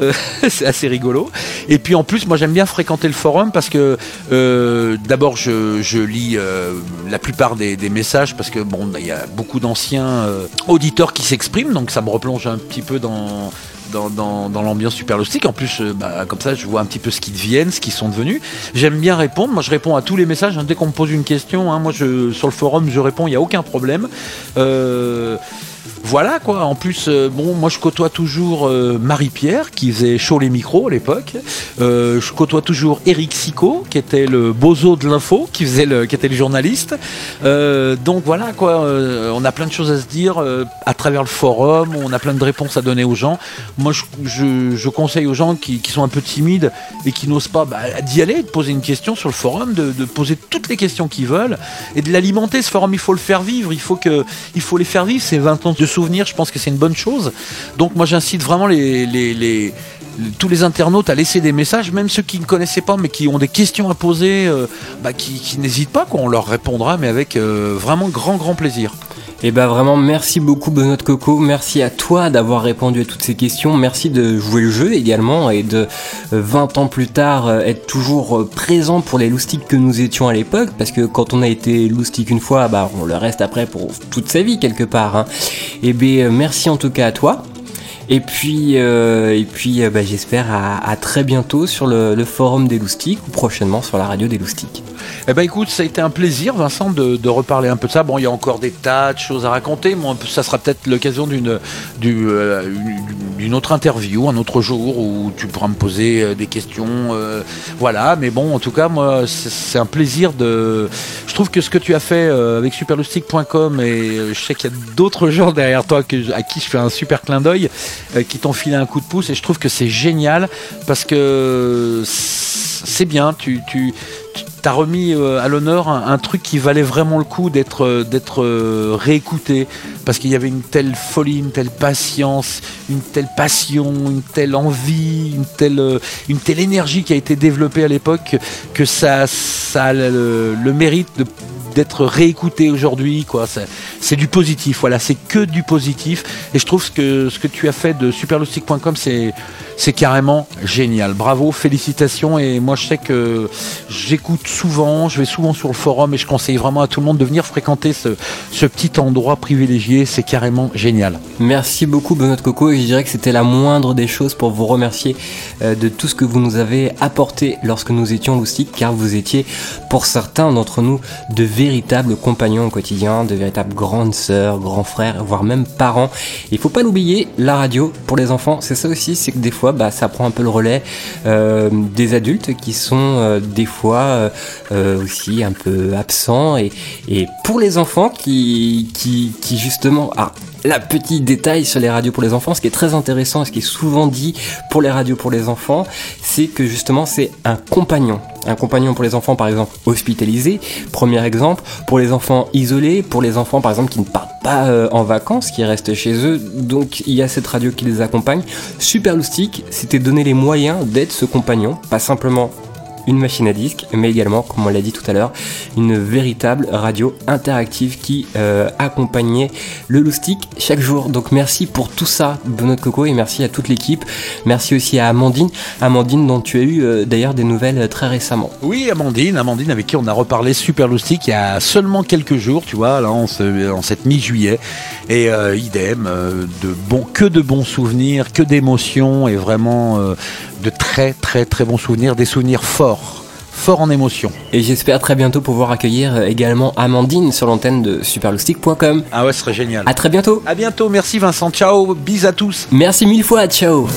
Euh, 0.00 0.12
C'est 0.48 0.66
assez 0.66 0.88
rigolo. 0.88 1.30
Et 1.68 1.78
puis 1.78 1.94
en 1.94 2.04
plus, 2.04 2.26
moi 2.26 2.36
j'aime 2.36 2.52
bien 2.52 2.66
fréquenter 2.66 3.08
le 3.08 3.14
forum 3.14 3.50
parce 3.52 3.68
que 3.68 3.96
euh, 4.32 4.96
d'abord 5.06 5.36
je, 5.36 5.98
lis 5.98 6.36
euh, 6.36 6.74
la 7.10 7.18
plupart 7.18 7.56
des, 7.56 7.76
messages 7.88 8.36
parce 8.36 8.50
que 8.50 8.60
bon, 8.60 8.90
il 8.98 9.06
y 9.06 9.10
a 9.10 9.26
beaucoup 9.26 9.60
d'anciens 9.60 10.06
euh, 10.06 10.46
auditeurs 10.66 11.12
qui 11.12 11.22
s'expriment, 11.22 11.72
donc 11.72 11.90
ça 11.90 12.02
me 12.02 12.10
replonge 12.10 12.46
un 12.46 12.58
petit 12.58 12.82
peu 12.82 12.98
dans 12.98 13.50
dans, 13.92 14.10
dans, 14.10 14.48
dans 14.48 14.62
l'ambiance 14.62 14.94
superloustique. 14.94 15.46
En 15.46 15.52
plus, 15.52 15.80
euh, 15.80 15.92
bah, 15.92 16.24
comme 16.26 16.40
ça, 16.40 16.54
je 16.54 16.66
vois 16.66 16.80
un 16.80 16.84
petit 16.84 16.98
peu 16.98 17.10
ce 17.10 17.20
qu'ils 17.20 17.34
deviennent, 17.34 17.70
ce 17.70 17.80
qu'ils 17.80 17.92
sont 17.92 18.08
devenus. 18.08 18.40
J'aime 18.74 18.98
bien 18.98 19.16
répondre. 19.16 19.52
Moi, 19.52 19.62
je 19.62 19.70
réponds 19.70 19.96
à 19.96 20.02
tous 20.02 20.16
les 20.16 20.26
messages. 20.26 20.58
hein. 20.58 20.64
Dès 20.64 20.74
qu'on 20.74 20.86
me 20.86 20.92
pose 20.92 21.10
une 21.10 21.24
question, 21.24 21.72
hein, 21.72 21.78
moi, 21.78 21.92
je, 21.92 22.32
sur 22.32 22.46
le 22.48 22.52
forum, 22.52 22.88
je 22.90 23.00
réponds. 23.00 23.26
Il 23.26 23.30
n'y 23.30 23.36
a 23.36 23.40
aucun 23.40 23.62
problème. 23.62 24.08
Euh, 24.56 25.36
voilà 26.04 26.38
quoi. 26.38 26.64
En 26.64 26.74
plus, 26.74 27.06
euh, 27.08 27.28
bon, 27.28 27.54
moi 27.54 27.70
je 27.70 27.78
côtoie 27.78 28.08
toujours 28.08 28.68
euh, 28.68 28.98
Marie-Pierre 29.00 29.70
qui 29.70 29.92
faisait 29.92 30.18
chaud 30.18 30.38
les 30.38 30.50
micros 30.50 30.88
à 30.88 30.90
l'époque. 30.90 31.34
Euh, 31.80 32.20
je 32.20 32.32
côtoie 32.32 32.62
toujours 32.62 33.00
Eric 33.06 33.34
Sico 33.34 33.84
qui 33.90 33.98
était 33.98 34.26
le 34.26 34.52
bozo 34.52 34.96
de 34.96 35.08
l'info, 35.08 35.48
qui 35.52 35.64
faisait 35.64 35.86
le, 35.86 36.06
qui 36.06 36.14
était 36.14 36.28
le 36.28 36.36
journaliste. 36.36 36.96
Donc 37.42 38.22
voilà 38.24 38.52
quoi. 38.52 38.80
on 38.80 39.44
a 39.44 39.52
plein 39.52 39.66
de 39.66 39.72
choses 39.72 39.90
à 39.90 39.98
se 40.00 40.06
dire 40.06 40.42
à 40.86 40.94
travers 40.94 41.22
le 41.22 41.28
forum. 41.28 41.94
On 41.96 42.12
a 42.12 42.18
plein 42.18 42.34
de 42.34 42.44
réponses 42.44 42.76
à 42.76 42.82
donner 42.82 43.04
aux 43.04 43.14
gens. 43.14 43.38
Moi, 43.76 43.92
je, 44.24 44.88
conseille 44.88 45.26
aux 45.26 45.34
gens 45.34 45.54
qui, 45.54 45.80
sont 45.88 46.02
un 46.02 46.08
peu 46.08 46.20
timides 46.20 46.72
et 47.06 47.12
qui 47.12 47.28
n'osent 47.28 47.48
pas 47.48 47.64
bah, 47.64 48.00
d'y 48.02 48.22
aller, 48.22 48.42
de 48.42 48.48
poser 48.48 48.72
une 48.72 48.80
question 48.80 49.14
sur 49.14 49.28
le 49.28 49.34
forum, 49.34 49.74
de, 49.74 50.04
poser 50.04 50.36
toutes 50.36 50.68
les 50.68 50.76
questions 50.76 51.08
qu'ils 51.08 51.26
veulent 51.26 51.58
et 51.96 52.02
de 52.02 52.12
l'alimenter. 52.12 52.62
Ce 52.62 52.70
forum, 52.70 52.92
il 52.92 52.98
faut 52.98 53.12
le 53.12 53.18
faire 53.18 53.42
vivre. 53.42 53.72
Il 53.72 53.80
faut 53.80 53.96
que, 53.96 54.24
il 54.54 54.62
faut 54.62 54.76
les 54.76 54.84
faire 54.84 55.04
vivre. 55.04 55.22
Ces 55.22 55.38
20 55.38 55.66
ans 55.66 55.74
de 55.78 55.86
souvenirs, 55.88 56.26
je 56.26 56.34
pense 56.34 56.50
que 56.50 56.58
c'est 56.58 56.70
une 56.70 56.76
bonne 56.76 56.96
chose. 56.96 57.32
Donc 57.76 57.94
moi, 57.96 58.06
j'incite 58.06 58.42
vraiment 58.42 58.68
tous 60.38 60.48
les 60.48 60.62
internautes 60.62 61.10
à 61.10 61.14
laisser 61.14 61.40
des 61.40 61.52
messages, 61.52 61.92
même 61.92 62.08
ceux 62.08 62.22
qui 62.22 62.38
ne 62.40 62.44
connaissaient 62.44 62.80
pas 62.80 62.96
mais 62.96 63.08
qui 63.08 63.28
ont 63.28 63.38
des 63.38 63.48
questions 63.48 63.90
à 63.90 63.94
poser, 63.94 64.46
euh, 64.46 64.66
bah, 65.02 65.12
qui, 65.12 65.34
qui 65.34 65.58
n'hésitent 65.58 65.90
pas, 65.90 66.06
quoi. 66.06 66.20
on 66.20 66.28
leur 66.28 66.46
répondra, 66.46 66.96
mais 66.96 67.08
avec 67.08 67.36
euh, 67.36 67.76
vraiment 67.78 68.08
grand 68.08 68.36
grand 68.36 68.54
plaisir. 68.54 68.92
Et 69.42 69.52
bah 69.52 69.68
vraiment 69.68 69.96
merci 69.96 70.40
beaucoup 70.40 70.72
Benoît 70.72 70.96
Coco, 70.96 71.38
merci 71.38 71.80
à 71.80 71.90
toi 71.90 72.28
d'avoir 72.28 72.60
répondu 72.60 73.02
à 73.02 73.04
toutes 73.04 73.22
ces 73.22 73.36
questions, 73.36 73.76
merci 73.76 74.10
de 74.10 74.36
jouer 74.36 74.62
le 74.62 74.70
jeu 74.70 74.92
également 74.94 75.48
et 75.50 75.62
de 75.62 75.86
euh, 76.32 76.42
20 76.42 76.76
ans 76.76 76.88
plus 76.88 77.06
tard 77.06 77.46
euh, 77.46 77.60
être 77.60 77.86
toujours 77.86 78.40
euh, 78.40 78.50
présent 78.52 79.00
pour 79.00 79.16
les 79.16 79.28
loustiques 79.28 79.68
que 79.68 79.76
nous 79.76 80.00
étions 80.00 80.26
à 80.26 80.32
l'époque 80.32 80.70
parce 80.76 80.90
que 80.90 81.02
quand 81.02 81.34
on 81.34 81.42
a 81.42 81.46
été 81.46 81.88
loustique 81.88 82.30
une 82.30 82.40
fois, 82.40 82.66
bah 82.66 82.90
on 83.00 83.04
le 83.04 83.14
reste 83.14 83.40
après 83.40 83.66
pour 83.66 83.92
toute 84.10 84.28
sa 84.28 84.42
vie 84.42 84.58
quelque 84.58 84.82
part. 84.82 85.14
Hein. 85.14 85.24
Et 85.84 85.92
ben 85.92 86.18
euh, 86.18 86.30
merci 86.32 86.68
en 86.68 86.76
tout 86.76 86.90
cas 86.90 87.06
à 87.06 87.12
toi. 87.12 87.44
Et 88.10 88.20
puis, 88.20 88.78
euh, 88.78 89.36
et 89.36 89.44
puis 89.44 89.82
euh, 89.82 89.90
bah, 89.90 90.02
j'espère 90.02 90.50
à, 90.50 90.78
à 90.78 90.96
très 90.96 91.24
bientôt 91.24 91.66
sur 91.66 91.86
le, 91.86 92.14
le 92.14 92.24
forum 92.24 92.66
des 92.66 92.78
loustiques 92.78 93.18
ou 93.28 93.30
prochainement 93.30 93.82
sur 93.82 93.98
la 93.98 94.06
radio 94.06 94.28
des 94.28 94.38
loustiques. 94.38 94.82
Eh 95.28 95.34
ben 95.34 95.42
écoute, 95.42 95.68
ça 95.68 95.82
a 95.82 95.86
été 95.86 96.00
un 96.00 96.10
plaisir, 96.10 96.54
Vincent, 96.54 96.90
de, 96.90 97.28
reparler 97.28 97.68
un 97.68 97.76
peu 97.76 97.86
de 97.88 97.92
ça. 97.92 98.02
Bon, 98.02 98.18
il 98.18 98.22
y 98.22 98.26
a 98.26 98.30
encore 98.30 98.58
des 98.58 98.70
tas 98.70 99.12
de 99.12 99.18
choses 99.18 99.44
à 99.44 99.50
raconter. 99.50 99.94
Moi, 99.94 100.16
ça 100.28 100.42
sera 100.42 100.58
peut-être 100.58 100.86
l'occasion 100.86 101.26
d'une 101.26 101.58
du, 102.00 102.26
euh, 102.28 102.66
une- 102.66 103.36
d'une 103.38 103.54
autre 103.54 103.70
interview, 103.72 104.28
un 104.28 104.36
autre 104.36 104.60
jour 104.62 104.98
où 104.98 105.30
tu 105.36 105.46
pourras 105.46 105.68
me 105.68 105.74
poser 105.74 106.22
euh, 106.22 106.34
des 106.34 106.46
questions. 106.46 106.86
euh, 107.12 107.42
voilà, 107.78 108.16
mais 108.16 108.30
bon, 108.30 108.54
en 108.54 108.58
tout 108.58 108.70
cas, 108.72 108.88
moi, 108.88 109.24
c'est 109.26 109.78
un 109.78 109.86
plaisir 109.86 110.32
de. 110.32 110.88
Je 111.26 111.34
trouve 111.34 111.50
que 111.50 111.60
ce 111.60 111.70
que 111.70 111.78
tu 111.78 111.94
as 111.94 112.00
fait 112.00 112.28
avec 112.28 112.72
superloustic.com 112.74 113.80
et 113.80 114.32
je 114.34 114.40
sais 114.40 114.54
qu'il 114.54 114.70
y 114.70 114.72
a 114.72 114.76
d'autres 114.96 115.30
gens 115.38 115.52
derrière 115.52 115.84
toi 115.84 115.98
à 116.34 116.42
qui 116.42 116.60
je 116.60 116.68
fais 116.68 116.78
un 116.78 116.88
super 116.88 117.20
clin 117.22 117.40
d'œil, 117.40 117.68
qui 118.28 118.38
t'ont 118.38 118.52
filé 118.52 118.74
un 118.76 118.86
coup 118.86 119.00
de 119.00 119.06
pouce 119.06 119.30
et 119.30 119.34
je 119.34 119.42
trouve 119.42 119.58
que 119.58 119.68
c'est 119.68 119.88
génial 119.88 120.48
parce 120.86 121.04
que 121.04 122.02
c'est 122.04 123.04
bien. 123.04 123.34
Tu, 123.38 123.60
tu 123.68 123.92
as 124.64 124.72
remis 124.72 125.12
euh, 125.14 125.40
à 125.40 125.48
l'honneur 125.48 125.88
un, 125.88 126.18
truc 126.18 126.42
qui 126.42 126.58
valait 126.58 126.82
vraiment 126.82 127.18
le 127.18 127.24
coup 127.24 127.50
d'être 127.50 127.84
euh, 127.84 128.04
euh, 128.38 128.96
réécouté. 128.98 129.66
Parce 130.04 130.18
qu'il 130.18 130.30
y 130.30 130.34
avait 130.34 130.48
une 130.48 130.62
telle 130.62 130.94
folie, 130.94 131.38
une 131.38 131.50
telle 131.50 131.70
patience, 131.70 132.60
une 132.88 133.00
telle 133.00 133.28
passion, 133.36 133.92
une 134.10 134.22
telle 134.22 134.54
envie, 134.54 135.32
une 135.34 135.44
telle 135.44 136.00
une 136.28 136.38
telle 136.38 136.60
énergie 136.60 137.04
qui 137.04 137.12
a 137.12 137.16
été 137.16 137.36
développée 137.36 137.84
à 137.84 137.88
l'époque 137.88 138.36
que 138.74 138.84
ça 138.84 139.26
ça 139.26 139.84
a 139.84 139.92
le, 139.92 140.72
mérite 140.74 141.08
d'être 141.74 142.04
réécouté 142.04 142.70
aujourd'hui 142.70 143.24
quoi. 143.24 143.46
C'est 144.00 144.16
du 144.16 144.28
positif 144.28 144.80
voilà. 144.80 144.98
C'est 144.98 145.14
que 145.14 145.44
du 145.44 145.62
positif. 145.62 146.24
Et 146.54 146.58
je 146.58 146.66
trouve 146.66 146.90
que 146.92 147.28
ce 147.28 147.38
que 147.38 147.48
tu 147.48 147.68
as 147.68 147.72
fait 147.72 147.96
de 147.96 148.10
superloustic.com 148.10 148.96
c'est 148.96 149.34
c'est 149.76 149.92
carrément 149.92 150.48
génial. 150.64 151.14
Bravo 151.14 151.52
félicitations. 151.52 152.38
Et 152.38 152.60
moi 152.60 152.76
je 152.76 152.86
sais 152.86 152.98
que 152.98 153.48
j'écoute 153.88 154.47
souvent 154.48 155.08
je 155.08 155.18
vais 155.18 155.24
souvent 155.24 155.52
sur 155.52 155.68
le 155.68 155.74
forum 155.74 156.14
et 156.14 156.18
je 156.18 156.26
conseille 156.26 156.56
vraiment 156.56 156.80
à 156.80 156.88
tout 156.88 157.00
le 157.00 157.06
monde 157.06 157.18
de 157.18 157.24
venir 157.24 157.44
fréquenter 157.44 157.92
ce, 157.92 158.08
petit 158.66 158.98
endroit 158.98 159.36
privilégié 159.36 160.06
c'est 160.06 160.22
carrément 160.22 160.70
génial 160.74 161.18
Merci 161.38 161.86
beaucoup 161.86 162.14
Benoît 162.14 162.36
Coco 162.36 162.70
et 162.70 162.80
je 162.80 162.86
dirais 162.86 163.04
que 163.04 163.10
c'était 163.10 163.32
la 163.32 163.42
moindre 163.42 163.94
des 163.94 164.06
choses 164.06 164.34
pour 164.34 164.50
vous 164.50 164.66
remercier 164.66 165.16
euh, 165.62 165.74
de 165.74 165.88
tout 165.88 166.08
ce 166.08 166.14
que 166.14 166.24
vous 166.24 166.40
nous 166.40 166.56
avez 166.56 166.92
apporté 167.00 167.58
lorsque 167.62 167.90
nous 167.90 168.12
étions 168.12 168.36
loustiques 168.36 168.72
car 168.74 168.92
vous 168.92 169.14
étiez 169.14 169.44
pour 169.90 170.06
certains 170.06 170.52
d'entre 170.52 170.82
nous 170.82 171.00
de 171.30 171.44
véritables 171.44 172.16
compagnons 172.16 172.66
au 172.66 172.70
quotidien, 172.70 173.24
de 173.24 173.34
véritables 173.34 173.74
grandes 173.74 174.14
sœurs, 174.14 174.58
grands 174.58 174.84
frères, 174.84 175.24
voire 175.24 175.44
même 175.44 175.64
parents. 175.66 176.10
Il 176.50 176.58
faut 176.58 176.68
pas 176.68 176.82
l'oublier, 176.82 177.28
la 177.38 177.56
radio 177.56 177.92
pour 178.06 178.16
les 178.16 178.30
enfants, 178.30 178.60
c'est 178.60 178.74
ça 178.74 178.88
aussi, 178.88 179.16
c'est 179.16 179.32
que 179.32 179.38
des 179.38 179.50
fois 179.50 179.72
bah, 179.72 179.90
ça 179.90 180.08
prend 180.08 180.26
un 180.26 180.30
peu 180.30 180.42
le 180.42 180.48
relais 180.48 180.82
euh, 181.26 181.70
des 181.72 182.14
adultes 182.14 182.56
qui 182.56 182.72
sont 182.72 182.96
euh, 182.96 183.40
des 183.40 183.66
fois 183.66 184.30
euh, 184.72 185.02
aussi 185.02 185.42
un 185.42 185.52
peu 185.52 185.94
absents 185.96 186.56
et, 186.56 186.70
pour 187.44 187.60
les 187.60 187.78
enfants 187.78 188.10
qui, 188.10 188.90
qui, 188.94 189.58
justement... 189.58 190.10
Ah, 190.16 190.32
la 190.64 190.80
petit 190.80 191.20
détail 191.20 191.64
sur 191.64 191.80
les 191.80 191.88
radios 191.88 192.12
pour 192.12 192.22
les 192.22 192.32
enfants, 192.32 192.54
ce 192.54 192.60
qui 192.60 192.66
est 192.66 192.72
très 192.72 192.94
intéressant 192.94 193.42
et 193.42 193.44
ce 193.44 193.52
qui 193.52 193.60
est 193.60 193.62
souvent 193.62 194.06
dit 194.06 194.34
pour 194.70 194.82
les 194.82 194.90
radios 194.90 195.16
pour 195.16 195.30
les 195.30 195.48
enfants, 195.48 195.86
c'est 196.22 196.46
que 196.46 196.66
justement 196.66 197.06
c'est 197.06 197.30
un 197.44 197.56
compagnon. 197.56 198.20
Un 198.46 198.56
compagnon 198.56 198.94
pour 198.94 199.04
les 199.04 199.14
enfants 199.14 199.36
par 199.36 199.48
exemple 199.48 199.76
hospitalisés, 199.86 200.60
premier 200.92 201.22
exemple, 201.24 201.62
pour 201.86 201.98
les 201.98 202.12
enfants 202.12 202.48
isolés, 202.54 203.02
pour 203.02 203.22
les 203.22 203.36
enfants 203.36 203.60
par 203.60 203.70
exemple 203.70 203.92
qui 203.92 204.00
ne 204.00 204.04
partent 204.04 204.42
pas 204.42 204.66
euh, 204.66 204.88
en 204.90 205.04
vacances, 205.04 205.50
qui 205.50 205.64
restent 205.64 205.94
chez 205.94 206.14
eux, 206.14 206.38
donc 206.38 207.00
il 207.06 207.14
y 207.14 207.22
a 207.22 207.28
cette 207.28 207.46
radio 207.46 207.70
qui 207.70 207.84
les 207.84 208.00
accompagne. 208.00 208.42
Super 208.78 209.16
Loustic, 209.16 209.64
c'était 209.70 209.98
donner 209.98 210.24
les 210.24 210.34
moyens 210.34 210.84
d'être 210.86 211.12
ce 211.12 211.24
compagnon, 211.24 211.78
pas 211.90 211.98
simplement 211.98 212.50
une 213.08 213.18
machine 213.18 213.48
à 213.48 213.52
disque, 213.52 213.86
mais 213.92 214.10
également, 214.10 214.42
comme 214.42 214.66
on 214.66 214.68
l'a 214.68 214.80
dit 214.82 214.92
tout 214.92 215.02
à 215.08 215.12
l'heure, 215.12 215.32
une 215.76 215.98
véritable 215.98 216.68
radio 216.70 217.14
interactive 217.26 217.98
qui 217.98 218.26
euh, 218.36 218.68
accompagnait 218.78 219.50
le 219.88 220.00
Loustic 220.00 220.38
chaque 220.58 220.80
jour. 220.80 221.08
Donc 221.08 221.32
merci 221.32 221.66
pour 221.66 221.88
tout 221.88 222.06
ça, 222.06 222.38
Benoît 222.44 222.76
Coco, 222.76 223.06
et 223.06 223.12
merci 223.12 223.42
à 223.42 223.48
toute 223.48 223.68
l'équipe. 223.68 224.04
Merci 224.44 224.74
aussi 224.76 224.98
à 224.98 225.08
Amandine, 225.08 225.48
Amandine 225.80 226.26
dont 226.26 226.40
tu 226.40 226.58
as 226.58 226.62
eu 226.62 226.82
euh, 226.82 227.04
d'ailleurs 227.04 227.34
des 227.34 227.44
nouvelles 227.44 227.78
euh, 227.78 227.88
très 227.88 228.08
récemment. 228.08 228.50
Oui, 228.62 228.88
Amandine, 228.90 229.36
Amandine 229.38 229.70
avec 229.70 229.86
qui 229.86 229.96
on 229.96 230.06
a 230.06 230.12
reparlé 230.12 230.52
Super 230.52 230.86
Loustic 230.86 231.26
il 231.26 231.30
y 231.30 231.32
a 231.32 231.58
seulement 231.60 232.02
quelques 232.02 232.36
jours, 232.36 232.62
tu 232.66 232.76
vois, 232.76 233.00
là 233.00 233.10
en, 233.10 233.26
ce- 233.26 233.70
en 233.70 233.82
cette 233.82 234.04
mi-juillet. 234.04 234.58
Et 235.08 235.30
idem, 235.56 236.06
de 236.62 236.68
bon, 236.90 237.02
que 237.14 237.24
de 237.24 237.40
bons 237.40 237.64
souvenirs, 237.64 238.30
que 238.32 238.42
d'émotions 238.42 239.26
et 239.26 239.36
vraiment 239.36 239.98
de 240.62 240.70
très 240.70 241.12
très 241.12 241.44
très 241.44 241.64
bons 241.64 241.78
souvenirs, 241.78 242.16
des 242.16 242.24
souvenirs 242.24 242.64
forts, 242.64 243.24
forts 243.52 243.80
en 243.80 243.90
émotion. 243.90 244.30
Et 244.52 244.62
j'espère 244.62 244.98
très 244.98 245.14
bientôt 245.14 245.40
pouvoir 245.40 245.70
accueillir 245.70 246.14
euh, 246.16 246.26
également 246.26 246.72
Amandine 246.76 247.32
sur 247.32 247.46
l'antenne 247.46 247.82
de 247.82 248.02
superloustic.com. 248.02 249.02
Ah 249.12 249.24
ouais, 249.24 249.32
ce 249.32 249.40
serait 249.40 249.54
génial. 249.54 249.84
À 249.86 249.94
très 249.94 250.08
bientôt. 250.08 250.42
À 250.46 250.54
bientôt, 250.54 250.88
merci 250.88 251.18
Vincent, 251.18 251.50
ciao, 251.50 251.94
bis 251.94 252.24
à 252.24 252.32
tous. 252.32 252.68
Merci 252.70 253.06
mille 253.06 253.24
fois, 253.24 253.46
ciao. 253.46 253.88